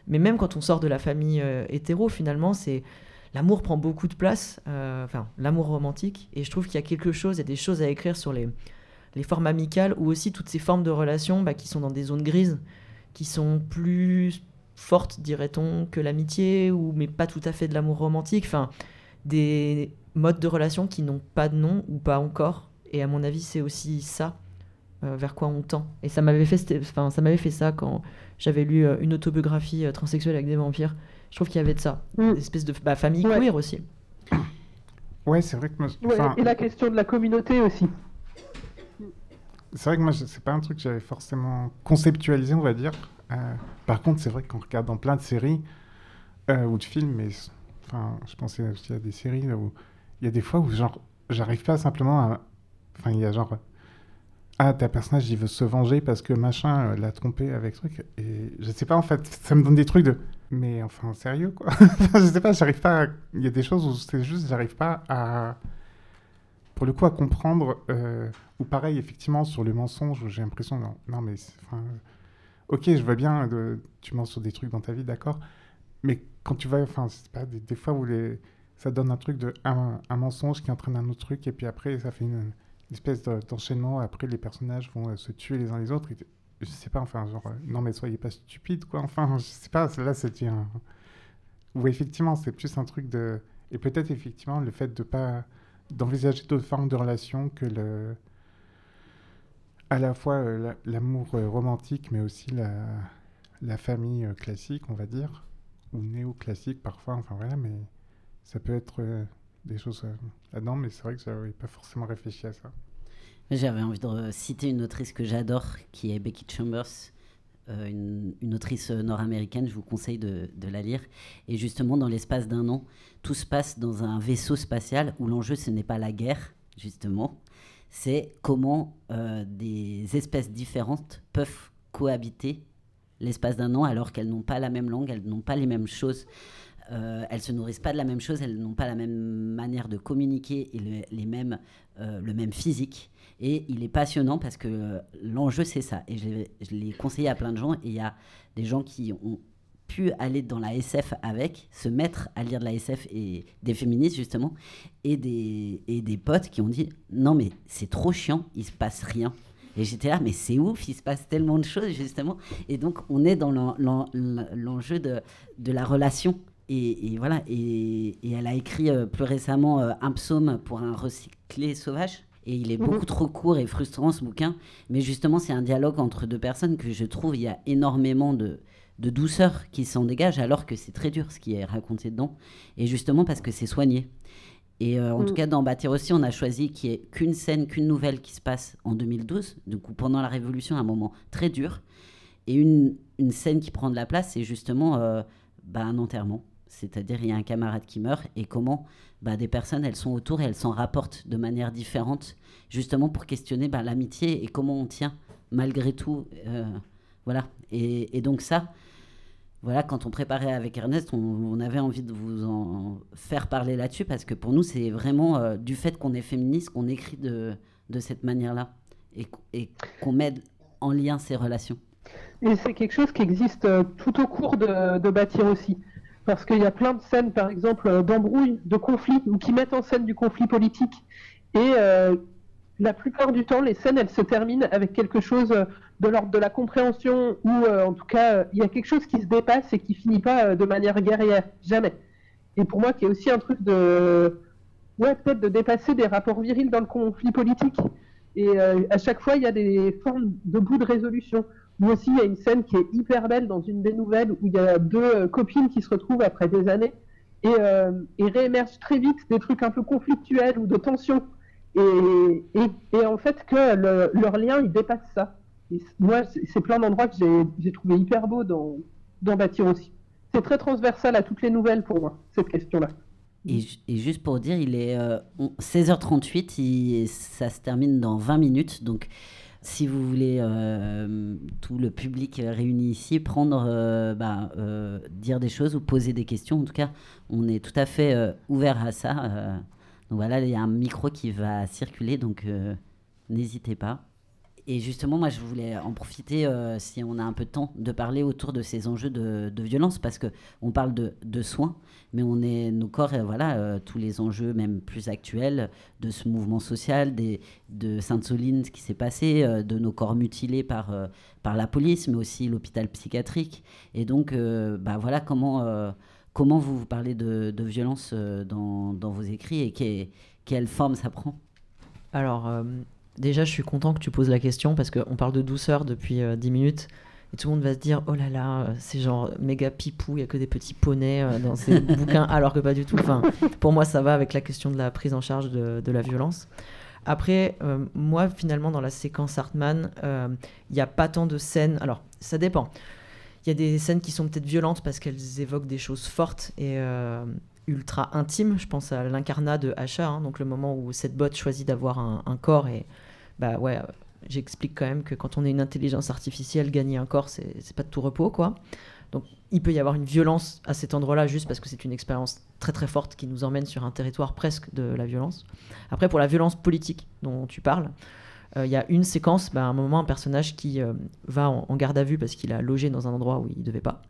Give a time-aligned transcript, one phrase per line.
[0.08, 2.84] Mais même quand on sort de la famille euh, hétéro, finalement, c'est
[3.34, 6.30] l'amour prend beaucoup de place, enfin l'amour romantique.
[6.32, 8.16] Et je trouve qu'il y a quelque chose, il y a des choses à écrire
[8.16, 8.48] sur les,
[9.16, 12.04] les formes amicales ou aussi toutes ces formes de relations bah, qui sont dans des
[12.04, 12.60] zones grises,
[13.14, 14.44] qui sont plus
[14.76, 18.46] fortes, dirait-on, que l'amitié, ou mais pas tout à fait de l'amour romantique.
[18.46, 18.70] Enfin,
[19.24, 22.70] des modes de relations qui n'ont pas de nom ou pas encore.
[22.92, 24.38] Et à mon avis, c'est aussi ça
[25.04, 25.88] euh, vers quoi on tend.
[26.04, 28.02] Et ça m'avait fait, enfin, ça m'avait fait ça quand
[28.38, 30.96] j'avais lu euh, une autobiographie euh, transsexuelle avec des vampires.
[31.32, 32.24] Je trouve qu'il y avait de ça, mm.
[32.24, 33.82] une espèce de bah, famille queer aussi.
[35.26, 37.88] Ouais, c'est vrai que et la question de la communauté aussi
[39.76, 42.94] c'est vrai que moi, c'est pas un truc que j'avais forcément conceptualisé, on va dire.
[43.32, 43.36] Euh,
[43.86, 45.62] par contre, c'est vrai qu'en regardant plein de séries
[46.50, 47.28] euh, ou de films, mais
[47.86, 49.74] enfin, je pensais aussi à des séries où
[50.22, 52.42] il y a des fois où genre, j'arrive pas simplement à.
[53.00, 53.58] Enfin, il y a genre.
[54.58, 58.06] Ah, ta personnage, il veut se venger parce que machin euh, l'a trompé avec truc.
[58.18, 60.18] Et je sais pas, en fait, ça me donne des trucs de.
[60.52, 61.68] Mais enfin, sérieux, quoi?
[62.14, 63.08] je sais pas, j'arrive pas.
[63.34, 65.58] Il y a des choses où c'est juste, j'arrive pas à
[66.76, 70.96] pour le coup, à comprendre, euh, ou pareil, effectivement, sur le mensonge, j'ai l'impression, non,
[71.08, 71.36] non, mais,
[72.68, 75.40] ok, je vois bien, de, tu mens sur des trucs dans ta vie, d'accord,
[76.04, 77.98] mais quand tu vas, enfin, pas des, fois
[78.76, 81.98] ça donne un truc de, un, mensonge qui entraîne un autre truc, et puis après,
[81.98, 82.52] ça fait une,
[82.92, 86.10] espèce d'enchaînement, après, les personnages vont euh, se tuer les uns les autres,
[86.60, 89.70] je sais pas, enfin, genre, euh, non, mais soyez pas stupide, quoi, enfin, je sais
[89.70, 90.68] pas, là, c'est un...
[91.74, 93.42] Ou effectivement, c'est plus un truc de...
[93.72, 95.46] Et peut-être, effectivement, le fait de pas
[95.92, 98.16] d'envisager d'autres formes de relations que le,
[99.90, 102.70] à la fois euh, l'amour euh, romantique, mais aussi la,
[103.62, 105.46] la famille euh, classique, on va dire,
[105.94, 107.88] ou néoclassique parfois, enfin voilà, mais
[108.44, 109.02] ça peut être
[109.64, 110.06] des choses
[110.54, 112.72] là-dedans, mais c'est vrai que j'avais pas forcément réfléchi à ça.
[113.50, 117.12] J'avais envie de citer une autrice que j'adore, qui est Becky Chambers,
[117.70, 121.02] euh, une, autrice nord-américaine, je vous conseille de, la lire.
[121.48, 122.86] Et justement, dans l'espace d'un an,
[123.22, 127.42] tout se passe dans un vaisseau spatial où l'enjeu, ce n'est pas la guerre, justement,
[127.90, 132.64] c'est comment euh, des espèces différentes peuvent cohabiter
[133.20, 135.88] l'espace d'un an alors qu'elles n'ont pas la même langue, elles n'ont pas les mêmes
[135.88, 136.26] choses.
[136.92, 139.12] Euh, elles se nourrissent pas de la même chose, elles n'ont pas la même
[139.56, 141.58] manière de communiquer et le, les mêmes,
[141.98, 143.10] le même physique.
[143.40, 146.04] Et il est passionnant parce que l'enjeu, c'est ça.
[146.08, 147.74] Et je, l'ai conseillé à plein de gens.
[147.74, 148.16] Et il y a
[148.56, 149.40] des gens qui ont
[149.88, 153.74] pu aller dans la SF avec, se mettre à lire de la SF et des
[153.74, 154.54] féministes justement,
[155.04, 158.72] et des, et des potes qui ont dit non mais c'est trop chiant, il se
[158.72, 159.34] passe rien.
[159.78, 162.38] Et j'étais là, mais c'est ouf, il se passe tellement de choses justement.
[162.70, 165.22] Et donc on est dans l'enjeu de,
[165.60, 166.40] de la relation.
[166.68, 170.96] Et, voilà, et, et, elle a écrit euh, plus récemment euh, un psaume pour un
[170.96, 172.24] recyclé sauvage.
[172.48, 173.06] Et il est beaucoup mhm.
[173.06, 174.56] trop court et frustrant ce bouquin.
[174.90, 178.34] Mais justement, c'est un dialogue entre deux personnes que je trouve, il y a énormément
[178.34, 178.60] de,
[179.00, 182.36] de douceur qui s'en dégage, alors que c'est très dur ce qui est raconté dedans.
[182.78, 184.10] Et justement parce que c'est soigné.
[184.80, 185.38] Et euh, en tout mm.
[185.38, 188.34] cas, dans Bâtir aussi, on a choisi qu'il n'y ait qu'une scène, qu'une nouvelle qui
[188.34, 191.82] se passe en 2012, du coup pendant la Révolution, un moment très dur.
[192.48, 195.00] Et une, une scène qui prend de la place, c'est justement
[195.64, 196.44] bah, un enterrement.
[196.68, 198.86] C'est-à-dire, il y a un camarade qui meurt et comment
[199.22, 202.36] bah, des personnes, elles sont autour et elles s'en rapportent de manière différente,
[202.70, 205.16] justement pour questionner bah, l'amitié et comment on tient
[205.52, 206.28] malgré tout.
[206.48, 206.66] Euh,
[207.26, 207.48] voilà.
[207.72, 208.72] Et, donc ça,
[209.64, 214.06] voilà, quand on préparait avec Ernest, on, avait envie de vous en faire parler là-dessus
[214.06, 217.56] parce que pour nous, c'est vraiment euh, du fait qu'on est féministe qu'on écrit de,
[217.90, 218.76] de cette manière-là
[219.16, 219.28] et,
[220.02, 220.36] qu'on met
[220.82, 221.78] en lien ces relations.
[222.42, 225.78] Et c'est quelque chose qui existe euh, tout au cours de Bâtir aussi
[226.26, 229.54] parce qu'il y a plein de scènes, par exemple, euh, d'embrouilles, de conflits, ou qui
[229.54, 230.94] mettent en scène du conflit politique.
[231.54, 232.16] Et euh,
[232.80, 235.66] la plupart du temps, les scènes, elles se terminent avec quelque chose euh,
[236.00, 239.22] de l'ordre de la compréhension, ou en tout cas, il y a quelque chose qui
[239.22, 241.94] se dépasse et qui finit pas de manière guerrière, jamais.
[242.58, 244.42] Et pour moi, qui est aussi un truc de,
[245.00, 247.80] ouais, peut-être de dépasser des rapports virils dans le conflit politique.
[248.36, 251.46] Et à chaque fois, il y a des formes de bout de résolution.
[251.80, 254.32] Moi aussi, il y a une scène qui est hyper belle dans une des nouvelles
[254.32, 256.94] où il y a deux euh, copines qui se retrouvent après des années
[257.44, 261.22] et, euh, et réémergent très vite des trucs un peu conflictuels ou de tension.
[261.76, 262.42] Et,
[262.94, 263.76] et, en fait, que
[264.18, 265.36] leur lien, il dépasse ça.
[266.00, 267.18] moi, c'est plein d'endroits que
[267.60, 268.78] j'ai trouvé hyper beau dans,
[269.22, 269.92] dans Bâtir aussi.
[270.34, 272.88] C'est très transversal à toutes les nouvelles pour moi, cette question-là.
[273.48, 273.60] Et,
[273.98, 274.98] juste pour dire, il est
[275.60, 278.84] 16h38, euh, ça se termine dans 20 minutes.
[278.84, 279.08] Donc,
[279.66, 285.50] si vous voulez, euh, tout le public réuni ici, prendre, euh, bah, euh, dire des
[285.50, 286.62] choses ou poser des questions.
[286.62, 286.92] En tout cas,
[287.30, 288.16] on est tout à fait
[288.48, 289.14] ouvert à ça.
[290.10, 292.46] donc voilà, il y a un micro qui va circuler, donc
[293.30, 294.06] n'hésitez pas.
[294.68, 296.50] Et justement, moi, je voulais en profiter,
[296.80, 300.00] si on a un peu de temps, de parler autour de ces enjeux de, violence,
[300.00, 301.76] parce qu'on parle de, soins,
[302.14, 306.28] mais on est nos corps, voilà, euh, tous les enjeux, même plus actuels, de ce
[306.28, 307.14] mouvement social,
[307.70, 311.08] de Sainte-Soline, ce qui s'est passé, euh, de nos corps mutilés par, euh,
[311.44, 313.64] par la police, mais aussi l'hôpital psychiatrique.
[313.94, 315.94] Et donc, bah, voilà comment,
[316.34, 320.12] comment vous, vous parlez de, de violence dans, dans, vos écrits et
[320.46, 321.38] quelle forme ça prend?
[322.14, 322.50] Alors,
[323.18, 326.22] déjà, je suis content que tu poses la question parce qu'on parle de douceur depuis
[326.38, 326.88] 10 minutes.
[327.34, 330.18] Et tout le monde va se dire oh là là, euh, c'est genre méga pipou,
[330.18, 332.86] il y a que des petits poneys euh, dans ces bouquins, alors que pas du
[332.86, 332.96] tout.
[333.00, 333.22] Enfin,
[333.60, 336.48] pour moi, ça va avec la question de la prise en charge de, la violence.
[337.06, 341.78] Après, euh, moi, finalement, dans la séquence Hartman, il n'y a pas tant de scènes.
[341.82, 342.70] Alors, ça dépend.
[343.46, 346.52] Il y a des scènes qui sont peut-être violentes parce qu'elles évoquent des choses fortes
[346.58, 346.80] et
[347.68, 348.58] ultra intimes.
[348.58, 352.00] Je pense à l'incarnat de Asha, hein, donc le moment où cette botte choisit d'avoir
[352.00, 352.86] un, un, corps et
[353.40, 353.80] bah ouais,
[354.30, 357.84] j'explique quand même que quand on est une intelligence artificielle, gagner un corps, c'est pas
[357.84, 358.56] de tout repos, quoi.
[359.12, 361.92] Donc, il peut y avoir une violence à cet endroit-là, juste parce que c'est une
[361.92, 365.46] expérience très très forte qui nous emmène sur un territoire presque de la violence.
[365.92, 367.92] Après, pour la violence politique dont tu parles,
[368.58, 370.94] euh, il y a une séquence, bah, à un moment, un personnage qui euh,
[371.28, 373.64] va en, garde à vue parce qu'il a logé dans un endroit où il ne
[373.64, 374.02] devait pas.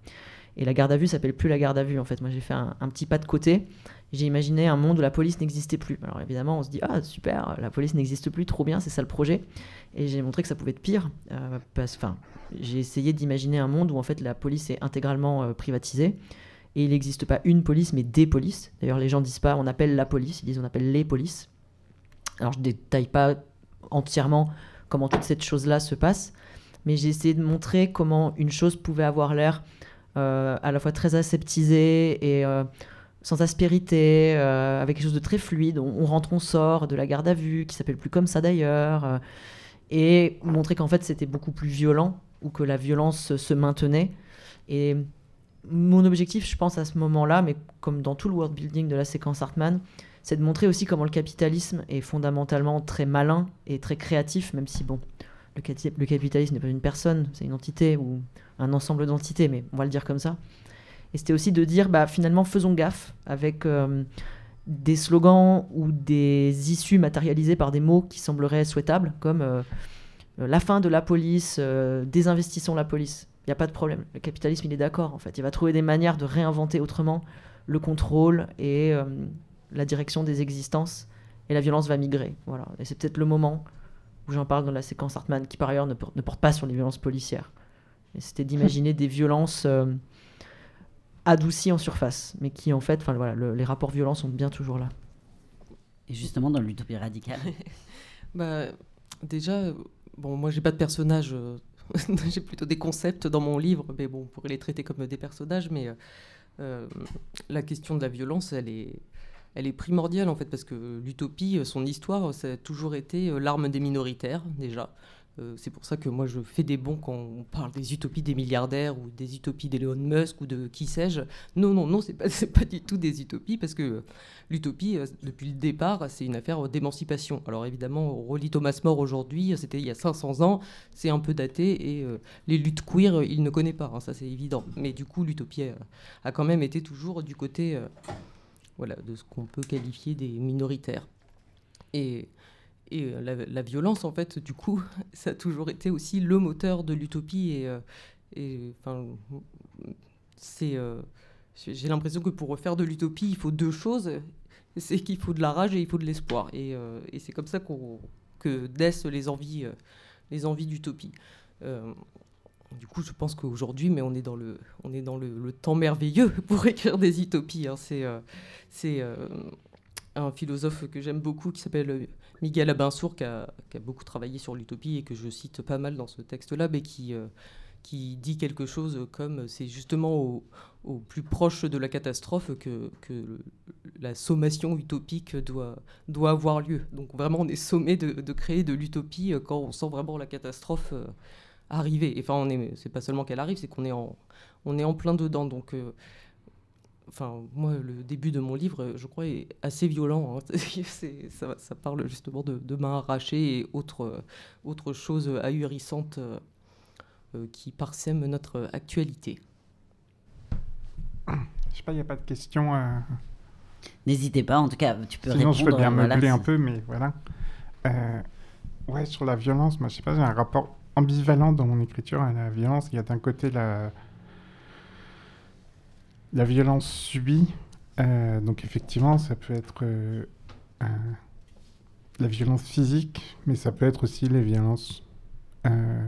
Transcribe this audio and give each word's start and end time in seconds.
Et 0.57 0.65
la 0.65 0.73
garde 0.73 0.91
à 0.91 0.97
vue 0.97 1.07
s'appelle 1.07 1.33
plus 1.33 1.49
la 1.49 1.57
garde 1.57 1.77
à 1.77 1.83
vue, 1.83 1.99
en 1.99 2.05
fait. 2.05 2.21
Moi, 2.21 2.29
j'ai 2.29 2.39
fait 2.39 2.53
un, 2.53 2.89
petit 2.89 3.05
pas 3.05 3.17
de 3.17 3.25
côté 3.25 3.67
j'ai 4.15 4.25
imaginé 4.25 4.67
un 4.67 4.77
monde 4.77 4.99
où 4.99 5.01
la 5.01 5.11
police 5.11 5.39
n'existait 5.39 5.77
plus. 5.77 5.99
Alors 6.03 6.21
évidemment, 6.21 6.59
on 6.59 6.63
se 6.63 6.69
dit 6.69 6.79
ah 6.81 7.01
super, 7.01 7.55
la 7.59 7.69
police 7.69 7.93
n'existe 7.93 8.29
plus, 8.29 8.45
trop 8.45 8.63
bien, 8.63 8.79
c'est 8.79 8.89
ça 8.89 9.01
le 9.01 9.07
projet. 9.07 9.41
Et 9.93 10.07
j'ai 10.07 10.21
montré 10.21 10.41
que 10.41 10.47
ça 10.47 10.55
pouvait 10.55 10.71
être 10.71 10.79
pire. 10.79 11.09
Euh, 11.31 11.59
enfin, 11.77 12.17
j'ai 12.59 12.79
essayé 12.79 13.13
d'imaginer 13.13 13.59
un 13.59 13.67
monde 13.67 13.91
où 13.91 13.97
en 13.97 14.03
fait 14.03 14.21
la 14.21 14.33
police 14.33 14.69
est 14.69 14.77
intégralement 14.81 15.43
euh, 15.43 15.53
privatisée 15.53 16.15
et 16.75 16.83
il 16.83 16.89
n'existe 16.89 17.25
pas 17.25 17.41
une 17.43 17.63
police 17.63 17.93
mais 17.93 18.03
des 18.03 18.27
polices. 18.27 18.71
D'ailleurs, 18.81 18.99
les 18.99 19.09
gens 19.09 19.21
disent 19.21 19.39
pas 19.39 19.55
on 19.55 19.67
appelle 19.67 19.95
la 19.95 20.05
police, 20.05 20.41
ils 20.41 20.45
disent 20.45 20.59
on 20.59 20.63
appelle 20.63 20.91
les 20.91 21.03
polices. 21.03 21.49
Alors 22.39 22.53
je 22.53 22.59
détaille 22.59 23.07
pas 23.07 23.35
entièrement 23.91 24.49
comment 24.89 25.09
toute 25.09 25.23
cette 25.23 25.43
chose-là 25.43 25.79
se 25.79 25.95
passe, 25.95 26.33
mais 26.85 26.95
j'ai 26.97 27.09
essayé 27.09 27.33
de 27.33 27.43
montrer 27.43 27.91
comment 27.91 28.33
une 28.37 28.51
chose 28.51 28.75
pouvait 28.75 29.03
avoir 29.03 29.33
l'air 29.33 29.63
à 30.15 30.71
la 30.71 30.79
fois 30.79 30.91
très 30.91 31.15
aseptisé 31.15 32.39
et 32.39 32.45
sans 33.21 33.41
aspérité, 33.41 34.33
avec 34.35 34.97
quelque 34.97 35.05
chose 35.05 35.13
de 35.13 35.19
très 35.19 35.37
fluide. 35.37 35.79
On, 35.79 36.05
rentre, 36.05 36.31
on 36.33 36.39
sort 36.39 36.87
de 36.87 36.95
la 36.95 37.07
garde 37.07 37.27
à 37.27 37.33
vue, 37.33 37.65
qui 37.65 37.75
s'appelle 37.75 37.97
plus 37.97 38.09
comme 38.09 38.27
ça 38.27 38.41
d'ailleurs, 38.41 39.19
et 39.91 40.39
montrer 40.43 40.75
qu'en 40.75 40.87
fait 40.87 41.03
c'était 41.03 41.25
beaucoup 41.25 41.51
plus 41.51 41.69
violent 41.69 42.17
ou 42.41 42.49
que 42.49 42.63
la 42.63 42.77
violence 42.77 43.35
se 43.35 43.53
maintenait. 43.53 44.11
Et 44.67 44.95
mon 45.69 46.05
objectif, 46.05 46.45
je 46.47 46.55
pense 46.55 46.77
à 46.77 46.85
ce 46.85 46.97
moment-là, 46.97 47.41
mais 47.41 47.55
comme 47.81 48.01
dans 48.01 48.15
tout 48.15 48.29
le 48.29 48.35
world 48.35 48.53
building 48.53 48.87
de 48.87 48.95
la 48.95 49.05
séquence 49.05 49.41
Hartman, 49.41 49.79
c'est 50.21 50.37
de 50.37 50.43
montrer 50.43 50.67
aussi 50.67 50.85
comment 50.85 51.03
le 51.03 51.09
capitalisme 51.09 51.83
est 51.89 52.01
fondamentalement 52.01 52.81
très 52.81 53.05
malin 53.05 53.47
et 53.67 53.79
très 53.79 53.95
créatif, 53.95 54.53
même 54.53 54.67
si, 54.67 54.83
bon, 54.83 54.99
le, 55.55 55.61
le 55.97 56.05
capitalisme 56.05 56.55
n'est 56.55 56.59
pas 56.59 56.67
une 56.67 56.81
personne, 56.81 57.29
c'est 57.33 57.45
une 57.45 57.53
entité 57.53 57.97
ou 57.97 58.21
un 58.59 58.73
ensemble 58.73 59.05
d'entités, 59.05 59.47
mais 59.47 59.63
on 59.73 59.77
va 59.77 59.83
le 59.83 59.89
dire 59.89 60.05
comme 60.05 60.19
ça. 60.19 60.37
Et 61.13 61.17
c'était 61.17 61.33
aussi 61.33 61.51
de 61.51 61.63
dire, 61.63 61.89
bah, 61.89 62.07
finalement, 62.07 62.43
faisons 62.43 62.73
gaffe 62.73 63.13
avec 63.25 63.65
euh, 63.65 64.03
des 64.67 64.95
slogans 64.95 65.65
ou 65.73 65.91
des 65.91 66.71
issues 66.71 66.97
matérialisées 66.97 67.55
par 67.55 67.71
des 67.71 67.79
mots 67.79 68.01
qui 68.01 68.19
sembleraient 68.19 68.65
souhaitables, 68.65 69.13
comme 69.19 69.41
euh, 69.41 69.61
la 70.37 70.59
fin 70.59 70.81
de 70.81 70.89
la 70.89 71.01
police, 71.01 71.57
euh, 71.59 72.03
désinvestissons 72.05 72.75
la 72.75 72.83
police. 72.83 73.27
Il 73.41 73.49
n'y 73.49 73.53
a 73.53 73.55
pas 73.55 73.67
de 73.67 73.71
problème. 73.71 74.05
Le 74.13 74.19
capitalisme, 74.19 74.65
il 74.65 74.73
est 74.73 74.77
d'accord, 74.77 75.13
en 75.13 75.19
fait. 75.19 75.37
Il 75.37 75.41
va 75.41 75.51
trouver 75.51 75.71
des 75.71 75.83
manières 75.83 76.17
de 76.17 76.25
réinventer 76.25 76.79
autrement 76.79 77.23
le 77.67 77.79
contrôle 77.79 78.47
et 78.57 78.93
la 79.71 79.85
direction 79.85 80.23
des 80.23 80.41
existences 80.41 81.07
et 81.49 81.53
la 81.53 81.61
violence 81.61 81.87
va 81.87 81.97
migrer. 81.97 82.35
Voilà. 82.45 82.65
Et 82.79 82.85
c'est 82.85 82.95
peut-être 82.95 83.17
le 83.17 83.25
moment 83.25 83.63
où 84.27 84.31
j'en 84.31 84.45
parle 84.45 84.65
dans 84.65 84.71
la 84.71 84.81
séquence 84.81 85.15
Hartman, 85.15 85.47
qui 85.47 85.57
par 85.57 85.69
ailleurs 85.69 85.87
ne, 85.87 85.93
porte 85.93 86.39
pas 86.39 86.51
sur 86.51 86.65
les 86.65 86.73
violences 86.73 86.97
policières. 86.97 87.51
C'était 88.19 88.43
d'imaginer 88.43 88.93
des 88.93 89.07
violences 89.07 89.63
euh, 89.65 89.85
adoucies 91.25 91.71
en 91.71 91.77
surface, 91.77 92.35
mais 92.39 92.49
qui 92.49 92.73
en 92.73 92.79
fait, 92.79 93.01
enfin 93.01 93.13
voilà, 93.13 93.53
les 93.53 93.63
rapports 93.63 93.91
violents 93.91 94.15
sont 94.15 94.29
bien 94.29 94.49
toujours 94.49 94.77
là. 94.77 94.89
Et 96.07 96.13
justement 96.13 96.51
dans 96.51 96.59
l'utopie 96.59 96.97
radicale. 96.97 97.39
bah, 98.35 98.65
déjà, 99.23 99.73
bon, 100.17 100.37
moi 100.37 100.51
j'ai 100.51 100.61
pas 100.61 100.71
de 100.71 100.77
personnage, 100.77 101.33
euh, 101.33 101.57
j'ai 102.29 102.41
plutôt 102.41 102.65
des 102.65 102.77
concepts 102.77 103.27
dans 103.27 103.41
mon 103.41 103.57
livre, 103.57 103.85
mais 103.97 104.07
bon, 104.07 104.21
on 104.21 104.25
pourrait 104.25 104.49
les 104.49 104.59
traiter 104.59 104.83
comme 104.83 105.05
des 105.05 105.17
personnages, 105.17 105.69
mais 105.69 105.89
euh, 106.59 106.87
la 107.49 107.61
question 107.61 107.95
de 107.95 108.01
la 108.01 108.09
violence, 108.09 108.53
elle 108.53 108.69
est 108.69 109.01
elle 109.57 109.67
est 109.67 109.73
primordiale 109.73 110.27
en 110.27 110.35
fait 110.35 110.43
parce 110.43 110.65
que 110.65 110.99
l'utopie, 111.01 111.61
son 111.63 111.85
histoire, 111.85 112.33
ça 112.33 112.51
a 112.51 112.57
toujours 112.57 112.93
été 112.93 113.31
l'arme 113.39 113.69
des 113.69 113.79
minoritaires 113.79 114.43
déjà. 114.57 114.93
Euh, 115.37 115.55
c'est 115.57 115.69
pour 115.69 115.83
ça 115.83 115.97
que 115.97 116.07
moi 116.07 116.27
je 116.27 116.39
fais 116.41 116.63
des 116.63 116.77
bons 116.77 116.95
quand 116.95 117.13
on 117.13 117.43
parle 117.43 117.71
des 117.71 117.93
utopies 117.93 118.21
des 118.21 118.35
milliardaires 118.35 118.97
ou 118.97 119.09
des 119.09 119.35
utopies 119.35 119.67
d'Elon 119.67 119.95
Musk 119.95 120.39
ou 120.39 120.47
de 120.47 120.67
qui 120.67 120.85
sais-je. 120.85 121.21
Non, 121.57 121.73
non, 121.73 121.87
non, 121.87 121.99
c'est 122.01 122.13
pas, 122.13 122.25
pas 122.53 122.65
du 122.65 122.81
tout 122.81 122.97
des 122.97 123.21
utopies 123.21 123.57
parce 123.57 123.73
que 123.73 124.03
l'utopie, 124.49 124.97
depuis 125.23 125.49
le 125.49 125.55
départ, 125.55 126.09
c'est 126.09 126.25
une 126.25 126.35
affaire 126.35 126.69
d'émancipation. 126.69 127.41
Alors 127.47 127.65
évidemment, 127.65 128.17
on 128.17 128.23
relit 128.25 128.49
Thomas 128.49 128.79
More 128.83 128.99
aujourd'hui, 128.99 129.53
c'était 129.57 129.79
il 129.79 129.85
y 129.85 129.91
a 129.91 129.95
500 129.95 130.41
ans, 130.41 130.61
c'est 130.91 131.09
un 131.09 131.19
peu 131.19 131.33
daté 131.33 131.99
et 131.99 132.07
les 132.47 132.57
luttes 132.57 132.81
queer, 132.81 133.23
il 133.23 133.43
ne 133.43 133.49
connaît 133.49 133.73
pas, 133.73 133.91
hein, 133.93 133.99
ça 133.99 134.13
c'est 134.13 134.29
évident. 134.29 134.63
Mais 134.77 134.93
du 134.93 135.05
coup, 135.05 135.23
l'utopie 135.23 135.63
a, 136.23 136.31
quand 136.31 136.45
même 136.45 136.63
été 136.63 136.81
toujours 136.81 137.23
du 137.23 137.35
côté 137.35 137.79
voilà, 138.77 138.95
de 138.95 139.15
ce 139.15 139.23
qu'on 139.23 139.45
peut 139.45 139.61
qualifier 139.61 140.15
des 140.15 140.27
minoritaires. 140.27 141.07
Et, 141.93 142.27
et 142.91 143.13
euh, 143.13 143.45
la, 143.47 143.61
violence, 143.61 144.03
en 144.03 144.11
fait, 144.11 144.39
du 144.39 144.53
coup, 144.53 144.81
ça 145.13 145.31
a 145.31 145.33
toujours 145.33 145.69
été 145.69 145.89
aussi 145.89 146.19
le 146.19 146.37
moteur 146.39 146.83
de 146.83 146.93
l'utopie. 146.93 147.51
Et, 147.51 147.67
euh, 147.67 148.71
enfin, 148.79 149.05
c'est, 150.37 150.75
euh, 150.75 151.01
j'ai 151.55 151.87
l'impression 151.87 152.21
que 152.21 152.29
pour 152.29 152.49
refaire 152.49 152.75
de 152.75 152.83
l'utopie, 152.83 153.29
il 153.29 153.37
faut 153.37 153.51
deux 153.51 153.71
choses. 153.71 154.11
C'est 154.77 154.99
qu'il 154.99 155.17
faut 155.17 155.33
de 155.33 155.41
la 155.41 155.53
rage 155.53 155.73
et 155.73 155.81
il 155.81 155.87
faut 155.87 155.97
de 155.97 156.05
l'espoir. 156.05 156.49
Et, 156.53 156.75
c'est 157.19 157.31
comme 157.31 157.47
ça 157.47 157.59
qu'on, 157.59 157.99
que 158.39 158.67
naissent 158.77 159.05
les 159.05 159.29
envies, 159.29 159.65
les 160.31 160.45
envies 160.45 160.65
d'utopie. 160.65 161.13
Du 161.61 162.85
coup, 162.85 163.01
je 163.01 163.13
pense 163.13 163.35
qu'aujourd'hui, 163.35 163.89
mais 163.89 164.01
on 164.01 164.13
est 164.13 164.21
dans 164.21 164.35
le, 164.35 164.59
on 164.83 164.93
est 164.93 165.01
dans 165.01 165.17
le, 165.17 165.53
temps 165.53 165.75
merveilleux 165.75 166.29
pour 166.47 166.65
écrire 166.65 166.97
des 166.97 167.21
utopies. 167.21 167.69
Hein. 167.69 167.77
C'est, 167.77 168.03
c'est 168.69 169.01
un 170.15 170.31
philosophe 170.31 170.89
que 170.91 170.99
j'aime 170.99 171.21
beaucoup 171.21 171.53
qui 171.53 171.61
s'appelle 171.61 172.09
Miguel 172.41 172.69
Abinsour, 172.69 173.15
qui 173.15 173.23
a, 173.23 173.53
beaucoup 173.81 174.03
travaillé 174.03 174.37
sur 174.37 174.55
l'utopie 174.55 174.97
et 174.97 175.03
que 175.03 175.15
je 175.15 175.29
cite 175.29 175.61
pas 175.61 175.77
mal 175.77 175.95
dans 175.95 176.07
ce 176.07 176.21
texte-là, 176.21 176.67
mais 176.67 176.81
qui, 176.81 177.13
qui 177.83 178.17
dit 178.17 178.37
quelque 178.37 178.65
chose 178.65 179.07
comme 179.11 179.47
c'est 179.47 179.67
justement 179.67 180.43
au, 180.83 180.99
plus 181.07 181.23
proche 181.23 181.65
de 181.65 181.77
la 181.77 181.87
catastrophe 181.87 182.51
que, 182.59 182.91
la 183.99 184.13
sommation 184.13 184.77
utopique 184.77 185.35
doit, 185.35 185.77
avoir 186.29 186.61
lieu. 186.61 186.81
Donc 186.91 187.13
vraiment, 187.13 187.39
on 187.41 187.47
est 187.47 187.55
sommé 187.55 187.97
de, 187.97 188.33
créer 188.33 188.63
de 188.63 188.73
l'utopie 188.73 189.33
quand 189.45 189.57
on 189.57 189.71
sent 189.71 189.87
vraiment 189.89 190.17
la 190.17 190.25
catastrophe 190.25 190.93
arriver. 191.69 192.15
Enfin, 192.19 192.35
on 192.35 192.49
est, 192.49 192.73
c'est 192.75 192.89
pas 192.89 193.01
seulement 193.01 193.25
qu'elle 193.25 193.39
arrive, 193.39 193.57
c'est 193.57 193.67
qu'on 193.67 193.85
est 193.85 193.91
en, 193.91 194.15
on 194.65 194.77
est 194.77 194.83
en 194.83 194.93
plein 194.93 195.13
dedans. 195.13 195.45
Donc, 195.45 195.73
euh, 195.73 195.93
enfin, 197.07 197.43
moi, 197.53 197.73
le 197.81 198.03
début 198.03 198.31
de 198.31 198.39
mon 198.39 198.55
livre, 198.55 198.93
je 198.95 199.07
crois, 199.07 199.25
est 199.27 199.47
assez 199.61 199.87
violent. 199.87 200.37
Hein. 200.37 200.57
ça, 201.29 201.55
ça, 201.57 201.75
parle 201.75 202.07
justement 202.07 202.43
de, 202.43 202.57
de, 202.57 202.75
mains 202.75 202.99
arrachées 202.99 203.59
et 203.59 203.67
autres, 203.73 204.23
autres 204.63 204.93
choses 204.93 205.29
ahurissantes 205.41 206.17
euh, 206.17 206.39
euh, 207.35 207.47
qui 207.51 207.71
parsèment 207.71 208.25
notre 208.25 208.69
actualité. 208.73 209.39
Je 211.27 211.77
sais 211.77 211.83
pas, 211.83 211.91
il 211.91 211.95
n'y 211.95 212.01
a 212.01 212.05
pas 212.05 212.15
de 212.15 212.23
questions. 212.23 212.71
N'hésitez 214.07 214.43
pas, 214.43 214.59
en 214.59 214.69
tout 214.69 214.77
cas, 214.77 214.95
tu 215.09 215.19
peux 215.19 215.31
Sinon, 215.31 215.51
répondre. 215.51 215.57
je 215.57 215.65
peux 215.65 215.75
bien 215.75 215.91
meubler 215.91 216.29
un 216.29 216.39
peu, 216.39 216.57
mais 216.57 216.83
voilà. 216.87 217.13
ouais, 218.87 219.05
sur 219.05 219.25
la 219.25 219.35
violence, 219.35 219.79
moi, 219.79 219.89
je 219.89 219.95
sais 219.95 220.03
pas, 220.03 220.15
j'ai 220.15 220.21
un 220.21 220.33
rapport 220.33 220.77
ambivalent 220.95 221.51
dans 221.51 221.65
mon 221.65 221.81
écriture 221.81 222.21
à 222.21 222.31
la 222.31 222.49
violence. 222.49 222.89
Il 222.93 222.95
y 222.95 222.99
a 222.99 223.03
d'un 223.03 223.19
côté 223.19 223.51
la, 223.51 223.91
la 226.35 226.43
violence 226.43 226.85
subie. 226.85 227.51
Euh, 227.99 228.39
donc 228.41 228.63
effectivement, 228.63 229.17
ça 229.17 229.35
peut 229.35 229.53
être 229.53 229.73
euh, 229.83 230.25
la 232.19 232.27
violence 232.27 232.63
physique, 232.63 233.37
mais 233.47 233.55
ça 233.55 233.71
peut 233.71 233.85
être 233.85 234.03
aussi 234.03 234.27
les 234.27 234.43
violences 234.43 235.01
euh, 235.65 236.05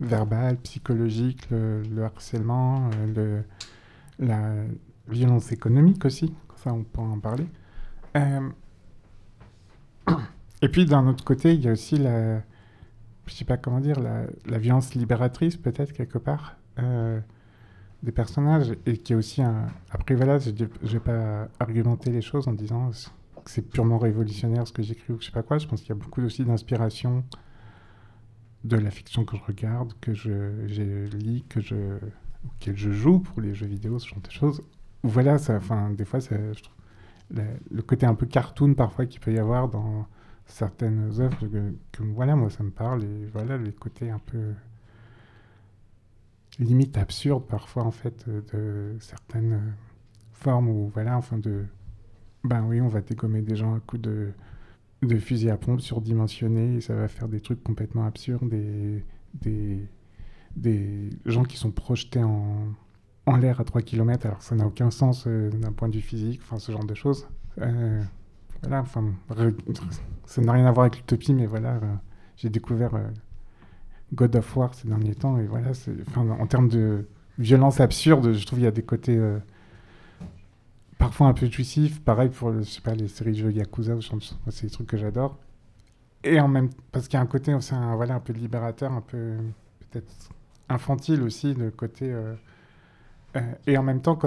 verbales, 0.00 0.56
psychologiques, 0.58 1.50
le, 1.50 2.04
harcèlement, 2.04 2.88
le, 3.14 3.42
la 4.18 4.54
violence 5.08 5.52
économique 5.52 6.04
aussi. 6.04 6.32
Ça, 6.56 6.72
on 6.72 6.84
peut 6.84 7.00
en 7.00 7.18
parler. 7.18 7.46
et 10.62 10.68
puis 10.68 10.86
d'un 10.86 11.06
autre 11.08 11.24
côté, 11.24 11.54
il 11.54 11.60
y 11.62 11.68
a 11.68 11.72
aussi 11.72 11.98
la, 11.98 12.38
je 13.26 13.34
sais 13.34 13.44
pas 13.44 13.56
comment 13.56 13.80
dire, 13.80 13.98
la, 14.00 14.58
violence 14.58 14.94
libératrice 14.94 15.56
peut-être 15.56 15.92
quelque 15.92 16.18
part 16.18 16.56
des 18.04 18.12
personnages 18.12 18.74
et 18.86 18.98
qui 18.98 19.14
est 19.14 19.16
aussi 19.16 19.42
un... 19.42 19.66
Après 19.90 20.14
voilà, 20.14 20.38
je 20.38 20.50
ne 20.50 20.88
vais 20.88 21.00
pas 21.00 21.48
argumenter 21.58 22.10
les 22.10 22.20
choses 22.20 22.46
en 22.46 22.52
disant 22.52 22.90
que 23.44 23.50
c'est 23.50 23.62
purement 23.62 23.98
révolutionnaire 23.98 24.66
ce 24.66 24.72
que 24.72 24.82
j'écris 24.82 25.12
ou 25.14 25.20
je 25.20 25.26
sais 25.26 25.32
pas 25.32 25.42
quoi. 25.42 25.58
Je 25.58 25.66
pense 25.66 25.80
qu'il 25.80 25.88
y 25.88 25.92
a 25.92 25.96
beaucoup 25.96 26.22
aussi 26.22 26.44
d'inspiration 26.44 27.24
de 28.62 28.76
la 28.76 28.90
fiction 28.90 29.24
que 29.24 29.36
je 29.36 29.42
regarde, 29.42 29.94
que 30.00 30.14
je, 30.14 30.66
lis, 31.16 31.44
que 31.48 31.60
je, 31.60 31.98
que 32.60 32.74
je 32.74 32.90
joue 32.90 33.20
pour 33.20 33.40
les 33.40 33.54
jeux 33.54 33.66
vidéo, 33.66 33.98
ce 33.98 34.08
genre 34.08 34.20
de 34.20 34.30
choses. 34.30 34.62
Voilà, 35.02 35.38
ça, 35.38 35.56
enfin, 35.56 35.90
des 35.90 36.04
fois, 36.04 36.20
ça, 36.20 36.36
le 37.30 37.82
côté 37.82 38.06
un 38.06 38.14
peu 38.14 38.26
cartoon 38.26 38.74
parfois 38.74 39.06
qu'il 39.06 39.20
peut 39.20 39.32
y 39.32 39.38
avoir 39.38 39.68
dans 39.68 40.06
certaines 40.46 41.10
œuvres 41.20 41.46
que, 41.92 42.02
voilà, 42.02 42.36
moi 42.36 42.50
ça 42.50 42.62
me 42.62 42.70
parle 42.70 43.04
et 43.04 43.26
voilà 43.32 43.56
les 43.56 43.72
côtés 43.72 44.10
un 44.10 44.18
peu 44.18 44.52
limite 46.58 46.96
absurdes 46.98 47.46
parfois 47.46 47.84
en 47.84 47.90
fait 47.90 48.28
de 48.28 48.96
certaines 49.00 49.74
formes 50.32 50.68
où 50.68 50.90
voilà, 50.94 51.16
enfin 51.16 51.38
de 51.38 51.64
ben 52.44 52.62
oui, 52.64 52.80
on 52.80 52.88
va 52.88 53.00
dégommer 53.00 53.40
des 53.42 53.56
gens 53.56 53.74
à 53.74 53.80
coup 53.80 53.98
de 53.98 54.30
de 55.02 55.18
fusil 55.18 55.50
à 55.50 55.56
pompe 55.56 55.80
surdimensionné 55.80 56.76
et 56.76 56.80
ça 56.80 56.94
va 56.94 57.08
faire 57.08 57.28
des 57.28 57.40
trucs 57.40 57.62
complètement 57.62 58.06
absurdes 58.06 58.48
des 58.48 59.04
des, 59.34 59.88
des 60.56 61.10
gens 61.26 61.42
qui 61.42 61.56
sont 61.56 61.70
projetés 61.72 62.22
en, 62.22 62.68
en 63.26 63.36
l'air 63.36 63.60
à 63.60 63.64
3 63.64 63.82
km 63.82 64.26
alors 64.26 64.42
ça 64.42 64.54
n'a 64.54 64.66
aucun 64.66 64.90
sens 64.90 65.24
euh, 65.26 65.50
d'un 65.50 65.72
point 65.72 65.88
de 65.88 65.94
vue 65.94 66.00
physique, 66.00 66.40
enfin 66.42 66.58
ce 66.58 66.72
genre 66.72 66.84
de 66.84 66.94
choses. 66.94 67.26
Euh, 67.60 68.02
voilà, 68.62 68.80
enfin, 68.80 69.12
ça 70.26 70.40
n'a 70.40 70.52
rien 70.52 70.66
à 70.66 70.72
voir 70.72 70.84
avec 70.84 70.96
l'utopie, 70.96 71.34
mais 71.34 71.46
voilà, 71.46 71.74
euh, 71.74 71.94
j'ai 72.36 72.48
découvert 72.48 72.94
euh, 72.94 73.06
God 74.14 74.36
of 74.36 74.56
War 74.56 74.74
ces 74.74 74.88
derniers 74.88 75.14
temps, 75.14 75.38
et 75.38 75.46
voilà, 75.46 75.72
en 76.16 76.46
termes 76.46 76.68
de 76.68 77.06
violence 77.38 77.80
absurde, 77.80 78.32
je 78.32 78.46
trouve 78.46 78.58
qu'il 78.58 78.64
y 78.64 78.68
a 78.68 78.72
des 78.72 78.82
côtés 78.82 79.16
euh, 79.16 79.38
parfois 80.98 81.26
un 81.26 81.34
peu 81.34 81.50
jouissifs, 81.50 82.00
pareil 82.00 82.30
pour, 82.30 82.52
je 82.52 82.62
sais 82.62 82.80
pas, 82.80 82.94
les 82.94 83.08
séries 83.08 83.32
de 83.32 83.38
jeux 83.38 83.52
Yakuza, 83.52 83.94
c'est 84.50 84.66
des 84.66 84.70
trucs 84.70 84.86
que 84.86 84.96
j'adore, 84.96 85.38
et 86.22 86.40
en 86.40 86.48
même, 86.48 86.70
parce 86.92 87.08
qu'il 87.08 87.18
y 87.18 87.20
a 87.20 87.22
un 87.22 87.26
côté, 87.26 87.54
c'est 87.60 87.74
un, 87.74 87.96
voilà, 87.96 88.14
un 88.14 88.20
peu 88.20 88.32
libérateur, 88.32 88.92
un 88.92 89.02
peu 89.02 89.36
peut-être 89.90 90.30
infantile 90.68 91.22
aussi, 91.22 91.54
de 91.54 91.70
côté 91.70 92.14
et 93.66 93.76
en 93.76 93.82
même 93.82 94.00
temps, 94.00 94.18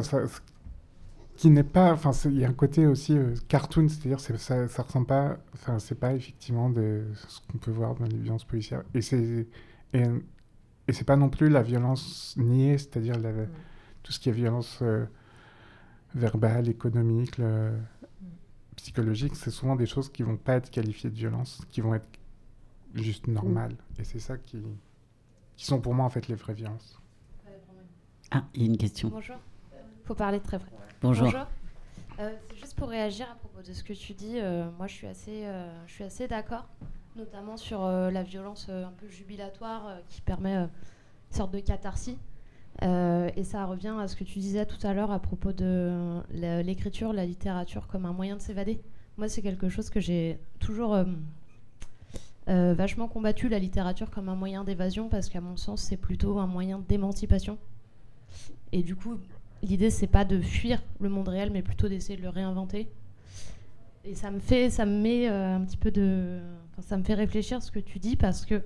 qui 1.38 1.50
n'est 1.50 1.64
pas, 1.64 1.94
enfin, 1.94 2.12
il 2.26 2.40
y 2.40 2.46
a 2.46 2.50
un 2.50 2.54
côté 2.54 2.88
aussi 2.88 3.18
cartoon, 3.48 3.88
c'est-à-dire 3.90 4.20
ça, 4.20 4.68
ça 4.68 4.84
ressemble 4.84 5.08
pas, 5.08 5.38
c'est 5.80 5.98
pas 5.98 6.14
effectivement 6.14 6.72
ce 6.74 7.40
qu'on 7.50 7.58
peut 7.58 7.72
voir 7.72 7.96
dans 7.96 8.06
les 8.06 8.18
violences 8.18 8.44
policières. 8.44 8.84
Et 8.94 9.02
c'est 9.02 9.48
et, 9.98 10.06
et 10.88 10.94
c'est 10.94 11.06
pas 11.06 11.16
non 11.16 11.30
plus 11.30 11.50
la 11.50 11.62
violence 11.62 12.36
niée, 12.38 12.78
c'est-à-dire 12.78 13.18
mm. 13.18 13.48
tout 14.04 14.12
ce 14.12 14.20
qui 14.20 14.30
est 14.30 14.34
violence 14.34 14.82
verbale, 16.16 16.70
économique, 16.70 17.38
le, 17.38 17.74
psychologique, 18.78 19.36
c'est 19.36 19.52
souvent 19.52 19.76
des 19.76 19.86
choses 19.86 20.10
qui 20.10 20.24
vont 20.24 20.38
pas 20.38 20.56
être 20.56 20.70
qualifiées 20.70 21.10
de 21.10 21.16
violence, 21.16 21.62
qui 21.70 21.82
vont 21.82 21.94
être 21.96 22.08
juste 22.94 23.28
normales. 23.28 23.76
Et 24.00 24.04
c'est 24.04 24.20
ça 24.20 24.38
qui, 24.38 24.64
qui 25.56 25.66
sont 25.66 25.82
pour 25.82 25.94
moi 25.94 26.06
en 26.06 26.10
fait 26.10 26.28
les 26.28 26.36
vraies 26.36 26.54
violences. 26.54 27.02
Ah, 28.32 28.44
il 28.54 28.62
y 28.62 28.66
a 28.66 28.68
une 28.68 28.78
question. 28.78 29.10
Bonjour. 29.10 29.38
Faut 30.06 30.16
parler 30.16 30.40
très 30.40 30.58
vrai. 30.58 30.70
Bonjour. 31.02 31.34
Euh, 32.20 32.36
c'est 32.50 32.58
juste 32.58 32.76
pour 32.76 32.90
réagir 32.90 33.30
à 33.32 33.36
propos 33.36 33.62
de 33.62 33.74
ce 33.74 33.84
que 33.84 33.94
tu 33.94 34.14
dis. 34.14 34.40
Euh, 34.40 34.70
moi, 34.78 34.88
je 34.88 34.94
suis 34.94 35.08
assez, 35.08 35.46
euh, 35.46 35.86
je 35.86 35.94
suis 35.94 36.04
assez 36.04 36.28
d'accord, 36.28 36.68
notamment 37.18 37.58
sur 37.58 37.86
la 37.88 38.24
violence 38.24 38.70
un 38.70 38.94
peu 38.98 39.08
jubilatoire 39.08 39.98
qui 40.10 40.22
permet 40.22 40.56
une 40.56 40.70
sorte 41.32 41.52
de 41.52 41.60
catharsis. 41.60 42.18
et 42.82 43.44
ça 43.44 43.66
revient 43.66 43.96
à 44.00 44.08
ce 44.08 44.16
que 44.16 44.24
tu 44.24 44.40
disais 44.40 44.66
tout 44.66 44.86
à 44.86 44.94
l'heure 44.94 45.12
à 45.12 45.20
propos 45.20 45.52
de 45.52 46.22
l'écriture, 46.32 47.14
la 47.14 47.26
littérature 47.26 47.88
comme 47.88 48.06
un 48.06 48.14
moyen 48.14 48.36
de 48.36 48.42
s'évader. 48.42 48.80
Moi, 49.18 49.28
c'est 49.28 49.42
quelque 49.42 49.68
chose 49.68 49.90
que 49.90 50.00
j'ai 50.00 50.40
toujours 50.60 50.98
vachement 52.48 53.08
combattu, 53.08 53.50
la 53.50 53.60
littérature 53.60 54.10
comme 54.10 54.30
un 54.30 54.36
moyen 54.36 54.64
d'évasion, 54.64 55.10
parce 55.10 55.28
qu'à 55.30 55.42
mon 55.42 55.58
sens, 55.58 55.82
c'est 55.82 55.98
plutôt 55.98 56.40
un 56.40 56.48
moyen 56.48 56.80
d'émancipation. 56.88 57.58
Et 58.72 58.84
du 58.84 58.96
coup, 58.96 59.18
l'idée, 59.64 59.90
c'est 59.90 60.08
pas 60.08 60.24
de 60.26 60.40
fuir 60.40 60.82
le 61.00 61.10
monde 61.10 61.30
réel, 61.30 61.50
mais 61.52 61.62
plutôt 61.62 61.90
d'essayer 61.90 62.18
de 62.18 62.22
le 62.22 62.30
réinventer. 62.30 62.88
Et 64.08 64.16
ça 64.16 64.32
me 64.32 64.40
fait, 64.40 64.70
ça 64.70 64.86
me 64.86 65.02
met 65.02 65.28
euh, 65.28 65.58
un 65.58 65.62
petit 65.62 65.76
peu 65.76 65.92
de, 65.92 66.40
ça 66.80 66.98
me 66.98 67.04
fait 67.04 67.14
réfléchir 67.14 67.62
ce 67.62 67.72
que 67.72 67.80
tu 67.80 68.00
dis 68.00 68.16
parce 68.16 68.46
que, 68.46 68.64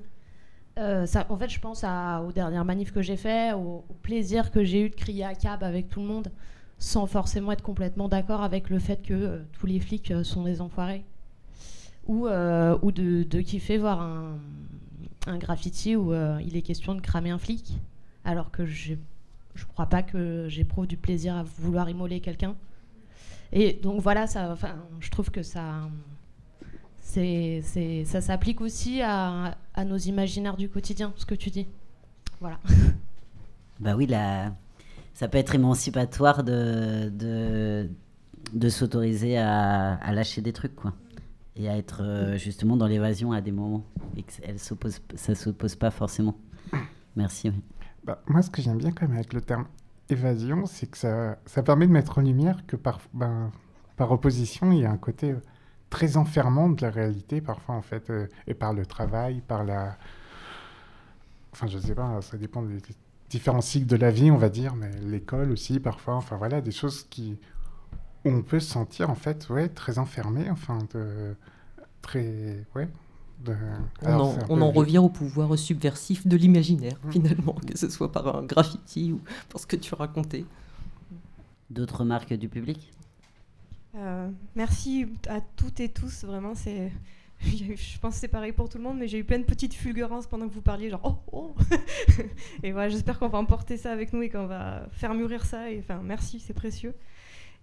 euh, 0.78 1.08
en 1.30 1.38
fait, 1.38 1.50
je 1.50 1.60
pense 1.60 1.84
à, 1.84 2.22
aux 2.22 2.32
dernières 2.32 2.64
manifs 2.64 2.92
que 2.92 3.02
j'ai 3.02 3.18
fait, 3.18 3.54
au, 3.54 3.84
plaisir 4.04 4.52
que 4.52 4.64
j'ai 4.64 4.86
eu 4.86 4.90
de 4.90 4.96
crier 4.96 5.26
à 5.26 5.34
cab 5.34 5.64
avec 5.64 5.90
tout 5.90 6.00
le 6.00 6.06
monde, 6.06 6.32
sans 6.78 7.08
forcément 7.08 7.52
être 7.52 7.64
complètement 7.64 8.08
d'accord 8.08 8.44
avec 8.44 8.70
le 8.70 8.78
fait 8.78 9.02
que 9.02 9.14
euh, 9.14 9.40
tous 9.54 9.66
les 9.66 9.80
flics 9.80 10.14
sont 10.24 10.44
des 10.44 10.62
enfoirés, 10.62 11.04
ou, 12.06 12.28
de, 12.28 13.42
kiffer 13.42 13.80
voir 13.80 14.00
un, 14.00 14.38
un 15.26 15.38
graffiti 15.40 15.96
où 15.96 16.14
il 16.40 16.56
est 16.56 16.62
question 16.62 16.94
de 16.94 17.02
cramer 17.02 17.32
un 17.32 17.40
flic, 17.40 17.80
alors 18.26 18.52
que 18.52 18.64
je 18.66 18.96
crois 19.74 19.88
pas 19.88 20.04
que 20.04 20.46
j'éprouve 20.50 20.86
du 20.86 20.98
plaisir 20.98 21.36
à 21.36 21.44
vouloir 21.44 21.90
immoler 21.90 22.20
quelqu'un. 22.20 22.56
Et 23.54 23.74
donc 23.74 24.02
voilà, 24.02 24.28
ça, 24.28 24.52
enfin, 24.52 24.76
je 25.00 25.10
trouve 25.10 25.30
que 25.30 25.44
ça, 25.44 25.90
c'est, 27.02 27.62
ça 28.06 28.22
s'applique 28.22 28.62
aussi 28.62 29.02
à, 29.02 29.58
à, 29.74 29.86
nos 29.86 29.98
imaginaires 29.98 30.56
du 30.56 30.70
quotidien, 30.70 31.14
ce 31.18 31.26
que 31.26 31.36
tu 31.36 31.50
dis. 31.50 31.68
Voilà. 32.40 32.60
Bah 33.80 33.96
oui, 33.96 34.06
la, 34.06 34.54
ça 35.16 35.28
peut 35.28 35.40
être 35.40 35.56
émancipatoire 35.56 36.44
de, 36.44 37.10
de, 37.10 37.90
de 38.54 38.70
s'autoriser 38.70 39.40
à, 39.40 39.96
à, 39.96 40.14
lâcher 40.14 40.42
des 40.42 40.54
trucs, 40.54 40.76
quoi. 40.76 40.94
Et 41.56 41.68
à 41.68 41.76
être 41.76 42.04
euh, 42.04 42.38
justement 42.38 42.78
dans 42.78 42.86
l'évasion 42.86 43.32
à 43.32 43.42
des 43.42 43.52
moments. 43.52 43.84
Et 44.18 44.22
que 44.22 44.34
elle 44.44 44.60
s'oppose, 44.60 45.02
ça 45.16 45.32
ne 45.32 45.36
s'oppose 45.36 45.76
pas 45.76 45.90
forcément. 45.90 46.38
Merci. 47.16 47.50
Oui. 47.50 47.56
Bah, 48.04 48.22
moi, 48.28 48.44
ce 48.44 48.52
que 48.52 48.62
j'aime 48.62 48.78
bien 48.78 48.92
quand 48.92 49.08
même 49.08 49.18
avec 49.18 49.34
le 49.34 49.42
terme 49.42 49.66
évasion, 50.12 50.66
c'est 50.66 50.88
que 50.88 50.98
ça, 50.98 51.38
ça, 51.46 51.64
permet 51.64 51.88
de 51.88 51.92
mettre 51.92 52.18
en 52.20 52.22
lumière 52.22 52.66
que 52.68 52.76
par, 52.76 53.00
ben, 53.14 53.52
par 53.98 54.12
opposition, 54.12 54.72
il 54.72 54.80
y 54.80 54.86
a 54.86 54.92
un 54.92 54.98
côté 54.98 55.32
euh, 55.32 55.42
très 55.90 56.18
enfermant 56.18 56.70
de 56.70 56.82
la 56.82 56.90
réalité, 56.90 57.42
parfois, 57.42 57.76
en 57.76 57.82
fait, 57.82 58.10
euh, 58.10 58.28
et 58.48 58.54
par 58.54 58.74
le 58.74 58.86
travail, 58.86 59.42
par 59.42 59.64
la... 59.64 59.98
Enfin, 61.54 61.68
je 61.68 61.78
sais 61.78 61.96
pas, 61.96 62.22
ça 62.22 62.38
dépend 62.38 62.62
des 62.62 62.80
différents 63.30 63.62
cycles 63.62 63.88
de 63.88 63.98
la 63.98 64.12
vie, 64.12 64.32
on 64.32 64.38
va 64.38 64.50
dire, 64.50 64.76
mais 64.76 64.92
l'école 65.02 65.52
aussi, 65.52 65.80
parfois, 65.80 66.16
enfin, 66.16 66.38
voilà, 66.38 66.62
des 66.62 66.72
choses 66.72 67.04
qui... 67.10 67.38
où 68.26 68.30
on 68.30 68.42
peut 68.42 68.60
se 68.60 68.72
sentir, 68.72 69.10
en 69.10 69.16
fait, 69.16 69.50
ouais, 69.50 69.70
très 69.70 70.00
enfermé, 70.00 70.50
enfin, 70.50 70.80
de... 70.94 71.36
très... 72.02 72.66
Ouais, 72.76 72.88
on, 74.04 74.62
en, 74.62 74.72
revient 74.72 75.00
au 75.00 75.10
pouvoir 75.10 75.58
subversif 75.58 76.28
de 76.28 76.38
l'imaginaire, 76.38 76.98
mmh. 77.04 77.12
finalement, 77.12 77.56
que 77.68 77.78
ce 77.78 77.90
soit 77.90 78.12
par 78.12 78.36
un 78.36 78.44
graffiti 78.44 79.12
ou 79.12 79.22
par 79.50 79.62
ce 79.62 79.68
que 79.68 79.76
tu 79.76 79.96
racontais. 79.96 80.46
D'autres 81.70 82.04
marques 82.04 82.34
du 82.34 82.50
public? 82.50 82.92
Euh, 83.96 84.30
Merci 84.56 85.08
à 85.28 85.42
toutes 85.42 85.80
et 85.80 85.90
tous, 85.90 86.24
vraiment, 86.24 86.56
c'est... 86.56 86.92
Je 87.42 88.00
pense 88.00 88.16
que 88.16 88.20
c'est 88.20 88.28
pareil 88.28 88.52
pour 88.52 88.70
tout 88.70 88.78
le 88.78 88.84
monde, 88.84 88.98
mais 89.00 89.08
j'ai 89.08 89.18
eu 89.18 89.24
plein 89.24 89.40
de 89.40 89.44
petites 89.44 89.74
fulgurances 89.74 90.28
pendant 90.28 90.48
que 90.48 90.54
vous 90.54 90.62
parliez, 90.62 90.92
genre 90.92 91.02
oh, 91.04 91.16
oh 91.32 91.56
Et 92.64 92.72
voilà, 92.72 92.90
j'espère 92.90 93.18
qu'on 93.18 93.30
va 93.30 93.40
emporter 93.40 93.78
ça 93.78 93.92
avec 93.92 94.14
nous 94.14 94.22
et 94.22 94.30
qu'on 94.30 94.46
va 94.46 94.88
faire 94.92 95.16
mûrir 95.16 95.44
ça. 95.46 95.72
Et 95.72 95.80
enfin, 95.80 96.02
merci, 96.04 96.40
c'est 96.40 96.54
précieux. 96.54 96.94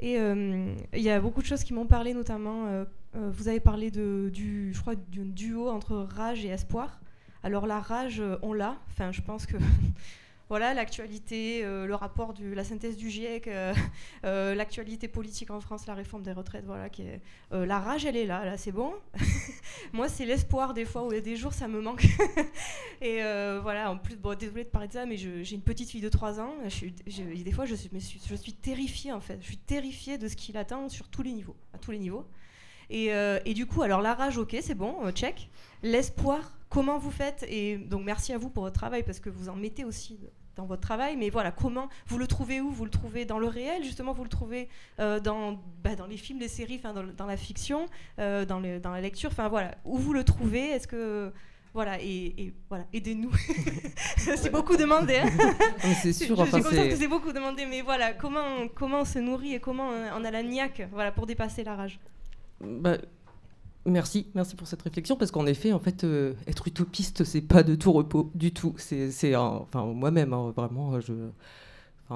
Et 0.01 0.19
euh, 0.19 0.75
il 0.95 1.03
y 1.03 1.11
a 1.11 1.21
beaucoup 1.21 1.43
de 1.43 1.47
choses 1.47 1.65
qui 1.65 1.75
m'ont 1.75 1.87
parlé, 1.87 2.15
notamment, 2.15 2.67
euh, 2.67 2.85
euh, 3.17 3.31
vous 3.33 3.49
avez 3.49 3.61
parlé 3.61 3.91
de, 3.91 4.31
du, 4.33 4.73
je 4.73 4.81
crois, 4.81 4.95
d'un 4.95 5.25
duo 5.25 5.69
entre 5.69 5.97
rage 5.97 6.45
et 6.45 6.49
espoir. 6.49 7.01
Alors 7.43 7.67
la 7.67 7.81
rage, 7.81 8.23
on 8.43 8.53
l'a. 8.53 8.77
Enfin, 8.91 9.13
je 9.13 9.23
pense 9.23 9.47
que 9.47 9.57
voilà, 10.49 10.75
l'actualité, 10.75 11.63
le 11.63 11.95
rapport 11.95 12.35
de 12.35 12.53
la 12.53 12.65
synthèse 12.65 12.97
du 12.97 13.11
GIEC, 13.11 13.49
l'actualité 14.23 15.09
politique 15.09 15.51
en 15.51 15.61
France, 15.61 15.87
la 15.87 15.95
réforme 15.95 16.23
des 16.23 16.33
retraites, 16.33 16.65
voilà, 16.65 16.89
qui 16.89 17.03
est, 17.03 17.21
la 17.51 17.79
rage, 17.79 18.05
elle 18.07 18.17
est 18.17 18.27
là, 18.27 18.45
là, 18.45 18.57
c'est 18.57 18.73
bon. 18.73 18.93
Moi, 19.93 20.09
c'est 20.09 20.27
l'espoir 20.27 20.75
des 20.75 20.85
fois 20.85 21.05
où 21.05 21.11
des 21.11 21.37
jours, 21.37 21.53
ça 21.53 21.69
me 21.69 21.81
manque. 21.81 22.07
et 23.01 23.21
voilà, 23.63 23.91
en 23.91 23.99
plus, 23.99 24.17
désolée 24.39 24.65
de 24.65 24.71
parler 24.71 24.89
de 24.89 24.93
ça, 24.93 25.07
mais 25.07 25.17
j'ai 25.17 25.55
une 25.55 25.63
petite 25.63 25.91
fille 25.91 26.01
de 26.01 26.09
3 26.09 26.41
ans. 26.41 26.55
Des 27.07 27.53
fois, 27.53 27.65
je 27.65 27.75
suis, 27.75 27.91
je 28.29 28.35
suis 28.35 28.53
terrifiée, 28.53 29.13
en 29.13 29.21
fait. 29.21 29.39
Je 29.41 29.47
suis 29.47 29.59
terrifiée 29.59 30.19
de 30.19 30.29
ce 30.29 30.37
qui 30.37 30.53
l'attend 30.53 30.89
sur 30.89 31.09
tous 31.09 31.23
les 31.23 31.33
niveaux, 31.33 31.57
à 31.75 31.79
tous 31.79 31.91
les 31.91 31.99
niveaux. 31.99 32.27
Euh, 32.91 33.41
et, 33.45 33.55
du 33.55 33.67
coup, 33.67 33.83
alors 33.83 34.01
la 34.01 34.15
rage, 34.15 34.39
ok, 34.39 34.57
c'est 34.61 34.75
bon, 34.75 34.97
euh, 35.05 35.13
check. 35.13 35.51
L'espoir, 35.83 36.59
comment 36.69 36.99
vous 36.99 37.11
faites? 37.11 37.45
Et 37.49 37.79
donc 37.79 38.05
merci 38.05 38.33
à 38.33 38.39
vous 38.39 38.49
pour 38.51 38.65
votre 38.65 38.75
travail 38.75 39.03
parce 39.03 39.21
que 39.21 39.31
vous 39.31 39.49
en 39.49 39.57
mettez 39.57 39.85
aussi 39.85 40.19
dans 40.59 40.67
votre 40.67 40.83
travail. 40.83 41.17
Mais 41.17 41.31
voilà, 41.31 41.51
comment 41.51 41.89
vous 42.07 42.19
le 42.19 42.27
trouvez 42.27 42.61
où? 42.61 42.71
Vous 42.71 42.85
le 42.85 42.91
trouvez 42.91 43.25
dans 43.25 43.39
le 43.39 43.47
réel, 43.47 43.83
justement, 43.83 44.13
vous 44.13 44.25
le 44.25 44.29
trouvez 44.29 44.69
euh, 45.01 45.19
dans, 45.19 45.59
bah, 45.83 45.97
dans 45.97 46.07
les 46.07 46.19
films, 46.19 46.39
les 46.39 46.49
séries, 46.49 46.79
dans, 46.79 46.93
dans 46.93 47.27
la 47.27 47.39
fiction, 47.39 47.87
dans, 48.19 48.45
dans 48.45 48.91
la 48.91 49.01
lecture. 49.01 49.31
Enfin 49.31 49.49
voilà, 49.49 49.75
où 49.87 49.97
vous 49.97 50.13
le 50.13 50.25
trouvez? 50.25 50.69
Est-ce 50.71 50.87
que 50.87 51.33
voilà, 51.75 51.99
et, 52.01 52.53
voilà, 52.69 52.85
aidez-nous. 52.93 53.31
c'est 54.17 54.51
beaucoup 54.51 54.77
demandé. 54.77 55.17
Hein. 55.17 55.29
c'est 56.03 56.13
sûr. 56.13 56.35
Je, 56.35 56.43
enfin, 56.43 56.61
que 56.61 56.97
c'est 56.97 57.09
beaucoup 57.09 57.33
demandé, 57.33 57.67
mais 57.67 57.83
voilà, 57.83 58.13
comment, 58.15 58.67
comment 58.75 59.01
on 59.01 59.05
se 59.05 59.19
nourrit 59.19 59.55
et 59.55 59.61
comment 59.61 59.89
on 59.89 60.25
a 60.25 60.31
la 60.31 60.43
niaque 60.43 60.89
voilà, 60.91 61.13
pour 61.13 61.27
dépasser 61.27 61.65
la 61.65 61.77
rage? 61.77 62.01
Bah, 62.61 62.97
merci, 63.87 64.27
merci 64.35 64.57
pour 64.57 64.67
cette 64.67 64.83
réflexion 64.83 65.17
parce 65.17 65.31
qu'en 65.31 65.47
effet, 65.47 65.73
en 65.73 65.79
fait, 65.79 66.05
euh, 66.05 66.35
être 66.47 66.67
utopiste, 66.69 67.25
c'est 67.25 67.41
pas 67.41 67.63
de 67.63 67.75
tout 67.75 67.93
repos 67.93 68.31
du 68.35 68.53
tout. 68.53 68.75
C'est, 68.79 69.37
enfin, 69.37 69.85
moi-même, 69.87 70.33
hein, 70.33 70.53
vraiment, 70.57 71.01
je, 71.01 71.13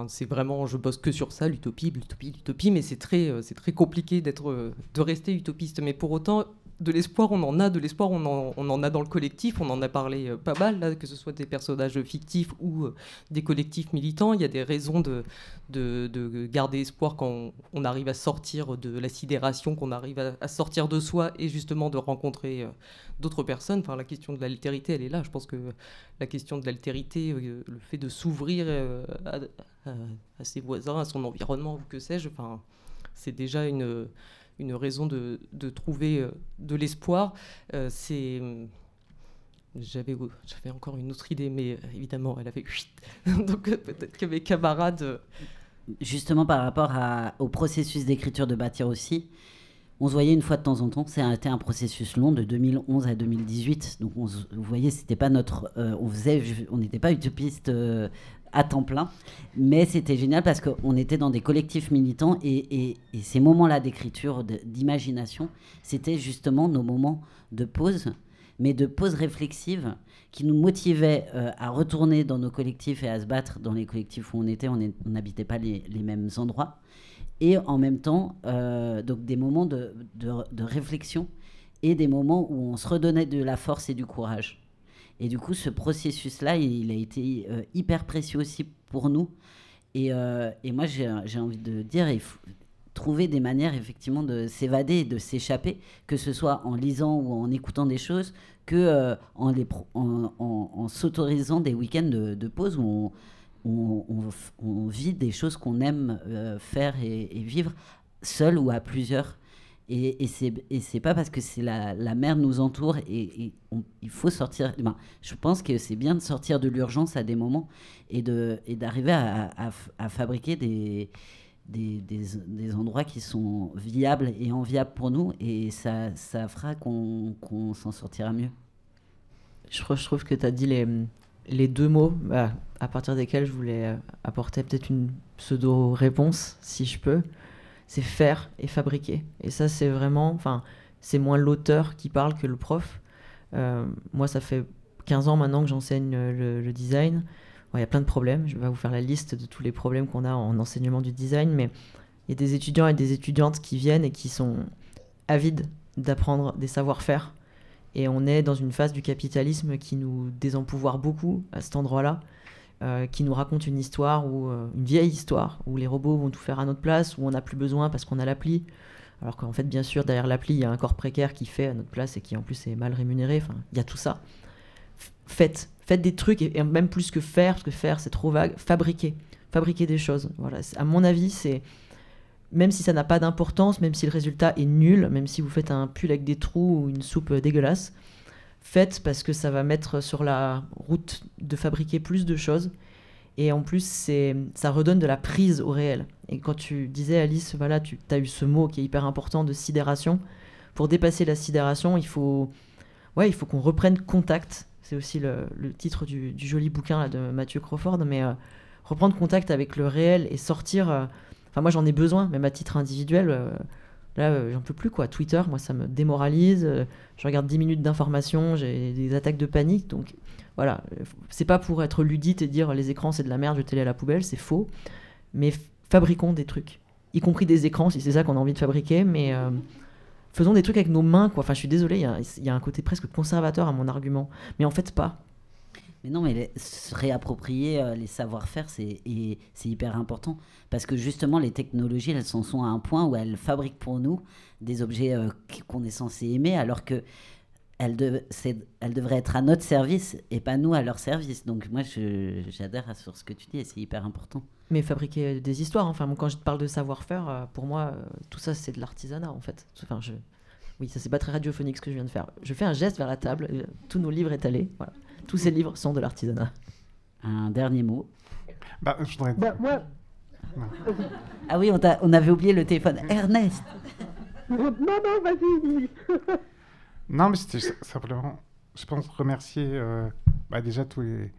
c'est 0.09 0.25
vraiment, 0.25 0.67
je 0.67 0.77
bosse 0.77 0.97
que 0.97 1.13
sur 1.13 1.33
ça, 1.33 1.49
l'utopie, 1.49 1.91
l'utopie, 1.91 2.33
l'utopie, 2.33 2.71
mais 2.71 2.83
c'est 2.83 2.97
très, 2.97 3.29
euh, 3.29 3.43
c'est 3.43 3.55
très 3.55 3.73
compliqué 3.73 4.21
d'être, 4.21 4.51
euh, 4.51 4.75
de 4.95 5.01
rester 5.01 5.35
utopiste. 5.35 5.81
Mais 5.81 5.93
pour 5.93 6.11
autant, 6.13 6.47
de 6.81 6.93
l'espoir, 6.93 7.31
on 7.31 7.43
en 7.43 7.61
a, 7.61 7.71
de 7.71 7.79
l'espoir, 7.79 8.11
on 8.11 8.25
en, 8.57 8.83
a 8.83 8.91
dans 8.91 9.01
le 9.01 9.07
collectif, 9.07 9.61
on 9.61 9.71
en 9.71 9.81
a 9.83 9.89
parlé 9.89 10.29
euh, 10.29 10.37
pas 10.37 10.55
mal, 10.55 10.81
là, 10.81 10.95
que 10.95 11.07
ce 11.07 11.15
soit 11.15 11.33
des 11.33 11.47
personnages 11.47 12.01
fictifs 12.03 12.53
ou 12.61 12.87
euh, 12.87 12.95
des 13.31 13.43
collectifs 13.43 13.93
militants. 13.93 14.33
Il 14.33 14.41
y 14.41 14.45
a 14.45 14.49
des 14.49 14.63
raisons 14.63 15.01
de, 15.01 15.25
de, 15.69 16.47
garder 16.47 16.81
espoir 16.81 17.17
quand 17.17 17.53
on, 17.73 17.85
arrive 17.85 18.09
à 18.09 18.15
sortir 18.15 18.77
de 18.77 18.99
la 18.99 19.09
sidération, 19.09 19.77
qu'on 19.77 19.93
arrive 19.93 20.19
à, 20.41 20.49
sortir 20.49 20.89
de 20.89 20.99
soi 20.99 21.33
et 21.39 21.49
justement 21.49 21.89
de 21.89 21.99
rencontrer 21.99 22.63
euh, 22.63 22.69
d'autres 23.21 23.43
personnes. 23.43 23.81
Enfin, 23.81 23.97
la 23.97 24.05
question 24.05 24.33
de 24.33 24.41
l'altérité, 24.41 24.95
elle 24.95 25.03
est 25.03 25.09
là. 25.09 25.23
Je 25.23 25.31
pense 25.31 25.47
que 25.47 25.57
la 26.21 26.27
question 26.27 26.59
de 26.59 26.67
l'altérité, 26.67 27.33
le 27.33 27.79
fait 27.79 27.99
de 27.99 28.09
s'ouvrir 28.09 28.67
à, 29.25 29.39
à, 29.87 30.45
ses 30.45 30.61
voisins, 30.61 30.99
à 30.99 31.05
son 31.05 31.25
environnement, 31.25 31.79
que 31.89 31.99
sais-je, 31.99 32.29
enfin, 32.29 32.61
c'est 33.15 33.33
déjà 33.33 33.67
une 33.67 34.09
une 34.63 34.75
raison 34.75 35.07
de, 35.07 35.41
de 35.53 35.69
trouver 35.71 36.19
euh, 36.19 36.31
de 36.59 36.75
l'espoir. 36.75 37.35
Euh, 37.75 37.89
c'est 37.91 38.41
j'avais, 39.79 40.17
j'avais 40.45 40.71
encore 40.71 40.99
une 40.99 41.11
autre 41.11 41.31
idée, 41.33 41.49
mais 41.49 41.73
euh, 41.73 41.77
évidemment, 41.95 42.37
elle 42.41 42.49
avait 42.49 42.65
Donc 43.47 43.63
peut-être 43.65 44.17
que 44.17 44.27
mes 44.27 44.41
camarades. 44.41 45.21
Justement, 46.01 46.47
par 46.47 46.63
rapport 46.63 46.93
au 47.41 47.49
processus 47.49 48.05
d'écriture 48.05 48.47
de 48.47 48.55
Bâtir 48.55 48.87
aussi, 48.87 49.27
on 49.99 50.07
se 50.07 50.13
voyait 50.13 50.33
une 50.33 50.41
fois 50.41 50.57
de 50.57 50.63
temps 50.63 50.81
en 50.81 50.89
temps. 50.89 51.05
C'était 51.09 51.49
un 51.49 51.59
processus 51.59 52.17
long 52.17 52.31
de 52.31 52.45
2011 52.45 53.09
à 53.09 53.17
2018. 53.17 53.97
Donc, 54.01 54.13
vous 54.15 54.29
voyez, 54.63 54.93
c'était 54.93 55.17
pas 55.17 55.29
notre. 55.29 55.73
on 55.77 56.09
faisait, 56.09 56.41
on 56.71 56.77
n'était 56.77 57.01
pas 57.01 57.11
utopiste 57.11 57.69
à 58.53 58.65
temps 58.65 58.83
plein. 58.83 59.11
Mais 59.57 59.85
c'était 59.85 60.17
génial 60.17 60.43
parce 60.43 60.61
qu'on 60.61 60.97
était 60.97 61.19
dans 61.19 61.31
des 61.31 61.41
collectifs 61.41 61.91
militants 61.91 62.39
et, 62.43 62.97
ces 63.23 63.41
moments-là 63.41 63.81
d'écriture, 63.81 64.45
d'imagination, 64.45 65.49
c'était 65.83 66.19
justement 66.19 66.69
nos 66.69 66.83
moments 66.83 67.23
de 67.51 67.65
pause, 67.65 68.15
mais 68.59 68.75
de 68.75 68.87
pause 68.87 69.15
réflexive 69.15 69.95
qui 70.31 70.45
nous 70.45 70.55
motivaient 70.55 71.27
euh, 71.35 71.51
à 71.59 71.69
retourner 71.69 72.25
dans 72.25 72.39
nos 72.39 72.51
collectifs 72.51 73.03
et 73.03 73.09
à 73.09 73.21
se 73.21 73.27
battre 73.27 73.59
dans 73.59 73.73
les 73.73 73.85
collectifs 73.85 74.33
où 74.33 74.39
on 74.39 74.47
était. 74.47 74.69
On 74.69 74.79
n'habitait 75.05 75.45
pas 75.45 75.59
les, 75.59 75.83
mêmes 76.03 76.29
endroits. 76.37 76.79
Et 77.41 77.59
en 77.59 77.77
même 77.77 77.99
temps, 77.99 78.37
euh, 78.47 79.03
donc 79.03 79.25
des 79.25 79.37
moments 79.37 79.67
de, 79.67 79.95
de 80.15 80.63
réflexion 80.63 81.27
et 81.83 81.95
des 81.95 82.09
moments 82.09 82.51
où 82.51 82.73
on 82.73 82.77
se 82.77 82.89
redonnait 82.89 83.27
de 83.27 83.43
la 83.43 83.57
force 83.57 83.91
et 83.91 83.95
du 83.95 84.07
courage. 84.07 84.62
Et 85.21 85.29
du 85.29 85.39
coup, 85.39 85.55
ce 85.55 85.71
processus-là, 85.71 86.57
il, 86.57 86.91
a 86.91 86.95
été 86.95 87.47
euh, 87.51 87.63
hyper 87.75 88.05
précieux 88.05 88.41
aussi 88.41 88.65
pour 88.91 89.09
nous. 89.09 89.31
Et, 89.95 90.13
euh, 90.13 90.51
moi, 90.65 90.87
j'ai 90.87 91.39
envie 91.39 91.59
de 91.59 91.83
dire, 91.83 92.09
il 92.11 92.21
faut 92.21 92.41
trouver 92.95 93.29
des 93.29 93.41
manières 93.41 93.75
effectivement 93.75 94.23
de 94.23 94.47
s'évader, 94.47 95.05
de 95.05 95.19
s'échapper, 95.19 95.79
que 96.07 96.17
ce 96.17 96.33
soit 96.33 96.63
en 96.67 96.75
lisant 96.75 97.17
ou 97.17 97.33
en 97.33 97.51
écoutant 97.51 97.87
des 97.87 97.99
choses, 97.99 98.35
que 98.67 98.77
euh, 98.77 99.15
en, 99.35 100.89
s'autorisant 100.89 101.61
des 101.61 101.75
week-ends 101.75 102.03
de, 102.03 102.49
pause 102.49 102.77
où 102.77 103.13
on, 103.65 104.87
vit 104.89 105.15
des 105.15 105.31
choses 105.31 105.57
qu'on 105.57 105.81
aime 105.81 106.19
faire 106.59 106.95
et, 107.03 107.43
vivre 107.45 107.73
seul 108.23 108.59
ou 108.59 108.71
à 108.71 108.81
plusieurs. 108.81 109.39
Et, 109.89 110.25
et 110.71 110.81
c'est 110.81 111.01
pas 111.01 111.15
parce 111.15 111.29
que 111.29 111.41
la, 111.61 112.15
mer 112.15 112.37
nous 112.37 112.61
entoure 112.61 112.97
et, 112.99 113.53
il 114.01 114.11
faut 114.11 114.31
sortir. 114.31 114.75
Je 115.21 115.35
pense 115.35 115.63
que 115.63 115.77
c'est 115.77 115.97
bien 115.97 116.15
de 116.15 116.21
sortir 116.21 116.61
de 116.61 116.69
l'urgence 116.69 117.17
à 117.17 117.23
des 117.23 117.35
moments 117.35 117.69
et 118.09 118.23
d'arriver 118.23 119.13
à, 119.13 120.09
fabriquer 120.09 120.57
des, 120.57 121.11
endroits 122.75 123.05
qui 123.05 123.21
sont 123.21 123.73
viables 123.75 124.33
et 124.39 124.53
enviables 124.53 124.93
pour 124.95 125.11
nous 125.11 125.33
et 125.41 125.71
ça, 125.71 126.11
fera 126.49 126.75
qu'on 126.75 127.75
s'en 127.75 127.93
sortira 127.93 128.33
mieux. 128.33 128.51
Je, 129.71 129.83
trouve 129.83 130.25
que 130.25 130.35
tu 130.35 130.47
as 130.47 130.51
dit 130.51 130.67
les, 130.67 130.87
les 131.49 131.67
deux 131.67 131.89
mots 131.89 132.13
bah, 132.23 132.53
à 132.79 132.89
partir 132.89 133.17
desquels 133.17 133.47
je 133.47 133.53
voulais 133.53 133.97
apporter 134.23 134.63
peut-être 134.63 134.91
une 134.91 135.11
pseudo-réponse, 135.39 136.59
si 136.61 136.85
je 136.85 136.99
peux 136.99 137.23
c'est 137.87 138.03
faire 138.03 138.51
et 138.59 138.67
fabriquer. 138.67 139.25
Et 139.43 139.51
ça, 139.51 139.69
c'est 139.69 139.89
vraiment, 139.89 140.33
enfin, 140.33 140.63
c'est 141.01 141.19
moins 141.19 141.37
l'auteur 141.37 141.97
qui 141.97 142.09
parle 142.09 142.35
que 142.35 142.47
le 142.47 142.57
prof. 142.57 143.01
Euh, 143.55 143.87
moi, 144.13 144.29
ça 144.29 144.41
fait 144.41 144.65
15 145.05 145.29
ans 145.29 145.37
maintenant 145.37 145.63
que 145.63 145.69
j'enseigne 145.69 146.11
le, 146.13 146.73
design. 146.73 147.25
Il 147.75 147.81
y 147.81 147.83
a 147.83 147.87
plein 147.87 148.01
de 148.01 148.07
problèmes. 148.07 148.47
Je 148.47 148.59
vais 148.59 148.69
vous 148.69 148.75
faire 148.75 148.91
la 148.91 149.01
liste 149.01 149.35
de 149.35 149.47
tous 149.47 149.63
les 149.63 149.73
problèmes 149.73 150.07
qu'on 150.07 150.25
a 150.25 150.33
en 150.33 150.59
enseignement 150.59 151.01
du 151.01 151.13
design, 151.13 151.51
mais 151.51 151.71
il 152.29 152.33
y 152.33 152.33
a 152.33 152.37
des 152.37 152.55
étudiants 152.55 152.87
et 152.87 152.95
des 152.95 153.13
étudiantes 153.13 153.61
qui 153.61 153.79
viennent 153.79 154.05
et 154.05 154.11
qui 154.11 154.29
sont 154.29 154.57
avides 155.29 155.67
d'apprendre 155.97 156.55
des 156.57 156.67
savoir-faire. 156.67 157.35
Et 157.95 158.09
on 158.09 158.27
est 158.27 158.43
dans 158.43 158.55
une 158.55 158.73
phase 158.73 158.93
du 158.93 159.03
capitalisme 159.03 159.77
qui 159.77 159.97
nous 159.97 160.31
désempouvoir 160.31 160.99
beaucoup 160.99 161.45
à 161.53 161.61
cet 161.61 161.77
endroit-là. 161.77 162.21
Euh, 162.83 163.07
qui 163.07 163.23
nous 163.23 163.33
raconte 163.33 163.69
une 163.69 163.79
histoire 163.79 164.27
ou 164.27 164.49
euh, 164.49 164.67
une 164.75 164.85
vieille 164.85 165.11
histoire 165.11 165.61
où 165.67 165.77
les 165.77 165.87
robots 165.87 166.17
vont 166.17 166.31
tout 166.31 166.41
faire 166.41 166.59
à 166.59 166.65
notre 166.65 166.81
place, 166.81 167.17
où 167.17 167.25
on 167.25 167.31
n'a 167.31 167.41
plus 167.41 167.55
besoin 167.55 167.91
parce 167.91 168.05
qu'on 168.05 168.19
a 168.19 168.25
l'appli. 168.25 168.65
Alors 169.21 169.37
qu'en 169.37 169.53
fait, 169.53 169.63
bien 169.63 169.85
sûr, 169.85 170.05
derrière 170.05 170.27
l'appli, 170.27 170.55
il 170.55 170.61
y 170.61 170.65
a 170.65 170.71
un 170.71 170.77
corps 170.77 170.95
précaire 170.95 171.33
qui 171.33 171.47
fait 171.47 171.69
à 171.69 171.75
notre 171.75 171.91
place 171.91 172.17
et 172.17 172.21
qui 172.21 172.37
en 172.37 172.43
plus 172.43 172.67
est 172.67 172.75
mal 172.75 172.93
rémunéré. 172.93 173.41
Enfin, 173.41 173.55
il 173.71 173.79
y 173.79 173.81
a 173.81 173.85
tout 173.85 173.97
ça. 173.97 174.21
faites, 175.27 175.71
faites 175.87 176.03
des 176.03 176.17
trucs 176.17 176.43
et, 176.43 176.61
même 176.65 176.89
plus 176.89 177.13
que 177.13 177.21
faire, 177.21 177.55
parce 177.55 177.63
que 177.63 177.71
faire 177.71 178.01
c'est 178.01 178.11
trop 178.11 178.33
vague. 178.33 178.55
Fabriquer, 178.57 179.15
fabriquer 179.53 179.87
des 179.87 179.99
choses. 179.99 180.31
Voilà. 180.39 180.59
À 180.77 180.85
mon 180.85 181.05
avis, 181.05 181.31
c'est 181.31 181.63
même 182.51 182.73
si 182.73 182.83
ça 182.83 182.93
n'a 182.93 183.05
pas 183.05 183.21
d'importance, 183.21 183.81
même 183.81 183.95
si 183.95 184.07
le 184.07 184.13
résultat 184.13 184.55
est 184.57 184.65
nul, 184.65 185.09
même 185.09 185.29
si 185.29 185.41
vous 185.41 185.51
faites 185.51 185.71
un 185.71 185.87
pull 185.87 186.11
avec 186.11 186.25
des 186.25 186.37
trous 186.37 186.83
ou 186.83 186.89
une 186.89 187.03
soupe 187.03 187.33
dégueulasse, 187.33 187.93
faites 188.63 189.03
parce 189.03 189.23
que 189.23 189.33
ça 189.33 189.51
va 189.51 189.63
mettre 189.63 190.01
sur 190.01 190.25
la 190.25 190.65
route 190.77 191.25
de 191.41 191.57
fabriquer 191.57 192.01
plus 192.01 192.25
de 192.25 192.37
choses. 192.37 192.71
Et 193.39 193.51
en 193.51 193.63
plus, 193.63 194.11
ça 194.55 194.71
redonne 194.71 194.99
de 194.99 195.07
la 195.07 195.17
prise 195.17 195.61
au 195.61 195.71
réel. 195.71 196.07
Et 196.29 196.39
quand 196.39 196.55
tu 196.55 196.89
disais, 196.89 197.19
Alice, 197.19 197.55
voilà, 197.57 197.81
tu 197.81 197.99
as 198.11 198.19
eu 198.19 198.27
ce 198.27 198.45
mot 198.45 198.69
qui 198.69 198.81
est 198.81 198.85
hyper 198.85 199.05
important 199.05 199.43
de 199.45 199.53
sidération. 199.53 200.21
Pour 200.75 200.89
dépasser 200.89 201.25
la 201.25 201.35
sidération, 201.35 201.97
il 201.97 202.07
faut, 202.07 202.51
ouais, 203.17 203.33
faut 203.33 203.47
qu'on 203.47 203.61
reprenne 203.61 203.99
contact. 203.99 204.67
C'est 204.83 204.97
aussi 204.97 205.19
le, 205.19 205.47
titre 205.77 206.05
du, 206.05 206.35
joli 206.37 206.69
bouquin 206.69 207.09
de 207.09 207.31
Mathieu 207.31 207.61
Crawford. 207.61 207.99
Mais 208.05 208.23
euh, 208.23 208.33
reprendre 208.85 209.17
contact 209.17 209.51
avec 209.51 209.77
le 209.77 209.87
réel 209.87 210.29
et 210.31 210.37
sortir. 210.37 210.91
Euh, 210.91 211.07
enfin, 211.51 211.63
moi, 211.63 211.71
j'en 211.71 211.87
ai 211.87 211.93
besoin, 211.93 212.29
même 212.29 212.45
à 212.45 212.51
titre 212.51 212.77
individuel. 212.77 213.31
Euh, 213.31 213.51
Là, 214.17 214.31
euh, 214.31 214.53
j'en 214.53 214.61
peux 214.61 214.75
plus 214.75 214.91
quoi. 214.91 215.09
Twitter, 215.09 215.41
moi, 215.49 215.59
ça 215.59 215.73
me 215.73 215.87
démoralise. 215.87 216.65
Euh, 216.65 216.85
je 217.17 217.27
regarde 217.27 217.47
10 217.47 217.59
minutes 217.59 217.83
d'information, 217.83 218.57
j'ai 218.57 218.93
des 218.93 219.15
attaques 219.15 219.37
de 219.37 219.47
panique. 219.47 219.89
Donc 219.89 220.15
voilà, 220.57 220.83
euh, 220.93 221.05
c'est 221.31 221.45
pas 221.45 221.59
pour 221.59 221.83
être 221.83 222.05
ludite 222.05 222.43
et 222.43 222.49
dire 222.49 222.75
les 222.75 222.91
écrans 222.91 223.13
c'est 223.13 223.23
de 223.23 223.29
la 223.29 223.39
merde, 223.39 223.57
je 223.57 223.75
les 223.75 223.81
à 223.81 223.85
la 223.85 223.95
poubelle, 223.95 224.25
c'est 224.25 224.37
faux. 224.37 224.69
Mais 225.35 225.53
fabriquons 225.91 226.33
des 226.33 226.45
trucs, 226.45 226.81
y 227.15 227.21
compris 227.21 227.47
des 227.47 227.65
écrans 227.65 227.91
si 227.91 228.01
c'est 228.01 228.13
ça 228.13 228.25
qu'on 228.25 228.37
a 228.37 228.41
envie 228.41 228.53
de 228.53 228.59
fabriquer. 228.59 229.05
Mais 229.05 229.35
faisons 230.33 230.53
des 230.53 230.63
trucs 230.63 230.77
avec 230.77 230.89
nos 230.89 231.03
mains 231.03 231.31
quoi. 231.31 231.43
Enfin, 231.43 231.55
je 231.55 231.61
suis 231.61 231.69
désolé, 231.69 231.97
il 231.97 232.45
y, 232.45 232.51
a 232.51 232.55
un 232.55 232.61
côté 232.61 232.83
presque 232.83 233.07
conservateur 233.07 233.67
à 233.67 233.73
mon 233.73 233.89
argument, 233.89 234.29
mais 234.59 234.67
en 234.67 234.71
fait 234.71 234.93
pas. 234.93 235.23
Mais 236.05 236.11
non, 236.11 236.23
mais 236.23 236.51
se 236.57 236.95
réapproprier 236.95 237.81
euh, 237.81 237.95
les 237.95 238.09
savoir-faire, 238.09 238.69
c'est 238.69 239.01
hyper 239.65 239.97
important. 239.97 240.37
Parce 240.69 240.85
que 240.85 240.97
justement, 240.97 241.39
les 241.39 241.53
technologies, 241.53 242.11
elles 242.11 242.25
sont, 242.25 242.43
sont 242.43 242.65
à 242.65 242.67
un 242.67 242.81
point 242.81 243.05
où 243.05 243.15
elles 243.15 243.37
fabriquent 243.37 243.79
pour 243.79 244.01
nous 244.01 244.21
des 244.61 244.83
objets 244.83 245.15
euh, 245.15 245.29
qu'on 245.69 245.85
est 245.85 245.91
censé 245.91 246.27
aimer, 246.29 246.57
alors 246.57 246.85
que 246.85 247.03
elles, 247.79 247.97
devraient 247.97 249.17
être 249.17 249.35
à 249.35 249.43
notre 249.43 249.63
service 249.63 250.17
et 250.31 250.39
pas 250.39 250.57
nous 250.57 250.73
à 250.73 250.83
leur 250.83 251.01
service. 251.01 251.45
Donc 251.45 251.69
moi, 251.69 251.83
j'adhère 251.83 252.97
sur 252.97 253.17
ce 253.17 253.25
que 253.25 253.33
tu 253.33 253.47
dis 253.49 253.59
et 253.59 253.65
c'est 253.65 253.81
hyper 253.81 254.07
important. 254.07 254.45
Mais 254.71 254.83
fabriquer 254.83 255.41
des 255.41 255.63
histoires, 255.63 255.87
enfin, 255.87 256.13
quand 256.17 256.29
je 256.29 256.37
te 256.37 256.43
parle 256.43 256.59
de 256.59 256.69
savoir-faire, 256.69 257.29
euh, 257.29 257.45
pour 257.53 257.67
moi, 257.67 257.95
tout 258.31 258.39
ça, 258.39 258.55
c'est 258.55 258.73
de 258.73 258.81
l'artisanat, 258.81 259.33
en 259.33 259.41
fait. 259.41 259.67
Enfin. 259.83 260.01
Oui, 260.81 260.89
ça, 260.89 260.99
c'est 260.99 261.11
pas 261.11 261.19
très 261.19 261.33
radiophonique 261.33 261.77
ce 261.77 261.83
que 261.83 261.91
je 261.91 261.95
viens 261.95 262.05
de 262.05 262.11
faire. 262.11 262.31
Je 262.43 262.55
fais 262.55 262.65
un 262.65 262.73
geste 262.73 262.99
vers 262.99 263.07
la 263.07 263.17
table, 263.17 263.67
tous 263.89 263.99
nos 263.99 264.11
livres 264.11 264.33
étalés, 264.33 264.69
voilà. 264.79 264.93
Tous 265.27 265.37
ces 265.37 265.51
livres 265.51 265.77
sont 265.77 265.93
de 265.93 266.01
l'artisanat. 266.01 266.53
Un 267.23 267.51
dernier 267.51 267.83
mot. 267.83 268.09
Bah, 268.81 268.97
je 269.01 269.17
voudrais... 269.17 269.35
bah, 269.35 269.55
moi... 269.59 269.83
Ah 271.49 271.59
oui, 271.59 271.71
on, 271.71 271.81
on, 272.03 272.13
avait 272.13 272.31
oublié 272.31 272.53
le 272.53 272.65
téléphone. 272.65 273.01
Ernest 273.09 273.63
Non, 274.51 274.75
non, 274.81 275.23
vas-y. 275.23 275.89
non, 277.09 277.31
mais 277.31 277.37
c'était 277.37 277.75
simplement, 277.83 278.43
je 278.75 278.85
pense, 278.85 279.09
remercier 279.09 279.67
euh, 279.67 280.09
bah, 280.51 280.61
déjà 280.61 280.85
tous 280.85 281.01
les, 281.01 281.33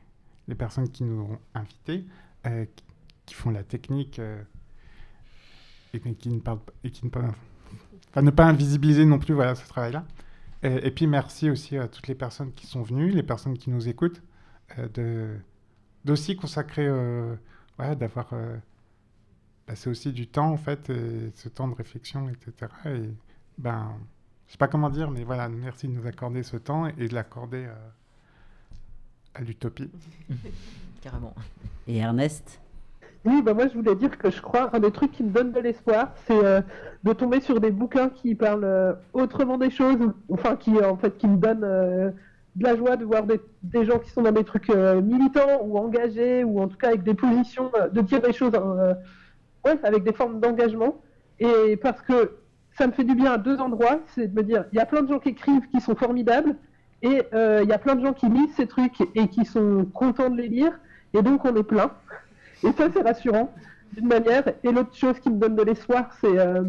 les, 0.48 0.56
personnes 0.56 0.90
qui 0.90 1.04
nous 1.04 1.22
ont 1.22 1.40
invités, 1.54 2.06
euh, 2.48 2.66
qui, 3.26 3.36
font 3.36 3.52
la 3.52 3.64
technique 3.64 4.20
euh, 4.20 4.42
et 5.94 6.00
qui 6.00 6.30
ne 6.30 6.40
parlent 6.40 6.60
et 6.84 6.90
qui 6.90 7.06
ne 7.06 7.12
pas, 7.12 7.32
enfin, 8.10 8.22
ne 8.22 8.32
pas 8.32 8.46
invisibiliser 8.46 9.06
non 9.06 9.20
plus 9.20 9.34
voilà, 9.34 9.56
ce 9.56 9.68
travail-là. 9.68 10.06
Et, 10.64 10.92
puis 10.92 11.08
merci 11.08 11.50
aussi 11.50 11.78
à 11.78 11.88
toutes 11.90 12.08
les 12.08 12.16
personnes 12.16 12.54
qui 12.54 12.68
sont 12.68 12.84
venues, 12.84 13.10
les 13.10 13.24
personnes 13.24 13.58
qui 13.58 13.70
nous 13.70 13.90
écoutent, 13.90 14.22
euh, 14.78 14.88
de 14.90 15.38
d'aussi 16.06 16.36
consacrer, 16.36 16.86
euh, 16.86 17.36
d'avoir 17.78 18.30
euh, 18.34 18.58
passé 19.66 19.90
aussi 19.90 20.12
du 20.12 20.28
temps 20.28 20.52
en 20.52 20.58
fait, 20.58 20.90
et 20.90 21.32
ce 21.36 21.50
temps 21.50 21.68
de 21.68 21.76
réflexion, 21.76 22.30
etc. 22.30 22.72
Et 22.86 23.10
ben, 23.58 23.94
je 24.48 24.54
sais 24.54 24.58
pas 24.58 24.68
comment 24.68 24.90
dire, 24.90 25.12
mais 25.12 25.24
voilà, 25.24 25.48
merci 25.50 25.88
de 25.88 25.94
nous 25.94 26.06
accorder 26.06 26.44
ce 26.44 26.58
temps 26.58 26.88
et 26.88 27.08
de 27.08 27.14
l'accorder 27.14 27.70
à 29.34 29.42
l'utopie. 29.42 29.90
Carrément. 31.02 31.34
Et 31.88 31.98
Ernest? 31.98 32.63
Oui, 33.26 33.42
bah 33.42 33.54
moi 33.54 33.68
je 33.68 33.74
voulais 33.74 33.96
dire 33.96 34.18
que 34.18 34.30
je 34.30 34.42
crois 34.42 34.70
un 34.76 34.80
des 34.80 34.92
trucs 34.92 35.12
qui 35.14 35.24
me 35.24 35.30
donne 35.30 35.54
de 35.54 35.60
l'espoir, 35.60 36.14
c'est 36.28 36.44
euh, 36.44 36.62
de 37.04 37.14
tomber 37.14 37.40
sur 37.40 37.62
des 37.62 37.72
bouquins 37.72 38.10
qui 38.10 38.36
parlent 38.36 38.66
euh, 38.66 38.94
autrement 39.14 39.58
des 39.58 39.70
choses, 39.70 39.98
enfin 40.30 40.58
qui 40.58 40.72
en 40.84 40.98
fait 40.98 41.18
qui 41.18 41.28
me 41.28 41.38
donnent 41.38 41.64
euh, 41.64 42.12
de 42.58 42.64
la 42.64 42.76
joie 42.76 42.98
de 42.98 43.06
voir 43.06 43.24
des, 43.24 43.40
des, 43.64 43.86
gens 43.86 43.98
qui 44.00 44.10
sont 44.10 44.24
dans 44.24 44.32
des 44.34 44.44
trucs 44.44 44.70
militants 44.70 45.62
ou 45.64 45.78
engagés 45.78 46.44
ou 46.44 46.62
en 46.62 46.68
tout 46.68 46.78
cas 46.78 46.90
avec 46.90 47.04
des 47.04 47.16
positions, 47.16 47.72
de 47.92 48.02
dire 48.02 48.22
des 48.22 48.34
choses 48.34 48.54
ouais, 49.66 49.80
avec 49.82 50.04
des 50.04 50.14
formes 50.14 50.40
d'engagement. 50.40 51.02
Et 51.40 51.78
parce 51.78 52.00
que 52.04 52.34
ça 52.78 52.86
me 52.86 52.92
fait 52.92 53.06
du 53.06 53.16
bien 53.16 53.32
à 53.32 53.38
deux 53.40 53.58
endroits, 53.60 54.02
c'est 54.14 54.28
de 54.28 54.36
me 54.36 54.44
dire 54.44 54.66
il 54.72 54.78
y 54.78 54.82
a 54.82 54.86
plein 54.86 55.02
de 55.02 55.08
gens 55.08 55.18
qui 55.18 55.30
écrivent 55.30 55.68
qui 55.72 55.82
sont 55.82 55.96
formidables 55.96 56.56
et 57.02 57.24
il 57.34 57.68
y 57.68 57.74
a 57.74 57.80
plein 57.80 57.96
de 57.96 58.06
gens 58.06 58.14
qui 58.14 58.28
lisent 58.28 58.54
ces 58.56 58.68
trucs 58.68 59.02
et 59.16 59.28
qui 59.30 59.46
sont 59.46 59.86
contents 59.92 60.30
de 60.30 60.38
les 60.38 60.48
lire 60.48 60.74
et 61.16 61.24
donc 61.24 61.46
on 61.46 61.56
est 61.56 61.64
plein. 61.64 61.92
Et 62.64 62.72
ça, 62.72 62.88
c'est 62.94 63.02
rassurant 63.02 63.54
d'une 63.94 64.08
manière. 64.08 64.44
Et 64.64 64.72
l'autre 64.72 64.96
chose 64.96 65.20
qui 65.20 65.30
me 65.30 65.38
donne 65.38 65.56
de 65.56 65.64
l'espoir, 65.64 66.10
c'est 66.22 66.40
euh, 66.40 66.64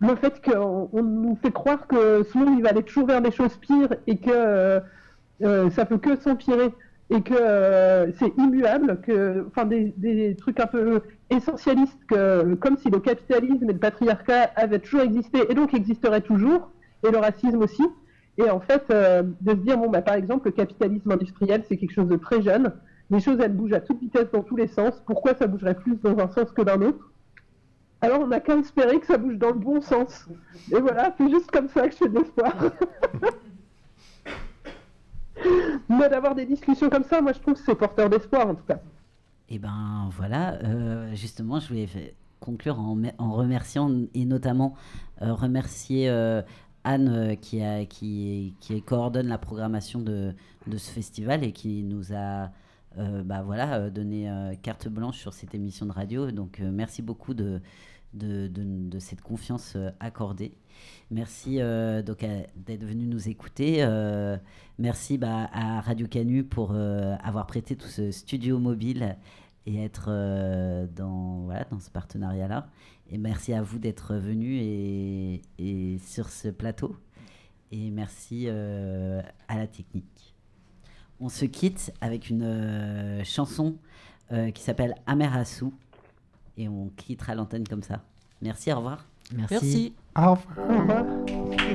le 0.00 0.16
fait 0.16 0.42
qu'on 0.42 1.02
nous 1.02 1.36
fait 1.42 1.52
croire 1.52 1.86
que 1.86 2.22
ce 2.24 2.38
monde 2.38 2.56
il 2.56 2.62
va 2.62 2.70
aller 2.70 2.82
toujours 2.82 3.06
vers 3.06 3.22
des 3.22 3.30
choses 3.30 3.56
pires 3.56 3.94
et 4.06 4.16
que 4.18 4.30
euh, 4.30 4.80
euh, 5.42 5.70
ça 5.70 5.84
peut 5.84 5.98
que 5.98 6.16
s'empirer. 6.16 6.70
et 7.10 7.20
que 7.22 7.34
euh, 7.34 8.10
c'est 8.18 8.32
immuable, 8.38 9.00
que, 9.02 9.46
enfin 9.48 9.66
des, 9.66 10.36
trucs 10.38 10.58
un 10.60 10.66
peu 10.66 11.02
essentialistes, 11.30 11.98
que, 12.08 12.54
comme 12.54 12.76
si 12.78 12.90
le 12.90 12.98
capitalisme 12.98 13.68
et 13.68 13.72
le 13.72 13.78
patriarcat 13.78 14.50
avaient 14.56 14.78
toujours 14.78 15.02
existé 15.02 15.40
et 15.48 15.54
donc 15.54 15.74
existeraient 15.74 16.22
toujours, 16.22 16.70
et 17.06 17.10
le 17.10 17.18
racisme 17.18 17.60
aussi. 17.60 17.84
Et 18.36 18.50
en 18.50 18.58
fait, 18.58 18.88
de 18.88 19.50
se 19.50 19.56
dire, 19.56 19.76
bon, 19.78 19.90
bah, 19.90 20.02
par 20.02 20.14
exemple, 20.14 20.48
le 20.48 20.52
capitalisme 20.52 21.12
industriel, 21.12 21.62
c'est 21.68 21.76
quelque 21.76 21.92
chose 21.92 22.08
de 22.08 22.16
très 22.16 22.42
jeune. 22.42 22.72
Les 23.10 23.20
choses, 23.20 23.38
elles 23.40 23.52
bougent 23.52 23.74
à 23.74 23.80
toute 23.80 24.00
vitesse 24.00 24.30
dans 24.32 24.42
tous 24.42 24.56
les 24.56 24.66
sens. 24.66 25.02
Pourquoi 25.06 25.34
ça 25.34 25.46
bougerait 25.46 25.74
plus 25.74 25.96
dans 25.96 26.18
un 26.18 26.28
sens 26.28 26.50
que 26.52 26.62
dans 26.62 26.76
l'autre? 26.76 27.10
Alors, 28.00 28.20
on 28.20 28.26
n'a 28.26 28.40
qu'à 28.40 28.56
espérer 28.56 28.98
que 28.98 29.06
ça 29.06 29.16
bouge 29.16 29.38
dans 29.38 29.50
le 29.50 29.58
bon 29.58 29.80
sens. 29.80 30.26
Et 30.72 30.80
voilà, 30.80 31.14
c'est 31.16 31.30
juste 31.30 31.50
comme 31.50 31.68
ça 31.68 31.88
que 31.88 31.92
je 31.92 31.98
fais 31.98 32.08
de 32.08 32.18
l'espoir. 32.18 32.54
Mais 35.88 36.08
d'avoir 36.08 36.34
des 36.34 36.46
discussions 36.46 36.88
comme 36.88 37.04
ça, 37.04 37.20
moi, 37.20 37.32
je 37.32 37.40
trouve 37.40 37.54
que 37.54 37.60
c'est 37.60 37.74
porteur 37.74 38.08
d'espoir, 38.08 38.48
en 38.48 38.54
tout 38.54 38.64
cas. 38.64 38.80
Et 39.50 39.56
eh 39.56 39.58
ben 39.58 40.08
voilà, 40.10 40.54
euh, 40.64 41.14
justement, 41.14 41.60
je 41.60 41.68
voulais 41.68 41.86
conclure 42.40 42.78
en, 42.78 43.32
remerciant 43.32 43.90
et 44.14 44.24
notamment 44.24 44.74
euh, 45.20 45.34
remercier 45.34 46.08
Anne 46.84 47.08
euh, 47.08 47.34
qui, 47.34 47.62
a, 47.62 47.84
qui, 47.86 48.54
coordonne 48.86 49.28
la 49.28 49.38
programmation 49.38 50.00
de, 50.00 50.34
ce 50.70 50.90
festival 50.90 51.42
et 51.42 51.52
qui 51.52 51.82
nous 51.82 52.12
a 52.12 52.50
bah 52.96 53.42
voilà, 53.42 53.74
euh, 53.74 53.90
donné 53.90 54.30
carte 54.62 54.88
blanche 54.88 55.18
sur 55.18 55.32
cette 55.32 55.54
émission 55.54 55.86
de 55.86 55.92
radio. 55.92 56.30
Donc 56.30 56.60
merci 56.60 57.02
beaucoup 57.02 57.34
de, 57.34 57.60
de, 58.12 58.98
cette 58.98 59.20
confiance 59.20 59.76
accordée. 60.00 60.52
Merci 61.10 61.58
donc 61.58 62.24
d'être 62.56 62.84
venu 62.84 63.06
nous 63.06 63.28
écouter. 63.28 63.86
merci 64.78 65.18
bah, 65.18 65.48
à 65.52 65.80
Radio 65.80 66.06
Canu 66.06 66.44
pour 66.44 66.74
avoir 66.74 67.46
prêté 67.46 67.76
tout 67.76 67.88
ce 67.88 68.10
studio 68.10 68.58
mobile 68.58 69.16
et 69.66 69.82
être 69.82 70.06
dans, 70.94 71.42
voilà, 71.44 71.64
dans 71.70 71.80
ce 71.80 71.90
partenariat-là. 71.90 72.68
Et 73.10 73.18
merci 73.18 73.52
à 73.52 73.62
vous 73.62 73.78
d'être 73.78 74.14
venu 74.14 74.56
et, 74.56 75.42
et, 75.58 75.98
sur 75.98 76.30
ce 76.30 76.48
plateau. 76.48 76.96
Et 77.70 77.90
merci 77.90 78.44
euh, 78.46 79.20
à 79.48 79.56
la 79.56 79.66
technique. 79.66 80.13
On 81.20 81.28
se 81.28 81.44
quitte 81.44 81.92
avec 82.00 82.28
une 82.30 82.42
euh, 82.42 83.24
chanson 83.24 83.76
euh, 84.32 84.50
qui 84.50 84.62
s'appelle 84.62 84.94
Amerasu. 85.06 85.66
Et 86.56 86.68
on 86.68 86.90
quittera 86.96 87.34
l'antenne 87.34 87.66
comme 87.66 87.82
ça. 87.82 88.02
Merci, 88.42 88.72
au 88.72 88.76
revoir. 88.76 89.06
Merci. 89.32 89.54
merci. 89.54 89.94
Au 90.16 90.34
revoir. 90.34 91.74